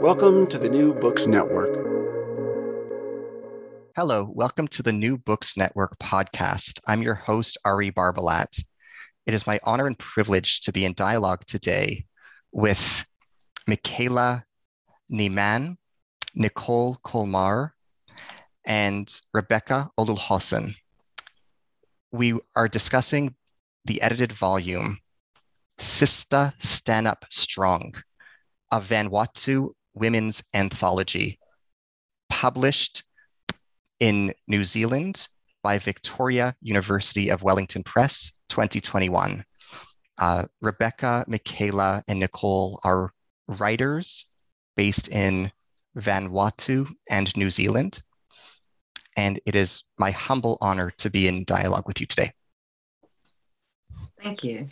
Welcome 0.00 0.46
to 0.46 0.58
the 0.58 0.68
New 0.68 0.94
Books 0.94 1.26
Network. 1.26 1.74
Hello, 3.96 4.30
welcome 4.32 4.68
to 4.68 4.82
the 4.84 4.92
New 4.92 5.18
Books 5.18 5.56
Network 5.56 5.98
podcast. 5.98 6.78
I'm 6.86 7.02
your 7.02 7.16
host, 7.16 7.58
Ari 7.64 7.90
Barbalat. 7.90 8.64
It 9.26 9.34
is 9.34 9.44
my 9.44 9.58
honor 9.64 9.88
and 9.88 9.98
privilege 9.98 10.60
to 10.60 10.72
be 10.72 10.84
in 10.84 10.92
dialogue 10.92 11.44
today 11.48 12.04
with 12.52 13.04
Mikaela 13.68 14.44
Nyman, 15.12 15.78
Nicole 16.32 17.00
Colmar, 17.04 17.72
and 18.64 19.12
Rebecca 19.34 19.90
Olul-Hossen. 19.98 20.76
We 22.12 22.38
are 22.54 22.68
discussing 22.68 23.34
the 23.84 24.00
edited 24.00 24.32
volume, 24.32 24.98
Sista 25.80 26.54
Stanap 26.60 27.24
Strong, 27.30 27.94
a 28.70 28.80
Vanuatu 28.80 29.72
women's 29.98 30.42
anthology, 30.54 31.38
published 32.28 33.04
in 34.00 34.32
New 34.46 34.64
Zealand 34.64 35.28
by 35.62 35.78
Victoria 35.78 36.54
University 36.60 37.30
of 37.30 37.42
Wellington 37.42 37.82
Press 37.82 38.32
2021. 38.48 39.44
Uh, 40.18 40.44
Rebecca, 40.60 41.24
Mikaela, 41.28 42.02
and 42.08 42.20
Nicole 42.20 42.80
are 42.84 43.12
writers 43.46 44.26
based 44.76 45.08
in 45.08 45.50
Vanuatu 45.96 46.88
and 47.08 47.36
New 47.36 47.50
Zealand. 47.50 48.02
And 49.16 49.40
it 49.46 49.56
is 49.56 49.84
my 49.98 50.10
humble 50.10 50.58
honor 50.60 50.92
to 50.98 51.10
be 51.10 51.26
in 51.26 51.44
dialogue 51.44 51.86
with 51.86 52.00
you 52.00 52.06
today. 52.06 52.30
Thank 54.20 54.44
you. 54.44 54.68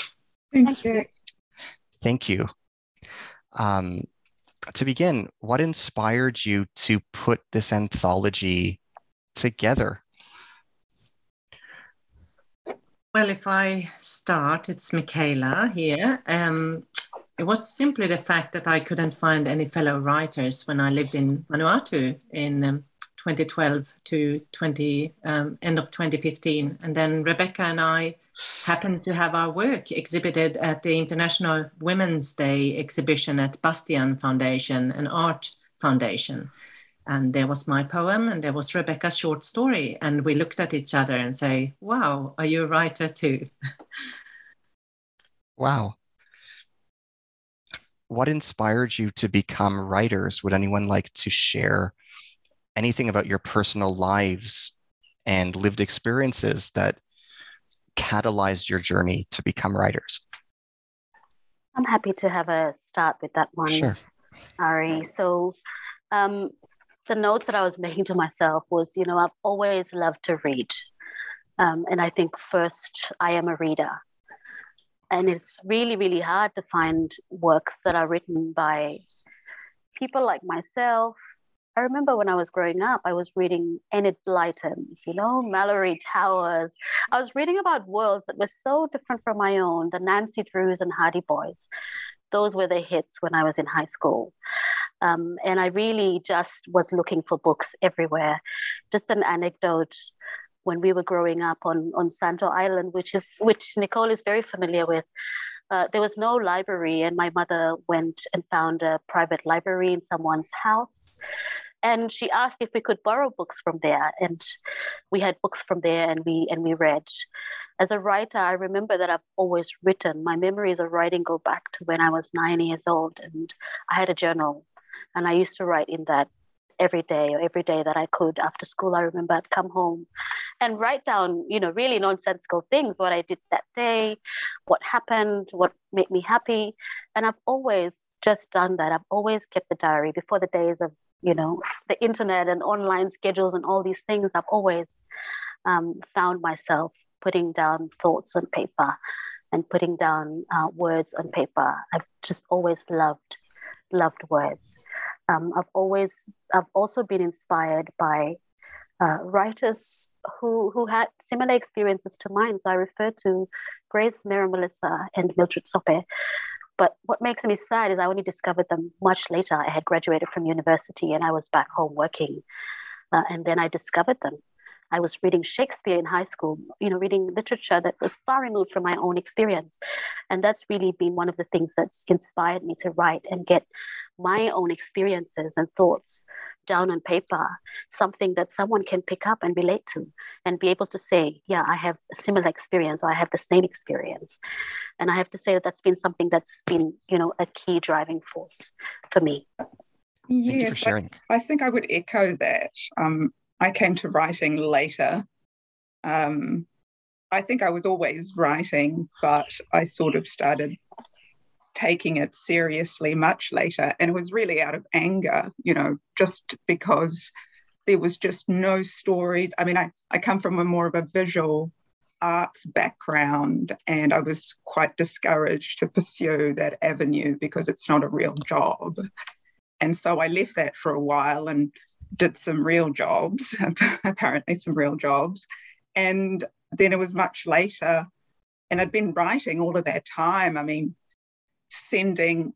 Thank 0.53 0.85
you. 0.85 1.05
Thank 2.03 2.29
you. 2.29 2.49
Um, 3.59 4.03
to 4.75 4.85
begin, 4.85 5.29
what 5.41 5.61
inspired 5.61 6.45
you 6.45 6.67
to 6.77 7.01
put 7.13 7.41
this 7.53 7.73
anthology 7.73 8.81
together? 9.35 10.03
Well, 13.15 13.31
if 13.31 13.47
I 13.47 13.89
start, 13.99 14.69
it's 14.69 14.91
Mikaela 14.91 15.73
here. 15.73 16.23
Um, 16.27 16.85
it 17.39 17.45
was 17.45 17.75
simply 17.75 18.07
the 18.07 18.19
fact 18.19 18.53
that 18.53 18.67
I 18.67 18.81
couldn't 18.81 19.15
find 19.15 19.47
any 19.47 19.69
fellow 19.69 19.99
writers 19.99 20.67
when 20.67 20.81
I 20.81 20.91
lived 20.91 21.15
in 21.15 21.39
Vanuatu 21.45 22.19
in 22.31 22.65
um, 22.65 22.85
2012 23.17 23.89
to 24.05 24.41
20 24.53 25.15
um, 25.25 25.59
end 25.63 25.79
of 25.79 25.91
2015, 25.91 26.79
and 26.83 26.95
then 26.95 27.23
Rebecca 27.23 27.63
and 27.63 27.81
I 27.81 28.17
happened 28.65 29.05
to 29.05 29.15
have 29.15 29.35
our 29.35 29.51
work 29.51 29.91
exhibited 29.91 30.57
at 30.59 30.83
the 30.83 30.99
International 30.99 31.71
Women's 31.81 32.33
Day 32.35 32.77
exhibition 32.77 33.39
at 33.39 33.61
Bastian 33.63 34.17
Foundation, 34.17 34.93
an 34.93 35.07
art 35.07 35.51
foundation. 35.81 36.51
And 37.07 37.33
there 37.33 37.47
was 37.47 37.69
my 37.69 37.85
poem 37.85 38.29
and 38.29 38.43
there 38.43 38.53
was 38.53 38.75
Rebecca's 38.75 39.17
short 39.17 39.45
story. 39.45 39.97
And 40.03 40.25
we 40.25 40.35
looked 40.35 40.59
at 40.59 40.75
each 40.75 40.93
other 40.93 41.15
and 41.15 41.37
say, 41.37 41.75
wow, 41.81 42.35
are 42.37 42.47
you 42.47 42.65
a 42.65 42.67
writer 42.67 43.07
too? 43.07 43.45
wow. 45.57 45.95
What 48.09 48.29
inspired 48.29 48.99
you 48.99 49.11
to 49.13 49.29
become 49.29 49.81
writers? 49.81 50.43
Would 50.43 50.53
anyone 50.53 50.89
like 50.89 51.13
to 51.15 51.31
share 51.31 51.95
anything 52.75 53.09
about 53.09 53.27
your 53.27 53.39
personal 53.39 53.95
lives 53.95 54.73
and 55.25 55.57
lived 55.57 55.81
experiences 55.81 56.71
that 56.75 56.99
catalyzed 57.97 58.69
your 58.69 58.79
journey 58.79 59.27
to 59.33 59.43
become 59.43 59.77
writers? 59.77 60.21
I'm 61.77 61.85
happy 61.85 62.13
to 62.19 62.29
have 62.29 62.49
a 62.49 62.75
start 62.83 63.17
with 63.21 63.33
that 63.35 63.49
one, 63.53 63.71
sure. 63.71 63.97
Ari. 64.59 65.07
So, 65.15 65.55
um, 66.11 66.51
the 67.09 67.15
notes 67.15 67.47
that 67.47 67.55
I 67.55 67.63
was 67.63 67.79
making 67.79 68.07
to 68.07 68.15
myself 68.15 68.65
was, 68.71 68.93
you 68.97 69.05
know, 69.05 69.19
I've 69.19 69.31
always 69.43 69.93
loved 69.93 70.25
to 70.25 70.39
read. 70.43 70.71
Um, 71.59 71.85
and 71.91 72.01
I 72.01 72.11
think 72.11 72.33
first, 72.51 73.13
I 73.21 73.33
am 73.33 73.49
a 73.49 73.57
reader. 73.57 73.91
And 75.11 75.29
it's 75.29 75.61
really, 75.65 75.97
really 75.97 76.21
hard 76.21 76.53
to 76.57 76.63
find 76.71 77.13
works 77.31 77.75
that 77.85 77.95
are 77.95 78.09
written 78.09 78.53
by 78.53 78.99
people 79.99 80.25
like 80.25 80.43
myself 80.43 81.17
I 81.77 81.83
remember 81.83 82.17
when 82.17 82.31
I 82.31 82.35
was 82.35 82.49
growing 82.49 82.81
up, 82.81 83.03
I 83.05 83.13
was 83.13 83.31
reading 83.37 83.81
Enid 83.95 84.17
Blyton's, 84.27 85.03
you 85.07 85.13
know, 85.13 85.43
Malory 85.43 85.99
Towers. 86.11 86.73
I 87.13 87.21
was 87.21 87.35
reading 87.35 87.59
about 87.59 87.87
worlds 87.87 88.25
that 88.27 88.39
were 88.39 88.49
so 88.49 88.89
different 88.91 89.23
from 89.23 89.37
my 89.37 89.59
own, 89.59 89.91
the 89.93 89.99
Nancy 89.99 90.43
Drews 90.43 90.81
and 90.81 90.91
Hardy 90.91 91.21
Boys. 91.21 91.69
Those 92.33 92.55
were 92.55 92.67
the 92.67 92.81
hits 92.81 93.21
when 93.21 93.35
I 93.35 93.45
was 93.45 93.59
in 93.59 93.67
high 93.67 93.85
school. 93.85 94.33
Um, 95.03 95.37
and 95.45 95.61
I 95.61 95.67
really 95.67 96.23
just 96.25 96.67
was 96.69 96.93
looking 96.93 97.21
for 97.21 97.37
books 97.37 97.75
everywhere. 97.83 98.41
Just 98.91 99.11
an 99.11 99.23
anecdote 99.23 99.95
when 100.65 100.81
we 100.81 100.95
were 100.95 101.03
growing 101.03 101.43
up 101.43 101.59
on, 101.67 101.93
on 101.95 102.09
Santo 102.09 102.47
Island, 102.47 102.95
which 102.95 103.15
is 103.15 103.35
which 103.39 103.75
Nicole 103.77 104.11
is 104.11 104.23
very 104.25 104.41
familiar 104.41 104.87
with. 104.87 105.05
Uh, 105.71 105.85
there 105.93 106.01
was 106.01 106.17
no 106.17 106.37
library, 106.37 107.03
and 107.03 107.17
my 107.17 107.31
mother 107.35 107.75
went 107.87 108.23
and 108.33 108.45
found 108.51 108.83
a 108.83 108.99
private 109.09 109.45
library 109.45 109.93
in 109.93 110.03
someone's 110.03 110.49
house 110.63 111.19
and 111.87 112.13
she 112.13 112.29
asked 112.31 112.57
if 112.61 112.71
we 112.75 112.81
could 112.81 113.03
borrow 113.05 113.31
books 113.39 113.61
from 113.63 113.79
there 113.81 114.13
and 114.19 114.43
we 115.13 115.21
had 115.21 115.41
books 115.41 115.63
from 115.69 115.81
there 115.81 116.11
and 116.11 116.25
we 116.27 116.47
and 116.51 116.63
we 116.63 116.75
read. 116.75 117.05
As 117.79 117.91
a 117.91 117.99
writer 118.07 118.39
i 118.39 118.53
remember 118.53 118.99
that 118.99 119.11
i've 119.11 119.29
always 119.37 119.69
written. 119.83 120.25
My 120.31 120.37
memories 120.47 120.81
of 120.81 120.93
writing 120.93 121.23
go 121.33 121.39
back 121.51 121.71
to 121.75 121.85
when 121.85 122.01
i 122.07 122.11
was 122.17 122.39
nine 122.43 122.61
years 122.69 122.85
old 122.95 123.21
and 123.27 123.55
i 123.91 123.95
had 124.01 124.11
a 124.11 124.21
journal 124.25 124.65
and 125.15 125.29
i 125.29 125.33
used 125.43 125.57
to 125.59 125.67
write 125.71 125.91
in 125.97 126.05
that 126.13 126.29
every 126.87 127.03
day 127.03 127.29
or 127.35 127.41
every 127.49 127.63
day 127.73 127.81
that 127.89 127.97
i 127.97 128.07
could 128.19 128.39
after 128.39 128.67
school 128.67 128.95
i 128.95 129.01
remember 129.01 129.35
i'd 129.35 129.55
come 129.59 129.71
home 129.71 130.07
and 130.61 130.81
write 130.83 131.05
down 131.07 131.45
you 131.49 131.61
know 131.61 131.71
really 131.71 131.99
nonsensical 131.99 132.67
things 132.71 132.99
what 133.03 133.13
i 133.19 133.23
did 133.31 133.39
that 133.51 133.65
day 133.75 134.17
what 134.67 134.83
happened 134.95 135.49
what 135.53 135.73
made 135.97 136.11
me 136.11 136.21
happy. 136.35 136.77
And 137.15 137.27
i've 137.27 137.43
always 137.47 138.13
just 138.23 138.51
done 138.53 138.77
that. 138.77 138.93
I've 138.93 139.11
always 139.11 139.43
kept 139.53 139.69
the 139.69 139.75
diary 139.87 140.13
before 140.21 140.39
the 140.39 140.53
days 140.61 140.81
of 140.81 140.93
you 141.23 141.35
know 141.35 141.61
the 141.89 142.03
internet 142.03 142.49
and 142.49 142.63
online 142.63 143.11
schedules 143.11 143.55
and 143.55 143.65
all 143.65 143.83
these 143.83 144.03
things 144.07 144.31
i've 144.35 144.45
always 144.51 144.87
um, 145.65 145.95
found 146.15 146.41
myself 146.41 146.93
putting 147.21 147.53
down 147.53 147.89
thoughts 148.01 148.37
on 148.37 148.47
paper 148.47 148.95
and 149.53 149.69
putting 149.69 149.97
down 149.97 150.45
uh, 150.55 150.69
words 150.75 151.15
on 151.15 151.29
paper 151.31 151.75
i've 151.93 152.07
just 152.23 152.43
always 152.51 152.85
loved 152.91 153.37
loved 153.93 154.23
words. 154.29 154.77
Um, 155.29 155.53
I've 155.57 155.69
always, 155.75 156.13
I've 156.55 156.71
also 156.75 157.03
been 157.03 157.21
inspired 157.21 157.89
by 157.99 158.35
uh, 158.99 159.19
writers 159.23 160.09
who 160.41 160.71
who 160.71 160.87
had 160.87 161.09
similar 161.23 161.55
experiences 161.55 162.17
to 162.21 162.33
mine. 162.33 162.59
So 162.63 162.71
I 162.71 162.75
refer 162.75 163.11
to 163.25 163.47
Grace 163.91 164.19
Mera 164.25 164.49
Molisa 164.49 165.09
and 165.15 165.35
Mildred 165.37 165.69
Sope. 165.69 166.05
But 166.79 166.97
what 167.05 167.23
makes 167.23 167.45
me 167.45 167.57
sad 167.57 167.91
is 167.91 167.99
I 167.99 168.07
only 168.07 168.23
discovered 168.23 168.67
them 168.69 168.93
much 169.03 169.25
later. 169.31 169.55
I 169.55 169.71
had 169.71 169.85
graduated 169.85 170.29
from 170.29 170.47
university 170.47 171.13
and 171.13 171.25
I 171.25 171.33
was 171.33 171.49
back 171.49 171.69
home 171.75 171.95
working. 171.95 172.43
Uh, 173.13 173.23
and 173.31 173.45
then 173.45 173.59
I 173.59 173.69
discovered 173.69 174.19
them. 174.23 174.39
I 174.93 175.01
was 175.01 175.19
reading 175.23 175.43
Shakespeare 175.43 175.99
in 175.99 176.05
high 176.05 176.27
school, 176.27 176.59
you 176.81 176.91
know, 176.91 176.99
reading 176.99 177.35
literature 177.35 177.81
that 177.83 177.97
was 178.01 178.13
far 178.25 178.41
removed 178.43 178.71
from 178.73 178.85
my 178.85 178.97
own 178.97 179.19
experience. 179.19 179.75
And 180.31 180.45
that's 180.45 180.65
really 180.71 180.93
been 180.97 181.17
one 181.17 181.29
of 181.29 181.37
the 181.37 181.47
things 181.51 181.73
that's 181.77 182.05
inspired 182.07 182.63
me 182.63 182.77
to 182.81 182.91
write 182.91 183.23
and 183.31 183.47
get 183.47 183.65
my 184.19 184.51
own 184.55 184.71
experiences 184.71 185.53
and 185.57 185.69
thoughts 185.77 186.25
down 186.67 186.91
on 186.91 187.01
paper, 187.01 187.49
something 187.91 188.35
that 188.35 188.53
someone 188.53 188.85
can 188.85 189.03
pick 189.03 189.27
up 189.27 189.39
and 189.43 189.57
relate 189.57 189.85
to 189.95 190.07
and 190.45 190.59
be 190.59 190.69
able 190.69 190.87
to 190.87 190.99
say, 190.99 191.41
yeah, 191.47 191.65
I 191.67 191.77
have 191.77 191.97
a 192.13 192.21
similar 192.21 192.49
experience 192.49 193.03
or 193.03 193.11
I 193.11 193.15
have 193.15 193.31
the 193.31 193.39
same 193.39 193.65
experience. 193.65 194.39
And 194.99 195.11
I 195.11 195.17
have 195.17 195.31
to 195.31 195.39
say 195.39 195.55
that 195.55 195.63
that's 195.65 195.81
been 195.81 195.97
something 195.97 196.29
that's 196.31 196.63
been, 196.67 196.95
you 197.09 197.19
know, 197.19 197.33
a 197.39 197.47
key 197.47 197.81
driving 197.81 198.21
force 198.33 198.71
for 199.11 199.21
me. 199.21 199.47
Yes, 200.29 200.87
I, 200.87 201.09
I, 201.31 201.39
think 201.39 201.63
I 201.63 201.69
would 201.69 201.87
echo 201.89 202.37
that. 202.37 202.73
Um, 202.97 203.33
I 203.61 203.71
came 203.71 203.95
to 203.97 204.09
writing 204.09 204.57
later. 204.57 205.25
Um, 206.03 206.67
I 207.31 207.43
think 207.43 207.63
I 207.63 207.71
was 207.71 207.87
always 207.87 208.35
writing, 208.37 209.09
but 209.21 209.47
I 209.73 209.85
sort 209.85 210.15
of 210.15 210.27
started 210.27 210.77
taking 211.77 212.17
it 212.17 212.35
seriously 212.35 213.15
much 213.15 213.51
later. 213.53 213.95
And 214.01 214.11
it 214.11 214.15
was 214.15 214.33
really 214.33 214.61
out 214.61 214.75
of 214.75 214.87
anger, 214.93 215.53
you 215.63 215.75
know, 215.75 215.99
just 216.17 216.57
because 216.67 217.31
there 217.87 217.99
was 217.99 218.17
just 218.17 218.49
no 218.49 218.83
stories. 218.83 219.53
I 219.57 219.65
mean, 219.65 219.77
I, 219.77 219.91
I 220.11 220.19
come 220.19 220.41
from 220.41 220.59
a 220.59 220.65
more 220.65 220.87
of 220.87 220.95
a 220.95 221.07
visual 221.13 221.71
arts 222.21 222.65
background, 222.65 223.77
and 223.87 224.13
I 224.13 224.21
was 224.21 224.57
quite 224.65 224.97
discouraged 224.97 225.81
to 225.81 225.87
pursue 225.87 226.55
that 226.55 226.79
avenue 226.83 227.37
because 227.39 227.69
it's 227.69 227.89
not 227.89 228.03
a 228.03 228.09
real 228.09 228.35
job. 228.35 228.97
And 229.79 229.95
so 229.95 230.19
I 230.19 230.29
left 230.29 230.57
that 230.57 230.77
for 230.77 230.93
a 230.93 231.01
while 231.01 231.49
and 231.49 231.71
did 232.17 232.39
some 232.39 232.67
real 232.67 232.91
jobs, 232.91 233.55
apparently 234.05 234.55
some 234.55 234.75
real 234.75 234.97
jobs. 234.97 235.47
And 235.95 236.43
then 236.73 236.95
it 236.95 236.99
was 236.99 237.15
much 237.15 237.45
later, 237.47 238.07
and 238.71 238.81
I'd 238.81 238.91
been 238.91 239.13
writing 239.13 239.61
all 239.61 239.77
of 239.77 239.85
that 239.85 240.07
time. 240.07 240.57
I 240.57 240.63
mean, 240.63 240.97
sending 241.69 242.53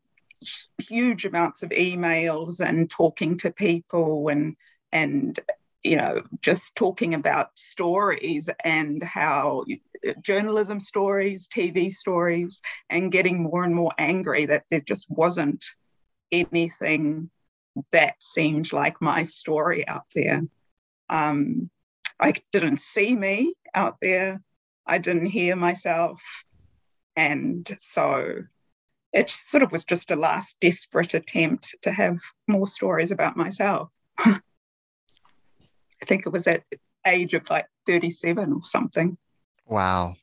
huge 0.79 1.27
amounts 1.27 1.62
of 1.62 1.71
emails 1.71 2.61
and 2.61 2.89
talking 2.89 3.37
to 3.39 3.51
people 3.51 4.29
and 4.29 4.57
and 4.93 5.39
you 5.83 5.97
know 5.97 6.23
just 6.41 6.75
talking 6.77 7.12
about 7.15 7.59
stories 7.59 8.49
and 8.65 9.03
how 9.03 9.65
journalism 10.23 10.81
stories 10.81 11.47
tv 11.55 11.93
stories 11.93 12.61
and 12.89 13.12
getting 13.12 13.43
more 13.43 13.65
and 13.65 13.75
more 13.75 13.93
angry 13.99 14.47
that 14.47 14.65
there 14.71 14.81
just 14.81 15.07
wasn't 15.11 15.62
anything 16.33 17.31
that 17.93 18.15
seemed 18.23 18.73
like 18.73 19.01
my 19.01 19.23
story 19.23 19.87
out 19.87 20.07
there. 20.15 20.43
Um, 21.09 21.71
I 22.19 22.35
didn't 22.53 22.81
see 22.81 23.15
me 23.15 23.55
out 23.75 23.97
there. 24.01 24.43
I 24.87 24.99
didn't 24.99 25.27
hear 25.27 25.57
myself. 25.57 26.21
And 27.17 27.77
so 27.81 28.45
it 29.12 29.31
sort 29.31 29.62
of 29.62 29.73
was 29.73 29.85
just 29.85 30.11
a 30.11 30.17
last 30.17 30.59
desperate 30.61 31.15
attempt 31.15 31.75
to 31.83 31.91
have 31.91 32.19
more 32.47 32.67
stories 32.67 33.11
about 33.11 33.37
myself. 33.37 33.91
I 34.19 34.41
think 36.07 36.27
it 36.27 36.33
was 36.33 36.47
at 36.47 36.62
age 37.07 37.35
of 37.35 37.49
like 37.51 37.67
37 37.87 38.53
or 38.53 38.61
something. 38.65 39.17
Wow. 39.67 40.17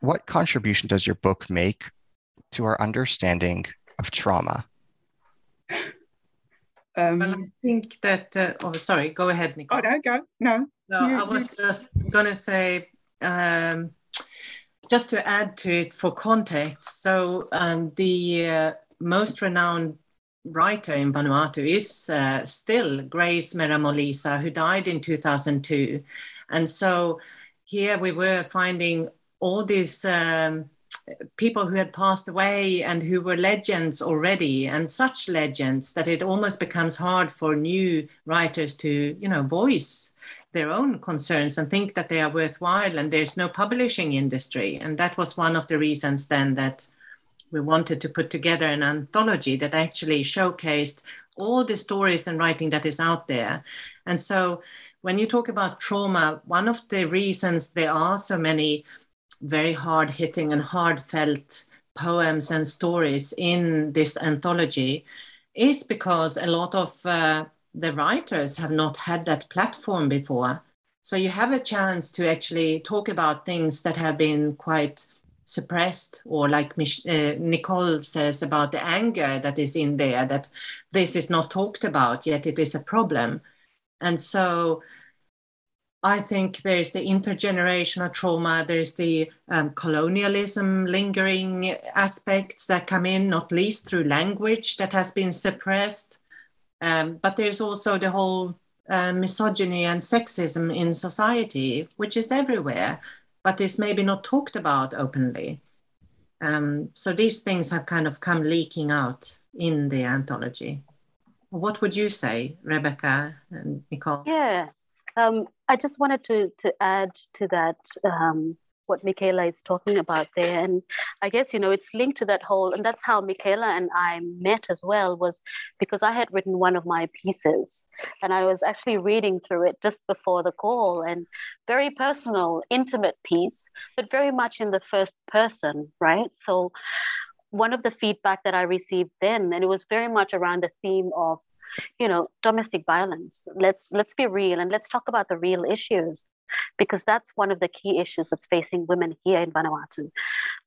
What 0.00 0.26
contribution 0.26 0.88
does 0.88 1.06
your 1.06 1.16
book 1.16 1.50
make 1.50 1.90
to 2.52 2.64
our 2.64 2.80
understanding 2.80 3.66
of 3.98 4.10
trauma? 4.10 4.66
Um, 6.98 7.18
well, 7.18 7.34
I 7.34 7.44
think 7.62 7.98
that. 8.02 8.36
Uh, 8.36 8.54
oh, 8.62 8.72
sorry. 8.72 9.10
Go 9.10 9.28
ahead, 9.28 9.56
Nicole. 9.56 9.80
Oh 9.84 9.88
no, 9.88 10.00
go. 10.00 10.20
No. 10.40 10.66
No, 10.88 11.08
you, 11.08 11.16
I 11.16 11.24
was 11.24 11.56
you... 11.58 11.64
just 11.64 11.88
gonna 12.10 12.34
say. 12.34 12.88
Um, 13.20 13.90
just 14.90 15.10
to 15.10 15.26
add 15.26 15.56
to 15.58 15.72
it 15.72 15.92
for 15.92 16.10
context, 16.10 17.02
so 17.02 17.48
um, 17.52 17.92
the 17.96 18.46
uh, 18.46 18.72
most 19.00 19.42
renowned 19.42 19.98
writer 20.44 20.94
in 20.94 21.12
Vanuatu 21.12 21.66
is 21.66 22.08
uh, 22.08 22.44
still 22.44 23.02
Grace 23.02 23.54
Mera 23.54 23.76
Molisa, 23.76 24.40
who 24.40 24.50
died 24.50 24.88
in 24.88 25.00
2002. 25.00 26.02
And 26.50 26.68
so 26.68 27.20
here 27.64 27.98
we 27.98 28.12
were 28.12 28.44
finding 28.44 29.08
all 29.40 29.64
these 29.64 30.04
um, 30.04 30.70
people 31.36 31.66
who 31.66 31.76
had 31.76 31.92
passed 31.92 32.28
away 32.28 32.82
and 32.82 33.02
who 33.02 33.20
were 33.20 33.36
legends 33.36 34.02
already 34.02 34.66
and 34.66 34.90
such 34.90 35.28
legends 35.28 35.92
that 35.92 36.08
it 36.08 36.22
almost 36.22 36.58
becomes 36.58 36.96
hard 36.96 37.30
for 37.30 37.54
new 37.54 38.06
writers 38.24 38.74
to 38.74 39.16
you 39.20 39.28
know 39.28 39.42
voice 39.42 40.10
their 40.56 40.70
own 40.70 40.98
concerns 40.98 41.58
and 41.58 41.70
think 41.70 41.94
that 41.94 42.08
they 42.08 42.20
are 42.20 42.32
worthwhile 42.32 42.98
and 42.98 43.12
there's 43.12 43.36
no 43.36 43.46
publishing 43.46 44.12
industry. 44.12 44.76
And 44.76 44.96
that 44.96 45.16
was 45.18 45.36
one 45.36 45.54
of 45.54 45.66
the 45.66 45.78
reasons 45.78 46.28
then 46.28 46.54
that 46.54 46.88
we 47.52 47.60
wanted 47.60 48.00
to 48.00 48.08
put 48.08 48.30
together 48.30 48.66
an 48.66 48.82
anthology 48.82 49.56
that 49.58 49.74
actually 49.74 50.22
showcased 50.22 51.02
all 51.36 51.62
the 51.62 51.76
stories 51.76 52.26
and 52.26 52.38
writing 52.38 52.70
that 52.70 52.86
is 52.86 52.98
out 52.98 53.28
there. 53.28 53.62
And 54.06 54.18
so 54.18 54.62
when 55.02 55.18
you 55.18 55.26
talk 55.26 55.48
about 55.48 55.78
trauma 55.78 56.40
one 56.46 56.68
of 56.68 56.80
the 56.88 57.04
reasons 57.04 57.70
there 57.70 57.92
are 57.92 58.16
so 58.16 58.38
many 58.38 58.84
very 59.42 59.74
hard 59.74 60.10
hitting 60.10 60.52
and 60.52 60.62
heartfelt 60.62 61.66
poems 61.94 62.50
and 62.50 62.66
stories 62.66 63.34
in 63.36 63.92
this 63.92 64.16
anthology 64.16 65.04
is 65.54 65.82
because 65.82 66.38
a 66.38 66.46
lot 66.46 66.74
of 66.74 67.04
uh, 67.04 67.44
the 67.76 67.92
writers 67.92 68.56
have 68.56 68.70
not 68.70 68.96
had 68.96 69.26
that 69.26 69.48
platform 69.50 70.08
before. 70.08 70.62
So 71.02 71.14
you 71.14 71.28
have 71.28 71.52
a 71.52 71.60
chance 71.60 72.10
to 72.12 72.28
actually 72.28 72.80
talk 72.80 73.08
about 73.08 73.46
things 73.46 73.82
that 73.82 73.96
have 73.96 74.18
been 74.18 74.56
quite 74.56 75.06
suppressed, 75.44 76.22
or 76.24 76.48
like 76.48 76.76
Mich- 76.76 77.06
uh, 77.06 77.34
Nicole 77.38 78.02
says 78.02 78.42
about 78.42 78.72
the 78.72 78.84
anger 78.84 79.38
that 79.38 79.58
is 79.58 79.76
in 79.76 79.96
there, 79.96 80.26
that 80.26 80.50
this 80.90 81.14
is 81.14 81.30
not 81.30 81.50
talked 81.50 81.84
about, 81.84 82.26
yet 82.26 82.46
it 82.46 82.58
is 82.58 82.74
a 82.74 82.80
problem. 82.80 83.40
And 84.00 84.20
so 84.20 84.82
I 86.02 86.22
think 86.22 86.62
there's 86.62 86.90
the 86.90 87.06
intergenerational 87.06 88.12
trauma, 88.12 88.64
there's 88.66 88.94
the 88.94 89.30
um, 89.48 89.70
colonialism 89.70 90.86
lingering 90.86 91.76
aspects 91.94 92.66
that 92.66 92.86
come 92.86 93.06
in, 93.06 93.28
not 93.28 93.52
least 93.52 93.88
through 93.88 94.04
language 94.04 94.76
that 94.78 94.92
has 94.92 95.12
been 95.12 95.30
suppressed. 95.30 96.18
Um, 96.80 97.18
but 97.22 97.36
there's 97.36 97.60
also 97.60 97.98
the 97.98 98.10
whole 98.10 98.58
uh, 98.88 99.12
misogyny 99.12 99.84
and 99.84 100.00
sexism 100.00 100.74
in 100.74 100.92
society, 100.92 101.88
which 101.96 102.16
is 102.16 102.30
everywhere, 102.30 103.00
but 103.42 103.60
is 103.60 103.78
maybe 103.78 104.02
not 104.02 104.24
talked 104.24 104.56
about 104.56 104.94
openly. 104.94 105.60
Um, 106.42 106.90
so 106.92 107.12
these 107.12 107.42
things 107.42 107.70
have 107.70 107.86
kind 107.86 108.06
of 108.06 108.20
come 108.20 108.42
leaking 108.42 108.90
out 108.90 109.38
in 109.54 109.88
the 109.88 110.04
anthology. 110.04 110.82
What 111.50 111.80
would 111.80 111.96
you 111.96 112.08
say, 112.08 112.56
Rebecca 112.62 113.34
and 113.50 113.82
Nicole? 113.90 114.22
Yeah, 114.26 114.68
um, 115.16 115.46
I 115.68 115.76
just 115.76 115.98
wanted 115.98 116.24
to 116.24 116.52
to 116.58 116.74
add 116.80 117.10
to 117.34 117.48
that 117.48 117.76
um, 118.04 118.56
what 118.86 119.04
Mikaela 119.04 119.48
is 119.48 119.60
talking 119.62 119.98
about 119.98 120.28
there, 120.36 120.62
and 120.64 120.82
I 121.22 121.28
guess 121.28 121.52
you 121.52 121.60
know 121.60 121.70
it's 121.70 121.88
linked 121.94 122.18
to 122.18 122.24
that 122.26 122.42
whole, 122.42 122.72
and 122.72 122.84
that's 122.84 123.02
how 123.02 123.20
Mikaela 123.20 123.76
and 123.76 123.88
I 123.94 124.20
met 124.22 124.66
as 124.70 124.80
well 124.82 125.16
was 125.16 125.40
because 125.78 126.02
I 126.02 126.12
had 126.12 126.28
written 126.32 126.58
one 126.58 126.76
of 126.76 126.86
my 126.86 127.08
pieces, 127.22 127.84
and 128.22 128.32
I 128.32 128.44
was 128.44 128.62
actually 128.62 128.98
reading 128.98 129.40
through 129.40 129.68
it 129.68 129.76
just 129.82 130.00
before 130.06 130.42
the 130.42 130.52
call, 130.52 131.02
and 131.02 131.26
very 131.66 131.90
personal, 131.90 132.62
intimate 132.70 133.16
piece, 133.24 133.68
but 133.96 134.10
very 134.10 134.30
much 134.30 134.60
in 134.60 134.70
the 134.70 134.80
first 134.80 135.14
person, 135.28 135.92
right? 136.00 136.30
So 136.36 136.72
one 137.50 137.72
of 137.72 137.82
the 137.82 137.90
feedback 137.90 138.44
that 138.44 138.54
I 138.54 138.62
received 138.62 139.10
then, 139.20 139.52
and 139.52 139.62
it 139.64 139.68
was 139.68 139.86
very 139.88 140.08
much 140.08 140.34
around 140.34 140.62
the 140.62 140.70
theme 140.82 141.10
of 141.16 141.38
you 141.98 142.08
know 142.08 142.28
domestic 142.42 142.84
violence. 142.86 143.46
Let's 143.54 143.88
let's 143.92 144.14
be 144.14 144.26
real 144.26 144.60
and 144.60 144.70
let's 144.70 144.88
talk 144.88 145.04
about 145.08 145.28
the 145.28 145.36
real 145.36 145.64
issues 145.64 146.24
because 146.78 147.02
that's 147.04 147.30
one 147.34 147.50
of 147.50 147.60
the 147.60 147.68
key 147.68 147.98
issues 147.98 148.30
that's 148.30 148.46
facing 148.46 148.86
women 148.86 149.16
here 149.24 149.40
in 149.40 149.50
Vanuatu 149.50 150.10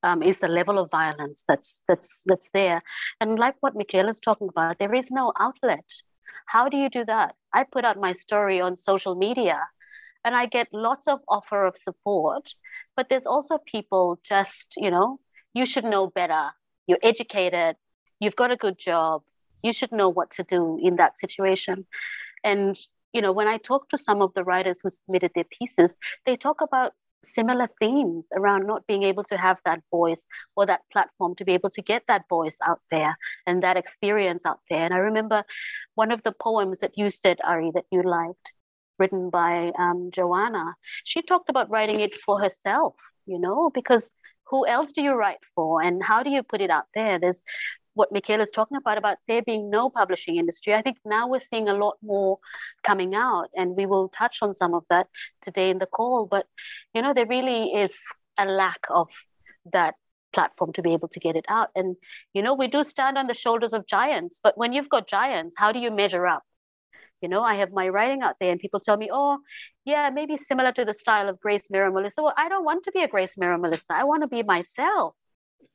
um, 0.03 0.23
is 0.23 0.37
the 0.37 0.47
level 0.47 0.77
of 0.79 0.89
violence 0.91 1.43
that's 1.47 1.81
that's 1.87 2.23
that's 2.25 2.49
there. 2.53 2.81
And 3.21 3.39
like 3.39 3.55
what 3.61 3.75
Mikaela 3.75 4.11
is 4.11 4.19
talking 4.19 4.49
about 4.49 4.79
there 4.79 4.93
is 4.93 5.11
no 5.11 5.33
outlet. 5.39 5.85
How 6.45 6.69
do 6.69 6.77
you 6.77 6.89
do 6.89 7.05
that? 7.05 7.35
I 7.53 7.63
put 7.63 7.85
out 7.85 7.97
my 7.99 8.13
story 8.13 8.59
on 8.61 8.75
social 8.75 9.15
media 9.15 9.59
and 10.25 10.35
I 10.35 10.45
get 10.45 10.67
lots 10.73 11.07
of 11.07 11.19
offer 11.27 11.65
of 11.65 11.77
support 11.77 12.53
but 12.95 13.07
there's 13.09 13.25
also 13.25 13.59
people 13.65 14.19
just 14.23 14.75
you 14.75 14.91
know 14.91 15.19
you 15.53 15.65
should 15.65 15.83
know 15.83 16.07
better. 16.07 16.49
You're 16.87 16.99
educated. 17.03 17.75
You've 18.19 18.35
got 18.35 18.51
a 18.51 18.55
good 18.55 18.77
job. 18.77 19.23
You 19.63 19.73
should 19.73 19.91
know 19.91 20.09
what 20.09 20.31
to 20.31 20.43
do 20.43 20.79
in 20.81 20.97
that 20.97 21.17
situation. 21.17 21.85
And, 22.43 22.77
you 23.13 23.21
know, 23.21 23.31
when 23.31 23.47
I 23.47 23.57
talk 23.57 23.89
to 23.89 23.97
some 23.97 24.21
of 24.21 24.33
the 24.35 24.43
writers 24.43 24.79
who 24.81 24.89
submitted 24.89 25.31
their 25.35 25.45
pieces, 25.45 25.97
they 26.25 26.35
talk 26.35 26.61
about 26.61 26.93
similar 27.23 27.67
themes 27.79 28.25
around 28.35 28.65
not 28.65 28.87
being 28.87 29.03
able 29.03 29.23
to 29.25 29.37
have 29.37 29.57
that 29.65 29.81
voice 29.91 30.25
or 30.55 30.65
that 30.65 30.81
platform 30.91 31.35
to 31.35 31.45
be 31.45 31.53
able 31.53 31.69
to 31.69 31.81
get 31.81 32.03
that 32.07 32.23
voice 32.29 32.57
out 32.65 32.79
there 32.91 33.17
and 33.45 33.63
that 33.63 33.77
experience 33.77 34.45
out 34.45 34.59
there. 34.69 34.85
And 34.85 34.93
I 34.93 34.97
remember 34.97 35.43
one 35.95 36.11
of 36.11 36.23
the 36.23 36.31
poems 36.31 36.79
that 36.79 36.97
you 36.97 37.09
said, 37.09 37.39
Ari, 37.43 37.71
that 37.73 37.85
you 37.91 38.03
liked, 38.03 38.51
written 38.97 39.29
by 39.29 39.71
um, 39.77 40.09
Joanna, 40.13 40.75
she 41.03 41.21
talked 41.21 41.49
about 41.49 41.69
writing 41.69 41.99
it 41.99 42.15
for 42.15 42.39
herself, 42.39 42.95
you 43.25 43.39
know, 43.39 43.69
because 43.73 44.11
who 44.47 44.65
else 44.67 44.91
do 44.91 45.01
you 45.01 45.13
write 45.13 45.37
for 45.55 45.81
and 45.81 46.03
how 46.03 46.23
do 46.23 46.29
you 46.29 46.43
put 46.43 46.61
it 46.61 46.69
out 46.69 46.85
there? 46.95 47.19
There's 47.19 47.43
what 47.99 48.13
Mikaela 48.13 48.43
is 48.43 48.51
talking 48.51 48.77
about, 48.77 48.97
about 48.97 49.17
there 49.27 49.41
being 49.41 49.69
no 49.69 49.89
publishing 49.89 50.37
industry. 50.37 50.73
I 50.73 50.81
think 50.81 50.97
now 51.05 51.27
we're 51.27 51.41
seeing 51.41 51.67
a 51.67 51.73
lot 51.73 51.97
more 52.01 52.39
coming 52.81 53.13
out, 53.13 53.47
and 53.53 53.75
we 53.75 53.85
will 53.85 54.07
touch 54.07 54.37
on 54.41 54.53
some 54.53 54.73
of 54.73 54.83
that 54.89 55.07
today 55.41 55.69
in 55.69 55.79
the 55.79 55.85
call. 55.85 56.25
But, 56.25 56.45
you 56.93 57.01
know, 57.01 57.13
there 57.13 57.25
really 57.25 57.63
is 57.83 57.93
a 58.37 58.45
lack 58.45 58.79
of 58.89 59.09
that 59.73 59.95
platform 60.31 60.71
to 60.73 60.81
be 60.81 60.93
able 60.93 61.09
to 61.09 61.19
get 61.19 61.35
it 61.35 61.45
out. 61.49 61.69
And, 61.75 61.97
you 62.33 62.41
know, 62.41 62.53
we 62.53 62.67
do 62.67 62.85
stand 62.85 63.17
on 63.17 63.27
the 63.27 63.33
shoulders 63.33 63.73
of 63.73 63.85
giants, 63.85 64.39
but 64.41 64.57
when 64.57 64.71
you've 64.71 64.87
got 64.95 65.09
giants, 65.09 65.55
how 65.57 65.73
do 65.73 65.79
you 65.79 65.91
measure 65.91 66.25
up? 66.25 66.43
You 67.21 67.27
know, 67.27 67.43
I 67.43 67.55
have 67.55 67.73
my 67.73 67.89
writing 67.89 68.21
out 68.21 68.35
there, 68.39 68.51
and 68.51 68.61
people 68.61 68.79
tell 68.79 68.95
me, 68.95 69.09
oh, 69.11 69.39
yeah, 69.83 70.09
maybe 70.09 70.37
similar 70.37 70.71
to 70.71 70.85
the 70.85 70.93
style 70.93 71.27
of 71.27 71.41
Grace 71.41 71.67
Mera 71.69 71.91
Molisa. 71.91 72.23
Well, 72.23 72.33
I 72.37 72.47
don't 72.47 72.63
want 72.63 72.85
to 72.85 72.93
be 72.93 73.03
a 73.03 73.09
Grace 73.09 73.35
Mera 73.37 73.59
Molisa. 73.59 73.91
I 73.91 74.05
want 74.05 74.23
to 74.23 74.29
be 74.29 74.41
myself. 74.41 75.15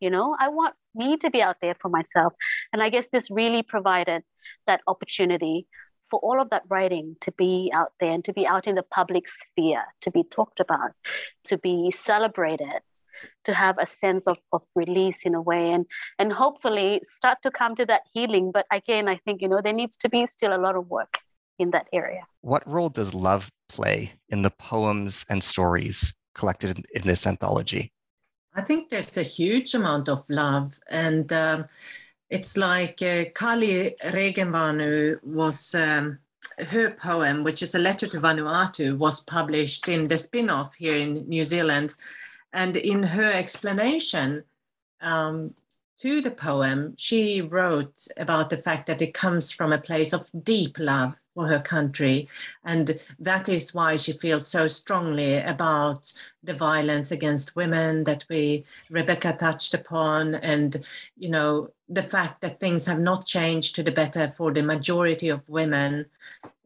You 0.00 0.09
know, 0.09 0.35
I 0.40 0.49
want 0.49 0.75
me 0.95 1.17
to 1.19 1.31
be 1.31 1.43
out 1.43 1.57
there 1.61 1.77
for 1.81 1.89
myself. 1.89 2.33
And 2.73 2.83
I 2.83 2.89
guess 2.89 3.07
this 3.13 3.31
really 3.31 3.63
provided 3.63 4.23
that 4.67 4.81
opportunity 4.87 5.67
for 6.11 6.21
all 6.21 6.41
of 6.41 6.51
that 6.51 6.63
writing 6.69 7.17
to 7.23 7.33
be 7.33 7.71
out 7.75 7.93
there 7.99 8.13
and 8.13 8.25
to 8.25 8.33
be 8.33 8.47
out 8.47 8.67
in 8.67 8.75
the 8.75 8.83
public 8.83 9.29
sphere, 9.29 9.85
to 10.03 10.11
be 10.11 10.23
talked 10.23 10.61
about, 10.61 10.93
to 11.45 11.59
be 11.59 11.91
celebrated, 11.91 12.81
to 13.45 13.55
have 13.55 13.79
a 13.79 13.87
sense 13.87 14.27
of, 14.27 14.39
of 14.53 14.63
release 14.75 15.23
in 15.25 15.35
a 15.35 15.41
way 15.41 15.73
and 15.73 15.87
and 16.19 16.33
hopefully 16.33 17.01
start 17.05 17.39
to 17.43 17.51
come 17.51 17.75
to 17.77 17.87
that 17.87 18.03
healing. 18.13 18.51
But 18.53 18.67
again, 18.71 19.09
I 19.09 19.17
think, 19.25 19.43
you 19.43 19.49
know, 19.49 19.61
there 19.63 19.73
needs 19.73 19.97
to 19.99 20.09
be 20.09 20.27
still 20.27 20.55
a 20.55 20.59
lot 20.59 20.77
of 20.77 20.89
work 20.89 21.19
in 21.59 21.71
that 21.71 21.89
area. 21.93 22.27
What 22.43 22.69
role 22.69 22.91
does 22.91 23.15
love 23.15 23.51
play 23.69 24.13
in 24.29 24.43
the 24.43 24.51
poems 24.51 25.25
and 25.31 25.43
stories 25.43 26.13
collected 26.35 26.79
in, 26.79 26.85
in 26.95 27.03
this 27.03 27.27
anthology? 27.27 27.93
I 28.54 28.62
think 28.62 28.88
there's 28.88 29.16
a 29.16 29.23
huge 29.23 29.75
amount 29.75 30.08
of 30.08 30.28
love, 30.30 30.78
and 30.88 31.32
um, 31.32 31.66
it's 32.30 32.56
like 32.56 33.02
uh, 33.02 33.25
Kali 33.34 33.96
Regenvanu 34.04 35.23
was. 35.25 35.75
Um, 35.75 36.18
her 36.58 36.90
poem, 36.92 37.42
which 37.42 37.62
is 37.62 37.75
a 37.75 37.78
letter 37.78 38.06
to 38.06 38.20
Vanuatu, 38.20 38.96
was 38.96 39.20
published 39.20 39.88
in 39.88 40.06
the 40.08 40.18
spin 40.18 40.50
off 40.50 40.75
here 40.75 40.94
in 40.94 41.28
New 41.28 41.42
Zealand. 41.42 41.94
And 42.52 42.76
in 42.76 43.02
her 43.02 43.30
explanation 43.30 44.44
um, 45.00 45.54
to 45.99 46.20
the 46.20 46.30
poem, 46.30 46.94
she 46.96 47.40
wrote 47.40 48.06
about 48.18 48.50
the 48.50 48.58
fact 48.58 48.87
that 48.87 49.02
it 49.02 49.14
comes 49.14 49.50
from 49.50 49.73
a 49.73 49.80
place 49.80 50.12
of 50.12 50.30
deep 50.44 50.78
love 50.78 51.14
for 51.35 51.47
her 51.47 51.61
country. 51.61 52.29
And 52.64 52.99
that 53.19 53.49
is 53.49 53.75
why 53.75 53.97
she 53.97 54.12
feels 54.12 54.47
so 54.47 54.67
strongly 54.67 55.38
about 55.38 56.12
the 56.43 56.55
violence 56.55 57.11
against 57.11 57.57
women 57.57 58.05
that 58.05 58.25
we, 58.31 58.64
Rebecca 58.91 59.37
touched 59.38 59.75
upon, 59.75 60.37
and, 60.37 60.87
you 61.19 61.31
know, 61.31 61.71
the 61.88 62.03
fact 62.03 62.41
that 62.41 62.61
things 62.61 62.87
have 62.87 63.00
not 63.00 63.26
changed 63.26 63.75
to 63.75 63.83
the 63.83 63.93
better 63.93 64.33
for 64.37 64.53
the 64.53 64.62
majority 64.62 65.29
of 65.29 65.49
women. 65.49 66.07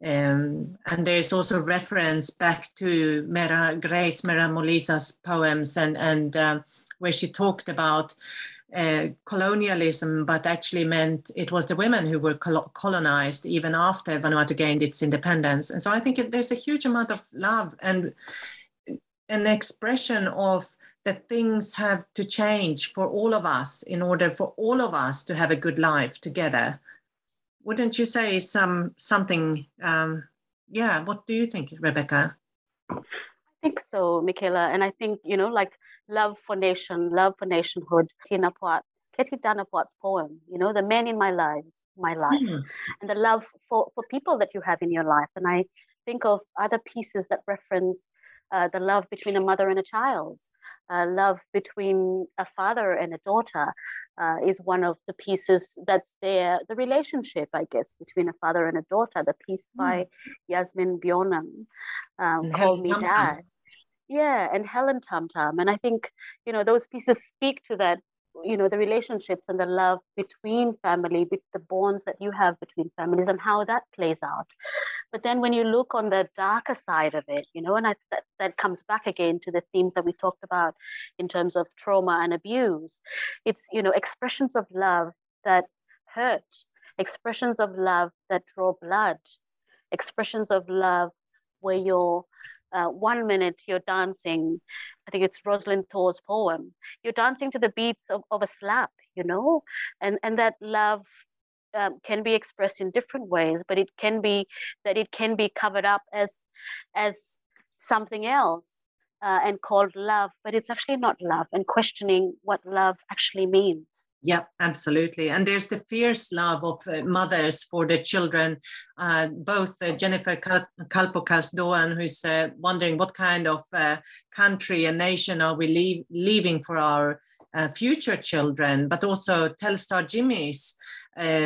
Um, 0.00 0.78
and 0.86 1.04
there 1.04 1.16
is 1.16 1.32
also 1.32 1.60
reference 1.60 2.30
back 2.30 2.68
to 2.76 3.24
Mera, 3.28 3.76
Grace 3.80 4.22
Mera 4.22 4.48
Molisa's 4.48 5.18
poems 5.24 5.76
and, 5.76 5.96
and 5.96 6.36
uh, 6.36 6.60
where 7.00 7.10
she 7.10 7.28
talked 7.30 7.68
about 7.68 8.14
uh, 8.74 9.06
colonialism, 9.24 10.24
but 10.24 10.46
actually 10.46 10.84
meant 10.84 11.30
it 11.36 11.50
was 11.50 11.66
the 11.66 11.76
women 11.76 12.06
who 12.06 12.18
were 12.18 12.34
col- 12.34 12.70
colonized 12.74 13.46
even 13.46 13.74
after 13.74 14.20
Vanuatu 14.20 14.56
gained 14.56 14.82
its 14.82 15.02
independence. 15.02 15.70
And 15.70 15.82
so 15.82 15.90
I 15.90 16.00
think 16.00 16.18
it, 16.18 16.32
there's 16.32 16.52
a 16.52 16.56
huge 16.56 16.84
amount 16.84 17.10
of 17.10 17.20
love 17.32 17.74
and 17.80 18.14
an 19.28 19.46
expression 19.46 20.28
of 20.28 20.64
that 21.04 21.28
things 21.28 21.74
have 21.74 22.04
to 22.14 22.24
change 22.24 22.92
for 22.92 23.06
all 23.06 23.34
of 23.34 23.44
us 23.44 23.82
in 23.84 24.02
order 24.02 24.30
for 24.30 24.52
all 24.56 24.80
of 24.80 24.94
us 24.94 25.24
to 25.24 25.34
have 25.34 25.50
a 25.50 25.56
good 25.56 25.78
life 25.78 26.20
together. 26.20 26.80
Wouldn't 27.64 27.98
you 27.98 28.04
say 28.04 28.38
some 28.38 28.94
something? 28.96 29.66
Um, 29.82 30.24
yeah. 30.70 31.04
What 31.04 31.26
do 31.26 31.34
you 31.34 31.46
think, 31.46 31.72
Rebecca? 31.80 32.36
I 32.90 32.96
think 33.62 33.80
so, 33.90 34.22
Mikaela. 34.26 34.72
And 34.74 34.82
I 34.82 34.90
think 34.92 35.20
you 35.24 35.36
know, 35.36 35.48
like 35.48 35.72
love 36.08 36.36
for 36.46 36.56
nation, 36.56 37.10
love 37.10 37.34
for 37.38 37.46
nationhood. 37.46 38.08
Tina 38.26 38.50
Pot, 38.50 38.82
Keti 39.18 39.40
Danapot's 39.40 39.94
poem, 40.00 40.40
you 40.50 40.58
know, 40.58 40.72
the 40.72 40.82
men 40.82 41.06
in 41.06 41.18
my 41.18 41.30
life, 41.30 41.64
my 41.96 42.14
life, 42.14 42.40
mm. 42.40 42.62
and 43.00 43.10
the 43.10 43.14
love 43.14 43.44
for, 43.68 43.90
for 43.94 44.04
people 44.10 44.38
that 44.38 44.50
you 44.54 44.60
have 44.64 44.78
in 44.80 44.90
your 44.90 45.04
life. 45.04 45.28
And 45.36 45.46
I 45.46 45.64
think 46.04 46.24
of 46.24 46.40
other 46.58 46.78
pieces 46.78 47.28
that 47.28 47.40
reference 47.46 48.00
uh, 48.50 48.68
the 48.72 48.80
love 48.80 49.04
between 49.10 49.36
a 49.36 49.44
mother 49.44 49.68
and 49.68 49.78
a 49.78 49.82
child, 49.82 50.40
uh, 50.90 51.04
love 51.06 51.38
between 51.52 52.26
a 52.38 52.46
father 52.56 52.92
and 52.92 53.14
a 53.14 53.18
daughter. 53.24 53.72
Uh, 54.20 54.38
is 54.44 54.58
one 54.64 54.82
of 54.82 54.96
the 55.06 55.12
pieces 55.12 55.78
that's 55.86 56.16
there. 56.20 56.58
The 56.68 56.74
relationship, 56.74 57.48
I 57.54 57.66
guess, 57.70 57.94
between 58.00 58.28
a 58.28 58.32
father 58.40 58.66
and 58.66 58.76
a 58.76 58.82
daughter. 58.90 59.22
The 59.24 59.34
piece 59.46 59.66
mm. 59.66 59.78
by 59.78 60.06
Yasmin 60.48 60.98
Bjornum, 60.98 61.68
um, 62.18 62.50
called 62.50 62.80
Me 62.80 62.90
Dad 62.90 63.42
yeah 64.08 64.48
and 64.52 64.66
helen 64.66 65.00
tam 65.00 65.28
tam 65.28 65.58
and 65.58 65.70
i 65.70 65.76
think 65.76 66.10
you 66.46 66.52
know 66.52 66.64
those 66.64 66.86
pieces 66.86 67.24
speak 67.24 67.62
to 67.64 67.76
that 67.76 67.98
you 68.44 68.56
know 68.56 68.68
the 68.68 68.78
relationships 68.78 69.46
and 69.48 69.58
the 69.58 69.66
love 69.66 69.98
between 70.16 70.74
family 70.82 71.26
with 71.30 71.40
the 71.52 71.58
bonds 71.58 72.04
that 72.04 72.16
you 72.20 72.30
have 72.30 72.58
between 72.60 72.90
families 72.96 73.28
and 73.28 73.40
how 73.40 73.64
that 73.64 73.82
plays 73.94 74.18
out. 74.22 74.46
But 75.10 75.22
then 75.22 75.40
when 75.40 75.52
you 75.52 75.64
look 75.64 75.94
on 75.94 76.10
the 76.10 76.28
darker 76.36 76.74
side 76.74 77.14
of 77.14 77.24
it 77.28 77.46
you 77.52 77.62
know 77.62 77.76
and 77.76 77.86
I, 77.86 77.94
that, 78.10 78.24
that 78.38 78.56
comes 78.56 78.82
back 78.86 79.06
again 79.06 79.40
to 79.44 79.50
the 79.50 79.62
themes 79.72 79.94
that 79.94 80.04
we 80.04 80.12
talked 80.12 80.44
about 80.44 80.74
in 81.18 81.28
terms 81.28 81.56
of 81.56 81.66
trauma 81.76 82.20
and 82.22 82.34
abuse 82.34 83.00
it's 83.44 83.64
you 83.72 83.82
know 83.82 83.90
expressions 83.90 84.54
of 84.54 84.66
love 84.70 85.12
that 85.44 85.64
hurt 86.14 86.42
expressions 86.98 87.58
of 87.58 87.70
love 87.76 88.10
that 88.28 88.42
draw 88.54 88.74
blood 88.82 89.18
expressions 89.92 90.50
of 90.50 90.68
love 90.68 91.10
where 91.60 91.76
you're 91.76 92.24
uh, 92.72 92.86
one 92.86 93.26
minute 93.26 93.62
you're 93.66 93.80
dancing, 93.86 94.60
I 95.06 95.10
think 95.10 95.24
it's 95.24 95.40
Rosalind 95.44 95.84
Thor's 95.90 96.20
poem, 96.26 96.74
you're 97.02 97.12
dancing 97.12 97.50
to 97.52 97.58
the 97.58 97.70
beats 97.70 98.04
of, 98.10 98.22
of 98.30 98.42
a 98.42 98.46
slap, 98.46 98.90
you 99.14 99.24
know, 99.24 99.62
and, 100.00 100.18
and 100.22 100.38
that 100.38 100.54
love 100.60 101.02
um, 101.74 101.98
can 102.04 102.22
be 102.22 102.34
expressed 102.34 102.80
in 102.80 102.90
different 102.90 103.28
ways, 103.28 103.62
but 103.68 103.78
it 103.78 103.88
can 103.98 104.20
be 104.20 104.46
that 104.84 104.96
it 104.96 105.10
can 105.10 105.36
be 105.36 105.50
covered 105.54 105.84
up 105.84 106.02
as, 106.12 106.44
as 106.94 107.14
something 107.80 108.26
else. 108.26 108.84
Uh, 109.20 109.40
and 109.44 109.60
called 109.60 109.90
love, 109.96 110.30
but 110.44 110.54
it's 110.54 110.70
actually 110.70 110.96
not 110.96 111.16
love, 111.20 111.48
and 111.52 111.66
questioning 111.66 112.34
what 112.42 112.60
love 112.64 112.94
actually 113.10 113.46
means. 113.46 113.84
Yeah, 114.22 114.42
absolutely. 114.58 115.30
And 115.30 115.46
there's 115.46 115.68
the 115.68 115.84
fierce 115.88 116.32
love 116.32 116.64
of 116.64 116.80
uh, 116.88 117.04
mothers 117.04 117.62
for 117.64 117.86
their 117.86 118.02
children. 118.02 118.58
Uh, 118.96 119.28
both 119.28 119.76
uh, 119.80 119.92
Jennifer 119.92 120.34
Kal- 120.34 120.66
Kalpokas 120.88 121.54
Doan, 121.54 121.96
who's 121.96 122.24
uh, 122.24 122.48
wondering 122.58 122.98
what 122.98 123.14
kind 123.14 123.46
of 123.46 123.62
uh, 123.72 123.98
country 124.34 124.86
and 124.86 124.98
nation 124.98 125.40
are 125.40 125.56
we 125.56 125.68
leave- 125.68 126.04
leaving 126.10 126.60
for 126.64 126.76
our 126.76 127.20
uh, 127.54 127.68
future 127.68 128.16
children, 128.16 128.88
but 128.88 129.04
also 129.04 129.50
Telstar 129.62 130.06
Jimmy's 130.06 130.76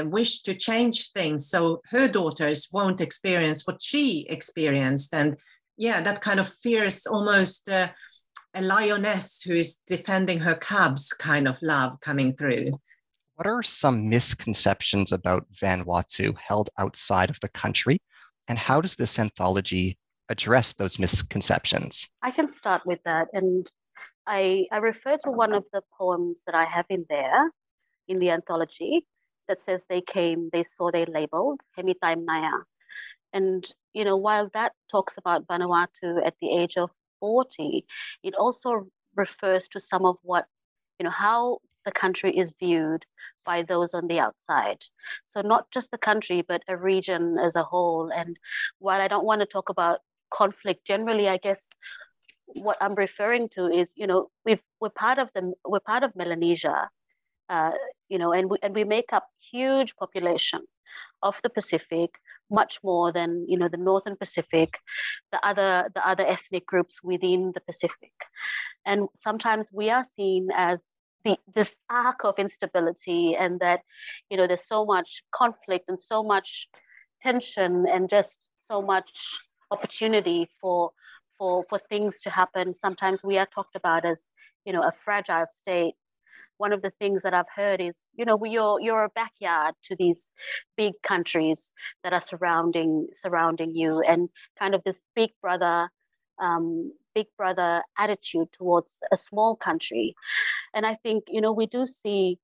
wish 0.07 0.43
to 0.43 0.53
change 0.53 1.13
things 1.13 1.49
so 1.49 1.81
her 1.91 2.07
daughters 2.07 2.69
won't 2.73 3.01
experience 3.01 3.67
what 3.67 3.81
she 3.81 4.27
experienced. 4.29 5.15
And 5.15 5.39
yeah, 5.77 6.03
that 6.03 6.21
kind 6.21 6.41
of 6.41 6.49
fierce, 6.49 7.07
almost 7.07 7.71
a 8.55 8.63
lioness 8.63 9.41
who 9.43 9.55
is 9.55 9.77
defending 9.87 10.39
her 10.39 10.55
cubs 10.55 11.13
kind 11.13 11.49
of 11.49 11.61
love 11.63 11.99
coming 12.01 12.35
through. 12.35 12.73
What 13.37 13.47
are 13.47 13.63
some 13.63 14.09
misconceptions 14.09 15.11
about 15.11 15.47
Vanuatu 15.61 16.37
held 16.39 16.71
outside 16.79 17.31
of 17.31 17.41
the 17.41 17.49
country? 17.49 17.99
And 18.49 18.59
how 18.59 18.81
does 18.81 18.97
this 18.97 19.19
anthology 19.19 19.99
address 20.29 20.75
those 20.75 20.99
misconceptions? 20.99 22.09
I 22.23 22.31
can 22.31 22.49
start 22.49 22.83
with 22.85 23.01
that. 23.05 23.29
And 23.33 23.69
I, 24.27 24.67
I 24.71 24.79
refer 24.79 25.17
to 25.25 25.31
one 25.31 25.55
of 25.55 25.65
the 25.73 25.83
poems 25.99 26.41
that 26.47 26.55
I 26.55 26.65
have 26.65 26.87
in 26.91 27.07
there 27.09 27.51
in 28.07 28.19
the 28.19 28.31
anthology 28.31 29.07
that 29.49 29.63
says 29.63 29.83
they 29.89 30.03
came, 30.03 30.51
they 30.53 30.65
saw, 30.65 30.91
they 30.91 31.07
labeled 31.07 31.61
Hemitaim 31.79 32.25
Naya. 32.25 32.59
And, 33.33 33.69
you 33.95 34.05
know, 34.05 34.17
while 34.17 34.51
that 34.55 34.73
talks 34.91 35.15
about 35.17 35.47
Vanuatu 35.47 36.25
at 36.25 36.35
the 36.41 36.51
age 36.57 36.77
of 36.77 36.91
40, 37.23 37.87
it 38.25 38.35
also 38.35 38.89
refers 39.15 39.69
to 39.69 39.79
some 39.79 40.05
of 40.05 40.17
what, 40.23 40.47
you 40.99 41.05
know, 41.05 41.15
how 41.27 41.59
the 41.85 41.93
country 41.93 42.37
is 42.37 42.53
viewed 42.59 43.07
by 43.45 43.63
those 43.63 43.95
on 43.95 44.09
the 44.09 44.19
outside. 44.19 44.81
So, 45.27 45.41
not 45.41 45.71
just 45.71 45.93
the 45.93 45.99
country, 45.99 46.43
but 46.43 46.63
a 46.67 46.77
region 46.77 47.39
as 47.39 47.55
a 47.55 47.63
whole. 47.63 48.11
And 48.11 48.37
while 48.81 49.01
I 49.01 49.09
don't 49.09 49.25
want 49.25 49.41
to 49.41 49.47
talk 49.47 49.69
about 49.69 50.01
conflict 50.31 50.85
generally, 50.85 51.29
I 51.29 51.37
guess 51.37 51.69
what 52.47 52.77
I'm 52.81 52.97
referring 52.97 53.49
to 53.51 53.67
is, 53.67 53.95
you 53.97 54.07
know, 54.07 54.31
we've, 54.45 54.63
we're 54.81 54.91
part 55.05 55.19
of 55.19 55.29
the 55.35 55.53
we're 55.65 55.87
part 55.93 56.03
of 56.03 56.17
Melanesia, 56.17 56.91
uh, 57.49 57.73
you 58.09 58.19
know, 58.19 58.33
and 58.33 58.51
we 58.51 58.59
and 58.63 58.75
we 58.75 58.85
make 58.85 59.13
up 59.13 59.29
huge 59.53 59.95
population 59.97 60.63
of 61.23 61.41
the 61.43 61.51
Pacific, 61.51 62.11
much 62.53 62.79
more 62.85 63.13
than 63.13 63.47
you 63.49 63.59
know 63.59 63.69
the 63.69 63.77
Northern 63.77 64.17
Pacific, 64.17 64.71
the 65.33 65.45
other 65.47 65.91
the 65.95 66.07
other 66.07 66.27
ethnic 66.27 66.67
groups 66.67 67.03
within 67.03 67.53
the 67.55 67.61
Pacific, 67.61 68.13
and 68.87 69.09
sometimes 69.15 69.69
we 69.73 69.91
are 69.91 70.05
seen 70.05 70.49
as 70.55 70.79
the, 71.25 71.37
this 71.55 71.79
arc 71.91 72.25
of 72.25 72.39
instability, 72.39 73.35
and 73.35 73.61
that 73.61 73.81
you 74.31 74.37
know 74.37 74.47
there's 74.47 74.67
so 74.67 74.85
much 74.85 75.23
conflict 75.35 75.87
and 75.89 76.01
so 76.01 76.23
much 76.23 76.69
tension 77.23 77.87
and 77.89 78.11
just 78.11 78.49
so 78.69 78.83
much 78.83 79.11
opportunity 79.71 80.49
for 80.61 80.91
for 81.39 81.65
for 81.69 81.81
things 81.89 82.21
to 82.21 82.31
happen. 82.31 82.75
Sometimes 82.75 83.25
we 83.25 83.39
are 83.39 83.47
talked 83.47 83.77
about 83.77 84.05
as 84.05 84.27
you 84.65 84.73
know 84.73 84.83
a 84.83 84.93
fragile 85.05 85.47
state 85.55 85.95
one 86.59 86.73
of 86.73 86.83
the 86.83 86.93
things 86.99 87.23
that 87.23 87.35
I've 87.35 87.49
heard 87.55 87.81
is, 87.81 87.97
you 88.15 88.25
know, 88.25 88.39
you're 88.45 88.81
you're 88.81 89.05
a 89.05 89.09
backyard 89.09 89.75
to 89.85 89.97
these 89.97 90.31
big 90.77 90.95
countries 91.03 91.73
that 92.03 92.13
are 92.13 92.21
surrounding 92.21 93.09
surrounding 93.15 93.75
you, 93.75 94.01
and 94.01 94.29
kind 94.59 94.75
of 94.75 94.83
this 94.85 95.03
big 95.15 95.31
brother, 95.41 95.89
um, 96.41 96.93
big 97.15 97.27
brother 97.37 97.83
attitude 97.99 98.49
towards 98.53 98.93
a 99.13 99.17
small 99.17 99.57
country. 99.57 100.15
And 100.75 100.87
I 100.87 100.97
think, 100.97 101.25
you 101.29 101.41
know, 101.41 101.53
we 101.53 101.67
do 101.67 101.87
see. 101.87 102.39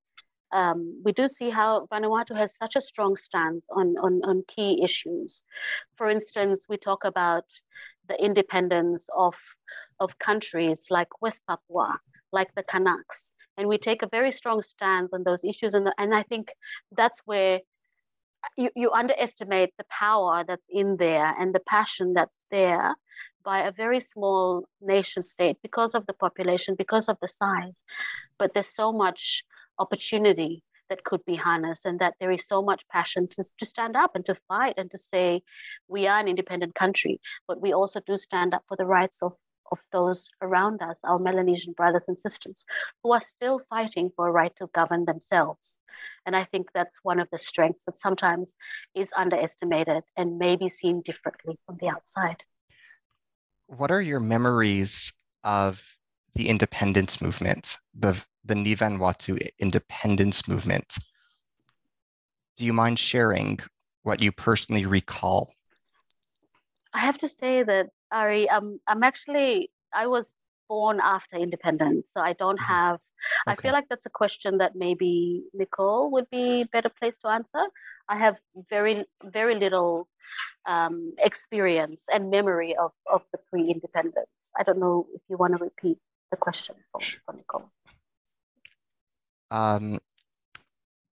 Um, 0.51 1.03
we 1.05 1.13
do 1.13 1.29
see 1.29 1.51
how 1.51 1.87
Vanuatu 1.93 2.35
has 2.35 2.57
such 2.57 2.75
a 2.75 2.81
strong 2.81 3.17
stance 3.17 3.67
on, 3.71 3.97
on, 3.99 4.23
on 4.25 4.45
key 4.49 4.83
issues. 4.83 5.43
For 5.97 6.09
instance, 6.09 6.65
we 6.71 6.79
talk 6.79 7.05
about 7.05 7.45
the 8.09 8.17
independence 8.19 9.11
of, 9.15 9.35
of 10.01 10.19
countries 10.19 10.87
like 10.89 11.21
West 11.21 11.43
Papua, 11.47 12.01
like 12.33 12.49
the 12.55 12.63
Kanaks, 12.63 13.33
and 13.59 13.69
we 13.69 13.77
take 13.77 14.03
a 14.03 14.09
very 14.09 14.33
strong 14.33 14.63
stance 14.63 15.13
on 15.13 15.25
those 15.25 15.45
issues 15.45 15.75
and, 15.75 15.91
and 15.99 16.15
i 16.15 16.23
think 16.23 16.49
that's 16.97 17.21
where 17.27 17.61
you, 18.57 18.71
you 18.75 18.91
underestimate 18.93 19.71
the 19.79 19.85
power 19.91 20.45
that's 20.47 20.65
in 20.71 20.97
there 20.97 21.35
and 21.39 21.55
the 21.55 21.61
passion 21.61 22.15
that's 22.15 22.41
there 22.51 22.95
by 23.45 23.61
a 23.61 23.73
very 23.73 24.01
small 24.01 24.65
nation 24.81 25.23
state 25.23 25.57
because 25.63 25.95
of 25.95 26.07
the 26.07 26.13
population 26.13 26.75
because 26.77 27.09
of 27.09 27.17
the 27.23 27.29
size. 27.29 27.83
But 28.39 28.53
there's 28.55 28.75
so 28.75 28.93
much 28.93 29.45
opportunity 29.79 30.63
that 30.91 31.05
could 31.05 31.25
be 31.25 31.37
harnessed 31.37 31.85
and 31.85 31.99
that 31.99 32.15
there 32.19 32.31
is 32.31 32.47
so 32.47 32.63
much 32.63 32.83
passion 32.91 33.29
to, 33.29 33.45
to 33.59 33.67
stand 33.67 33.95
up 33.97 34.13
and 34.15 34.25
to 34.25 34.35
fight 34.49 34.75
and 34.77 34.91
to 34.91 34.99
say 34.99 35.43
we 35.87 36.07
are 36.07 36.19
an 36.19 36.29
independent 36.29 36.75
country 36.75 37.21
but 37.47 37.61
we 37.61 37.75
also 37.75 38.01
do 38.07 38.17
stand 38.17 38.55
up 38.55 38.63
for 38.67 38.77
the 38.77 38.87
rights 38.87 39.19
of 39.21 39.35
of 39.71 39.79
those 39.93 40.29
around 40.43 40.83
us, 40.83 40.99
our 41.05 41.19
Melanesian 41.19 41.73
brothers 41.73 42.05
and 42.09 42.19
sisters, 42.19 42.65
who 43.03 43.13
are 43.13 43.23
still 43.23 43.61
fighting 43.71 44.11
for 44.15 44.29
a 44.29 44.33
right 44.33 44.55
to 44.57 44.69
govern 44.75 45.05
themselves. 45.05 45.79
And 46.27 46.37
I 46.37 46.45
think 46.45 46.69
that's 46.75 46.99
one 47.03 47.21
of 47.21 47.29
the 47.31 47.39
strengths 47.39 47.85
that 47.87 47.99
sometimes 47.99 48.55
is 48.95 49.11
underestimated 49.17 50.03
and 50.17 50.39
maybe 50.39 50.69
seen 50.69 51.03
differently 51.03 51.59
from 51.67 51.79
the 51.81 51.89
outside. 51.89 52.45
What 53.67 53.91
are 53.91 54.03
your 54.03 54.21
memories 54.21 55.13
of 55.45 55.83
the 56.35 56.49
independence 56.49 57.21
movement, 57.21 57.79
the, 57.95 58.23
the 58.45 58.55
Ni 58.55 58.75
Vanuatu 58.77 59.39
independence 59.59 60.47
movement? 60.49 60.97
Do 62.57 62.65
you 62.65 62.73
mind 62.73 62.99
sharing 62.99 63.61
what 64.03 64.21
you 64.21 64.33
personally 64.33 64.87
recall? 64.87 65.53
I 66.95 67.01
have 67.01 67.19
to 67.19 67.29
say 67.29 67.63
that 67.63 67.87
Ari, 68.13 68.49
um, 68.49 68.81
I'm 68.87 69.03
actually 69.03 69.71
I 69.93 70.07
was 70.07 70.33
born 70.69 71.01
after 71.03 71.37
independence, 71.37 72.07
so 72.15 72.21
I 72.21 72.33
don't 72.35 72.59
mm-hmm. 72.59 72.73
have. 72.73 73.01
Okay. 73.49 73.53
I 73.53 73.63
feel 73.63 73.73
like 73.73 73.89
that's 73.89 74.07
a 74.07 74.11
question 74.11 74.59
that 74.59 74.77
maybe 74.77 75.45
Nicole 75.53 76.11
would 76.13 76.31
be 76.31 76.65
better 76.65 76.89
placed 76.89 77.21
to 77.23 77.29
answer. 77.29 77.65
I 78.09 78.17
have 78.17 78.37
very 78.71 79.05
very 79.25 79.55
little 79.57 80.09
um, 80.67 81.15
experience 81.19 82.05
and 82.13 82.31
memory 82.31 82.77
of 82.77 82.93
of 83.11 83.23
the 83.33 83.39
pre-independence. 83.51 84.31
I 84.59 84.63
don't 84.63 84.79
know 84.79 85.07
if 85.15 85.21
you 85.29 85.37
want 85.37 85.57
to 85.57 85.65
repeat 85.65 85.99
the 86.31 86.37
question 86.37 86.77
for, 86.93 87.01
for 87.25 87.35
Nicole. 87.35 87.71
Um, 89.51 89.99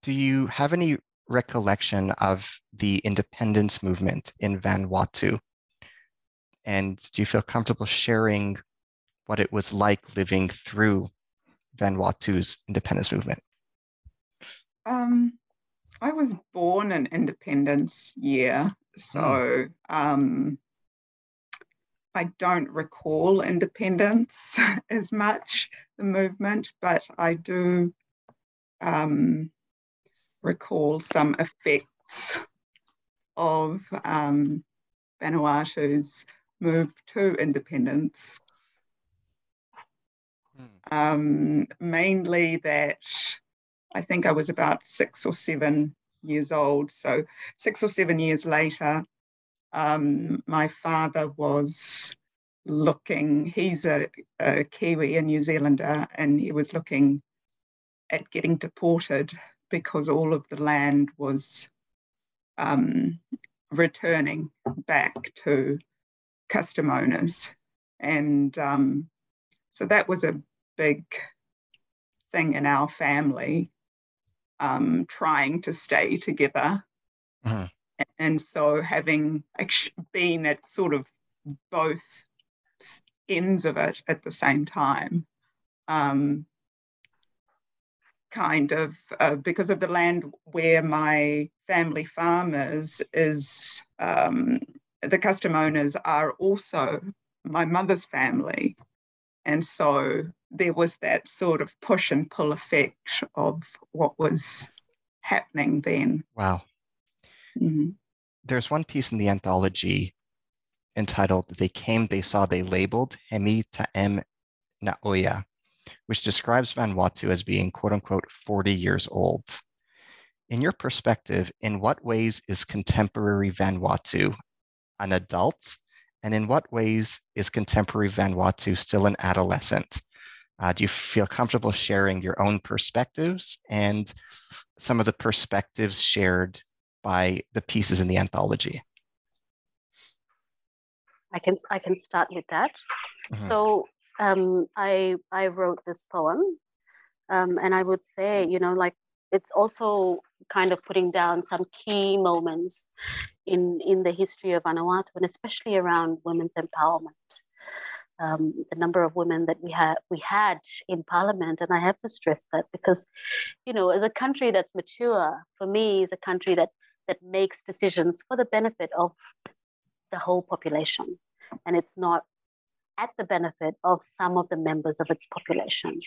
do 0.03 0.13
you 0.13 0.47
have 0.47 0.73
any 0.73 0.99
recollection 1.29 2.13
of 2.13 2.61
the 2.73 2.99
independence 2.99 3.83
movement 3.83 4.33
in 4.41 4.61
Vanuatu? 4.61 5.39
And 6.67 6.99
do 7.13 7.23
you 7.23 7.27
feel 7.27 7.43
comfortable 7.43 7.87
sharing 7.87 8.59
what 9.27 9.41
it 9.41 9.53
was 9.53 9.73
like 9.73 10.17
living 10.17 10.49
through 10.49 11.09
Vanuatu's 11.77 12.59
independence 12.69 13.13
movement? 13.13 13.41
Um, 14.85 15.39
I 16.01 16.13
was 16.13 16.35
born 16.53 16.93
in 16.93 17.07
independence 17.07 18.13
year, 18.17 18.75
so 18.97 19.67
um, 19.89 20.59
I 22.15 22.25
don't 22.39 22.69
recall 22.71 23.43
independence 23.43 24.59
as 24.91 25.13
much, 25.13 25.71
the 25.99 26.05
movement, 26.05 26.73
but 26.83 27.07
I 27.17 27.35
do 27.35 27.95
um, 28.81 29.51
recall 30.43 31.01
some 31.01 31.37
effects 31.39 32.39
of 33.37 33.83
um, 34.05 34.65
Vanuatu's 35.21 36.25
move 36.61 36.93
to 37.09 37.35
independence. 37.35 38.41
Hmm. 40.57 40.67
Um, 40.91 41.67
mainly 41.81 42.57
that 42.59 42.99
I 43.95 44.03
think 44.03 44.27
I 44.27 44.33
was 44.33 44.49
about 44.49 44.87
six 44.87 45.27
or 45.27 45.33
seven 45.33 45.95
years 46.23 46.53
old. 46.53 46.91
So, 46.91 47.25
six 47.57 47.83
or 47.83 47.89
seven 47.89 48.19
years 48.19 48.45
later, 48.45 49.05
um, 49.73 50.43
my 50.47 50.69
father 50.69 51.29
was 51.29 52.15
looking, 52.67 53.47
he's 53.47 53.87
a, 53.87 54.09
a 54.41 54.65
Kiwi, 54.65 55.17
a 55.17 55.23
New 55.23 55.43
Zealander, 55.43 56.07
and 56.15 56.41
he 56.41 56.53
was 56.53 56.73
looking 56.73 57.23
at 58.11 58.31
getting 58.31 58.57
deported 58.57 59.33
because 59.71 60.09
all 60.09 60.33
of 60.33 60.49
the 60.49 60.63
land 60.63 61.11
was 61.17 61.69
um, 62.59 63.21
returning 63.71 64.51
back 64.87 65.15
to 65.35 65.79
custom 66.49 66.91
owners. 66.91 67.49
And 68.01 68.57
um, 68.59 69.09
so 69.73 69.87
that 69.87 70.09
was 70.09 70.25
a 70.25 70.41
big 70.77 71.05
thing 72.33 72.55
in 72.55 72.67
our 72.67 72.89
family, 72.89 73.71
um, 74.61 75.05
trying 75.09 75.63
to 75.63 75.73
stay 75.73 76.17
together. 76.17 76.85
Uh-huh. 77.45 77.69
And 78.19 78.41
so 78.41 78.83
having 78.83 79.45
been 80.13 80.47
at 80.47 80.67
sort 80.69 80.95
of 80.95 81.07
both 81.71 82.27
ends 83.29 83.65
of 83.65 83.77
it 83.77 84.03
at 84.07 84.23
the 84.23 84.31
same 84.31 84.65
time, 84.65 85.27
um, 85.89 86.47
kind 88.31 88.73
of 88.73 88.97
uh, 89.19 89.37
because 89.37 89.71
of 89.71 89.81
the 89.81 89.89
land 89.89 90.25
where 90.45 90.83
my 90.83 91.49
family 91.67 92.05
farm 92.05 92.55
is, 92.55 93.03
is 93.15 93.83
um, 93.99 94.61
the 95.11 95.19
custom 95.19 95.55
owners 95.55 95.97
are 96.05 96.33
also 96.33 97.01
my 97.45 97.65
mother's 97.65 98.05
family. 98.05 98.77
And 99.45 99.65
so 99.65 100.25
there 100.51 100.73
was 100.73 100.97
that 100.99 101.29
sort 101.29 101.61
of 101.61 101.73
push 101.81 102.11
and 102.11 102.31
pull 102.31 102.53
effect 102.53 103.23
of 103.35 103.63
what 103.93 104.19
was 104.19 104.67
happening 105.21 105.81
then. 105.81 106.25
Wow. 106.35 106.63
Mm-hmm. 107.59 107.91
There's 108.45 108.71
one 108.71 108.85
piece 108.85 109.13
in 109.13 109.19
the 109.19 109.29
anthology 109.29 110.15
entitled 110.97 111.47
They 111.57 111.69
Came, 111.69 112.07
They 112.07 112.23
Saw, 112.23 112.47
They 112.47 112.63
Labeled 112.63 113.17
Hemi 113.31 113.65
Ta'em 113.73 114.23
Na'oya, 114.85 115.45
which 116.07 116.23
describes 116.23 116.73
Vanuatu 116.73 117.31
as 117.31 117.43
being 117.43 117.71
quote 117.71 117.93
unquote 117.93 118.31
40 118.31 118.73
years 118.73 119.09
old. 119.11 119.45
In 120.49 120.61
your 120.61 120.73
perspective, 120.73 121.51
in 121.61 121.81
what 121.81 122.05
ways 122.05 122.41
is 122.49 122.65
contemporary 122.65 123.51
Vanuatu 123.51 124.37
an 124.99 125.13
adult? 125.13 125.79
And 126.23 126.35
in 126.35 126.47
what 126.47 126.73
ways 126.73 127.21
is 127.35 127.51
contemporary 127.51 128.11
Vanuatu 128.11 128.77
still 128.77 129.07
an 129.07 129.17
adolescent? 129.19 130.03
Uh, 130.59 130.73
do 130.73 130.85
you 130.85 130.89
feel 130.89 131.27
comfortable 131.27 131.73
sharing 131.73 132.23
your 132.23 132.41
own 132.41 132.59
perspectives 132.61 133.59
and 133.69 134.13
some 134.79 135.01
of 135.01 135.07
the 135.07 135.13
perspectives 135.13 136.01
shared 136.01 136.63
by 137.03 137.41
the 137.53 137.63
pieces 137.63 138.01
in 138.01 138.09
the 138.09 138.17
anthology? 138.17 138.83
I 141.33 141.39
can 141.39 141.57
I 141.71 141.79
can 141.79 141.99
start 141.99 142.29
with 142.33 142.47
that. 142.49 142.73
Mm-hmm. 143.33 143.49
So 143.49 143.85
um, 144.19 144.67
I 144.75 145.17
I 145.31 145.49
wrote 145.49 145.81
this 145.87 146.07
poem 146.11 146.41
Um, 147.29 147.59
and 147.59 147.75
I 147.75 147.83
would 147.83 148.05
say, 148.17 148.47
you 148.47 148.59
know, 148.59 148.73
like 148.73 148.95
it's 149.33 149.51
also 149.55 150.21
kind 150.53 150.73
of 150.73 150.83
putting 150.85 151.11
down 151.11 151.43
some 151.43 151.65
key 151.73 152.17
moments 152.17 152.87
in 153.47 153.81
in 153.85 154.03
the 154.03 154.13
history 154.13 154.53
of 154.53 154.63
Vanuatu, 154.63 155.11
and 155.15 155.25
especially 155.25 155.77
around 155.77 156.19
women's 156.25 156.53
empowerment. 156.59 157.29
Um, 158.19 158.65
the 158.71 158.79
number 158.79 159.03
of 159.03 159.15
women 159.15 159.45
that 159.47 159.59
we 159.63 159.73
had 159.73 159.97
we 160.11 160.23
had 160.27 160.59
in 160.89 161.05
parliament, 161.05 161.61
and 161.61 161.71
I 161.71 161.81
have 161.81 161.99
to 162.01 162.09
stress 162.09 162.43
that 162.53 162.65
because, 162.73 163.07
you 163.67 163.73
know, 163.73 163.91
as 163.91 164.03
a 164.03 164.09
country 164.09 164.51
that's 164.51 164.75
mature, 164.75 165.43
for 165.59 165.67
me, 165.67 166.03
is 166.03 166.13
a 166.13 166.17
country 166.17 166.55
that 166.55 166.71
that 167.09 167.19
makes 167.23 167.59
decisions 167.67 168.21
for 168.27 168.37
the 168.37 168.47
benefit 168.47 168.91
of 168.97 169.13
the 170.13 170.19
whole 170.19 170.43
population, 170.43 171.19
and 171.67 171.77
it's 171.77 171.97
not 171.97 172.23
at 172.99 173.11
the 173.19 173.25
benefit 173.25 173.75
of 173.85 174.03
some 174.19 174.39
of 174.39 174.49
the 174.49 174.57
members 174.57 174.97
of 175.01 175.07
its 175.11 175.27
population 175.27 176.01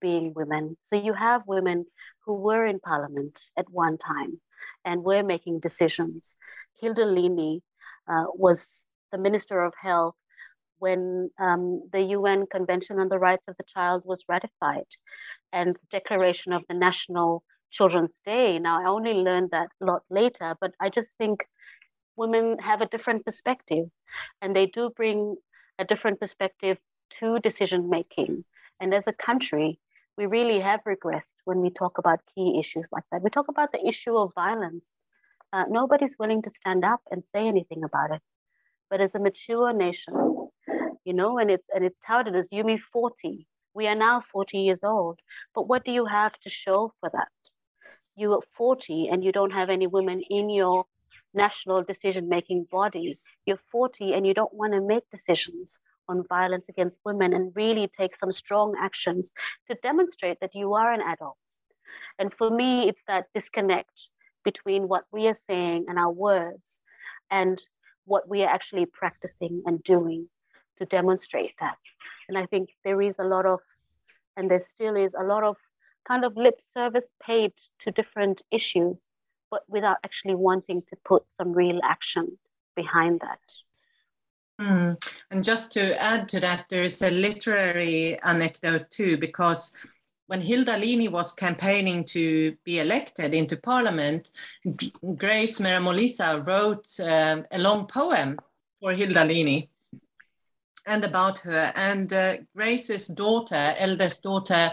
being 0.00 0.32
women. 0.34 0.76
So 0.82 0.96
you 0.96 1.12
have 1.12 1.42
women 1.46 1.86
who 2.24 2.34
were 2.34 2.64
in 2.66 2.80
parliament 2.80 3.38
at 3.56 3.70
one 3.70 3.98
time 3.98 4.40
and 4.84 5.04
were 5.04 5.22
making 5.22 5.60
decisions. 5.60 6.34
Hilda 6.80 7.04
Lini 7.04 7.60
uh, 8.08 8.24
was 8.34 8.84
the 9.12 9.18
Minister 9.18 9.62
of 9.62 9.74
Health 9.80 10.14
when 10.78 11.30
um, 11.38 11.82
the 11.92 12.00
UN 12.00 12.46
Convention 12.46 12.98
on 12.98 13.08
the 13.08 13.18
Rights 13.18 13.44
of 13.48 13.56
the 13.56 13.64
Child 13.64 14.02
was 14.04 14.24
ratified 14.28 14.86
and 15.52 15.74
the 15.74 15.98
declaration 15.98 16.52
of 16.52 16.62
the 16.68 16.74
National 16.74 17.42
Children's 17.70 18.14
Day. 18.24 18.58
Now, 18.58 18.82
I 18.82 18.88
only 18.88 19.12
learned 19.12 19.50
that 19.50 19.68
a 19.80 19.84
lot 19.84 20.02
later, 20.10 20.56
but 20.60 20.72
I 20.80 20.88
just 20.88 21.16
think 21.18 21.44
women 22.16 22.58
have 22.58 22.80
a 22.80 22.86
different 22.86 23.24
perspective 23.24 23.86
and 24.40 24.56
they 24.56 24.66
do 24.66 24.90
bring 24.96 25.36
a 25.78 25.84
different 25.84 26.18
perspective 26.18 26.78
to 27.18 27.38
decision 27.40 27.90
making. 27.90 28.44
And 28.80 28.94
as 28.94 29.06
a 29.06 29.12
country, 29.12 29.78
we 30.20 30.26
really 30.26 30.60
have 30.60 30.80
regressed 30.84 31.36
when 31.46 31.62
we 31.62 31.70
talk 31.70 31.96
about 31.96 32.20
key 32.34 32.60
issues 32.60 32.86
like 32.92 33.04
that. 33.10 33.22
We 33.22 33.30
talk 33.30 33.48
about 33.48 33.72
the 33.72 33.88
issue 33.88 34.18
of 34.18 34.34
violence. 34.34 34.84
Uh, 35.50 35.64
nobody's 35.70 36.14
willing 36.18 36.42
to 36.42 36.50
stand 36.50 36.84
up 36.84 37.00
and 37.10 37.24
say 37.24 37.48
anything 37.48 37.82
about 37.84 38.10
it. 38.10 38.20
But 38.90 39.00
as 39.00 39.14
a 39.14 39.18
mature 39.18 39.72
nation, 39.72 40.12
you 41.06 41.14
know, 41.14 41.38
and 41.38 41.50
it's 41.50 41.66
and 41.74 41.82
it's 41.86 42.00
touted 42.06 42.36
as 42.36 42.50
Yumi 42.50 42.78
40. 42.92 43.46
We 43.72 43.86
are 43.86 43.94
now 43.94 44.22
40 44.30 44.58
years 44.58 44.80
old. 44.82 45.20
But 45.54 45.68
what 45.68 45.86
do 45.86 45.90
you 45.90 46.04
have 46.04 46.34
to 46.44 46.50
show 46.50 46.92
for 47.00 47.08
that? 47.14 47.32
You 48.14 48.34
are 48.34 48.42
40 48.58 49.08
and 49.08 49.24
you 49.24 49.32
don't 49.32 49.52
have 49.52 49.70
any 49.70 49.86
women 49.86 50.20
in 50.28 50.50
your 50.50 50.84
national 51.32 51.82
decision 51.82 52.28
making 52.28 52.66
body. 52.70 53.18
You're 53.46 53.64
40 53.72 54.12
and 54.12 54.26
you 54.26 54.34
don't 54.34 54.52
want 54.52 54.74
to 54.74 54.82
make 54.82 55.08
decisions 55.10 55.78
on 56.10 56.24
violence 56.28 56.66
against 56.68 56.98
women 57.04 57.32
and 57.32 57.52
really 57.54 57.88
take 57.98 58.16
some 58.18 58.32
strong 58.32 58.74
actions 58.78 59.32
to 59.68 59.76
demonstrate 59.82 60.38
that 60.40 60.54
you 60.54 60.74
are 60.74 60.92
an 60.92 61.00
adult. 61.00 61.38
And 62.18 62.32
for 62.34 62.50
me, 62.50 62.88
it's 62.88 63.02
that 63.06 63.26
disconnect 63.34 64.10
between 64.44 64.88
what 64.88 65.04
we 65.12 65.28
are 65.28 65.34
saying 65.34 65.86
and 65.88 65.98
our 65.98 66.12
words 66.12 66.78
and 67.30 67.60
what 68.04 68.28
we 68.28 68.42
are 68.42 68.50
actually 68.50 68.86
practicing 68.86 69.62
and 69.66 69.82
doing 69.82 70.28
to 70.78 70.84
demonstrate 70.86 71.54
that. 71.60 71.78
And 72.28 72.36
I 72.36 72.46
think 72.46 72.70
there 72.84 73.00
is 73.00 73.16
a 73.18 73.24
lot 73.24 73.46
of, 73.46 73.60
and 74.36 74.50
there 74.50 74.60
still 74.60 74.96
is 74.96 75.14
a 75.14 75.24
lot 75.24 75.44
of 75.44 75.56
kind 76.06 76.24
of 76.24 76.36
lip 76.36 76.60
service 76.74 77.12
paid 77.22 77.52
to 77.80 77.90
different 77.90 78.42
issues, 78.50 79.00
but 79.50 79.62
without 79.68 79.98
actually 80.04 80.34
wanting 80.34 80.82
to 80.90 80.96
put 81.04 81.24
some 81.36 81.52
real 81.52 81.80
action 81.84 82.38
behind 82.74 83.20
that. 83.20 83.40
Mm. 84.60 85.02
And 85.30 85.42
just 85.42 85.72
to 85.72 86.00
add 86.02 86.28
to 86.28 86.40
that, 86.40 86.66
there 86.68 86.82
is 86.82 87.00
a 87.02 87.10
literary 87.10 88.18
anecdote 88.22 88.90
too, 88.90 89.16
because 89.16 89.72
when 90.26 90.40
Hilda 90.40 90.76
Lini 90.76 91.10
was 91.10 91.32
campaigning 91.32 92.04
to 92.04 92.56
be 92.64 92.78
elected 92.78 93.34
into 93.34 93.56
parliament, 93.56 94.30
Grace 95.16 95.58
Mera-Molisa 95.58 96.46
wrote 96.46 96.88
um, 97.00 97.44
a 97.50 97.58
long 97.58 97.86
poem 97.86 98.38
for 98.80 98.92
Hilda 98.92 99.24
Lini 99.24 99.68
and 100.86 101.04
about 101.04 101.38
her. 101.40 101.72
And 101.74 102.12
uh, 102.12 102.36
Grace's 102.54 103.08
daughter, 103.08 103.74
eldest 103.78 104.22
daughter, 104.22 104.70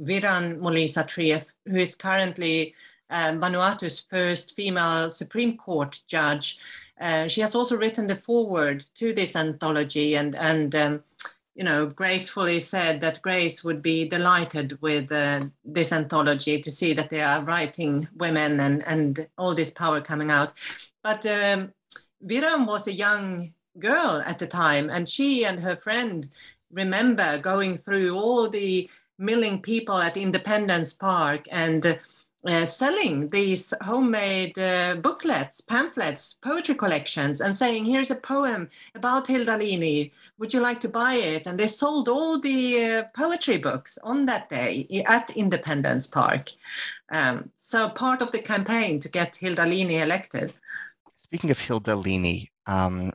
Viran 0.00 0.58
Molisa 0.58 1.06
Trief, 1.06 1.44
who 1.66 1.76
is 1.76 1.94
currently 1.94 2.74
um, 3.10 3.40
Vanuatu's 3.40 4.00
first 4.00 4.54
female 4.56 5.10
Supreme 5.10 5.56
Court 5.56 6.00
judge, 6.06 6.58
uh, 7.00 7.26
she 7.28 7.40
has 7.40 7.54
also 7.54 7.76
written 7.76 8.06
the 8.06 8.16
foreword 8.16 8.84
to 8.94 9.12
this 9.12 9.36
anthology 9.36 10.16
and, 10.16 10.34
and 10.34 10.74
um, 10.74 11.02
you 11.58 11.64
know, 11.64 11.86
gracefully 11.86 12.60
said 12.60 13.00
that 13.00 13.20
Grace 13.20 13.64
would 13.64 13.82
be 13.82 14.08
delighted 14.08 14.80
with 14.80 15.10
uh, 15.10 15.44
this 15.64 15.90
anthology 15.92 16.60
to 16.60 16.70
see 16.70 16.94
that 16.94 17.10
they 17.10 17.20
are 17.20 17.42
writing 17.42 18.06
women 18.16 18.60
and, 18.60 18.84
and 18.86 19.28
all 19.36 19.56
this 19.56 19.70
power 19.70 20.00
coming 20.00 20.30
out. 20.30 20.52
But 21.02 21.26
um, 21.26 21.72
Viran 22.24 22.64
was 22.64 22.86
a 22.86 22.92
young 22.92 23.52
girl 23.80 24.22
at 24.24 24.38
the 24.38 24.46
time, 24.46 24.88
and 24.88 25.08
she 25.08 25.46
and 25.46 25.58
her 25.58 25.74
friend 25.74 26.28
remember 26.70 27.38
going 27.38 27.76
through 27.76 28.14
all 28.14 28.48
the 28.48 28.88
milling 29.18 29.60
people 29.60 29.96
at 29.96 30.16
Independence 30.16 30.92
Park 30.92 31.46
and 31.50 31.84
uh, 31.84 31.94
selling 32.64 33.28
these 33.30 33.74
homemade 33.82 34.58
uh, 34.58 34.94
booklets, 35.02 35.60
pamphlets, 35.60 36.34
poetry 36.34 36.74
collections, 36.74 37.40
and 37.40 37.54
saying, 37.54 37.84
"Here's 37.84 38.10
a 38.10 38.16
poem 38.16 38.68
about 38.94 39.26
Hilda 39.26 39.58
Lini. 39.58 40.12
Would 40.38 40.54
you 40.54 40.60
like 40.60 40.78
to 40.80 40.88
buy 40.88 41.14
it?" 41.14 41.46
And 41.46 41.58
they 41.58 41.66
sold 41.66 42.08
all 42.08 42.40
the 42.40 42.84
uh, 42.84 43.04
poetry 43.14 43.56
books 43.56 43.98
on 44.04 44.26
that 44.26 44.48
day 44.48 44.86
at 45.06 45.36
Independence 45.36 46.06
Park. 46.06 46.52
Um, 47.10 47.50
so 47.54 47.88
part 47.88 48.22
of 48.22 48.30
the 48.30 48.38
campaign 48.38 49.00
to 49.00 49.08
get 49.08 49.36
Hilda 49.36 49.64
Lini 49.64 50.00
elected. 50.00 50.56
Speaking 51.18 51.50
of 51.50 51.58
Hilda 51.58 51.94
Lini, 51.94 52.50
um, 52.66 53.12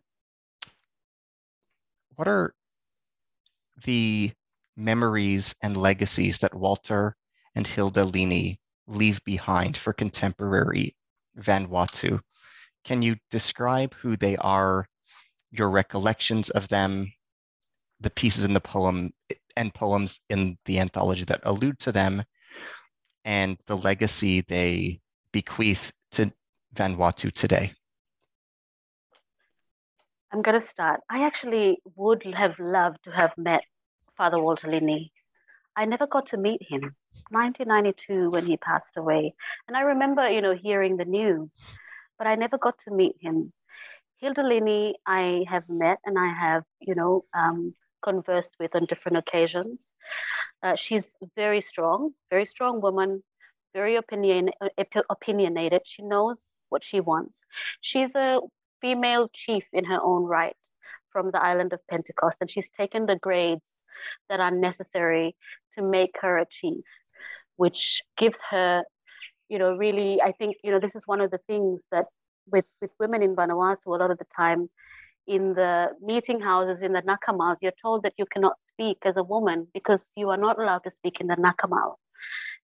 what 2.15 2.27
are 2.27 2.53
the 3.85 4.31
memories 4.75 5.55
and 5.61 5.77
legacies 5.77 6.39
that 6.39 6.53
Walter 6.53 7.15
and 7.55 7.67
Hilda 7.67 8.05
Lini 8.05 8.57
leave 8.87 9.23
behind 9.23 9.77
for 9.77 9.93
contemporary 9.93 10.95
Vanuatu. 11.39 12.19
Can 12.83 13.01
you 13.01 13.15
describe 13.29 13.93
who 13.95 14.15
they 14.15 14.35
are, 14.37 14.87
your 15.51 15.69
recollections 15.69 16.49
of 16.49 16.67
them, 16.67 17.11
the 17.99 18.09
pieces 18.09 18.43
in 18.43 18.53
the 18.53 18.59
poem 18.59 19.11
and 19.55 19.73
poems 19.73 20.19
in 20.29 20.57
the 20.65 20.79
anthology 20.79 21.23
that 21.25 21.41
allude 21.43 21.79
to 21.79 21.91
them, 21.91 22.23
and 23.23 23.57
the 23.67 23.77
legacy 23.77 24.41
they 24.41 24.99
bequeath 25.31 25.91
to 26.11 26.31
Vanuatu 26.75 27.31
today? 27.31 27.73
I'm 30.31 30.41
going 30.41 30.59
to 30.59 30.67
start. 30.67 31.01
I 31.09 31.25
actually 31.25 31.77
would 31.95 32.23
have 32.35 32.57
loved 32.59 32.97
to 33.03 33.11
have 33.11 33.31
met 33.37 33.61
Father 34.17 34.39
Walter 34.41 34.67
Lini. 34.67 35.11
I 35.75 35.85
never 35.85 36.07
got 36.07 36.27
to 36.27 36.37
meet 36.37 36.61
him. 36.61 36.95
1992 37.31 38.29
when 38.29 38.45
he 38.45 38.57
passed 38.57 38.97
away. 38.97 39.33
And 39.67 39.75
I 39.75 39.81
remember, 39.81 40.29
you 40.29 40.41
know, 40.41 40.55
hearing 40.55 40.97
the 40.97 41.05
news, 41.05 41.53
but 42.17 42.27
I 42.27 42.35
never 42.35 42.57
got 42.57 42.77
to 42.85 42.91
meet 42.91 43.15
him. 43.19 43.51
Hilda 44.17 44.41
Lini, 44.41 44.93
I 45.05 45.45
have 45.49 45.67
met 45.67 45.99
and 46.05 46.17
I 46.17 46.27
have, 46.27 46.63
you 46.79 46.95
know, 46.95 47.25
um, 47.33 47.73
conversed 48.03 48.51
with 48.59 48.75
on 48.75 48.85
different 48.85 49.17
occasions. 49.17 49.93
Uh, 50.61 50.75
she's 50.75 51.15
very 51.35 51.61
strong, 51.61 52.11
very 52.29 52.45
strong 52.45 52.79
woman, 52.81 53.23
very 53.73 53.95
opinion, 53.95 54.49
opinionated. 55.09 55.81
She 55.85 56.03
knows 56.03 56.49
what 56.69 56.83
she 56.83 56.99
wants. 56.99 57.39
She's 57.81 58.15
a 58.15 58.39
female 58.81 59.29
chief 59.33 59.63
in 59.73 59.85
her 59.85 59.99
own 60.01 60.23
right 60.23 60.55
from 61.13 61.31
the 61.31 61.41
island 61.41 61.71
of 61.71 61.79
Pentecost, 61.89 62.39
and 62.41 62.51
she's 62.51 62.69
taken 62.69 63.05
the 63.05 63.15
grades 63.15 63.79
that 64.29 64.41
are 64.41 64.51
necessary 64.51 65.35
to 65.77 65.81
make 65.81 66.15
her 66.21 66.37
a 66.37 66.45
chief 66.49 66.83
which 67.57 68.01
gives 68.17 68.37
her, 68.49 68.83
you 69.49 69.59
know, 69.59 69.75
really, 69.75 70.21
I 70.21 70.31
think, 70.31 70.57
you 70.63 70.71
know, 70.71 70.79
this 70.79 70.95
is 70.95 71.03
one 71.05 71.21
of 71.21 71.31
the 71.31 71.39
things 71.47 71.83
that 71.91 72.05
with, 72.51 72.65
with 72.81 72.91
women 72.99 73.23
in 73.23 73.35
Vanuatu, 73.35 73.85
a 73.87 73.91
lot 73.91 74.11
of 74.11 74.17
the 74.17 74.25
time 74.35 74.69
in 75.27 75.53
the 75.53 75.89
meeting 76.01 76.41
houses, 76.41 76.81
in 76.81 76.93
the 76.93 77.01
nakamals, 77.01 77.57
you're 77.61 77.71
told 77.81 78.03
that 78.03 78.13
you 78.17 78.25
cannot 78.25 78.55
speak 78.65 78.97
as 79.05 79.15
a 79.15 79.23
woman 79.23 79.67
because 79.73 80.11
you 80.17 80.29
are 80.29 80.37
not 80.37 80.59
allowed 80.59 80.83
to 80.83 80.91
speak 80.91 81.21
in 81.21 81.27
the 81.27 81.35
nakamal. 81.35 81.95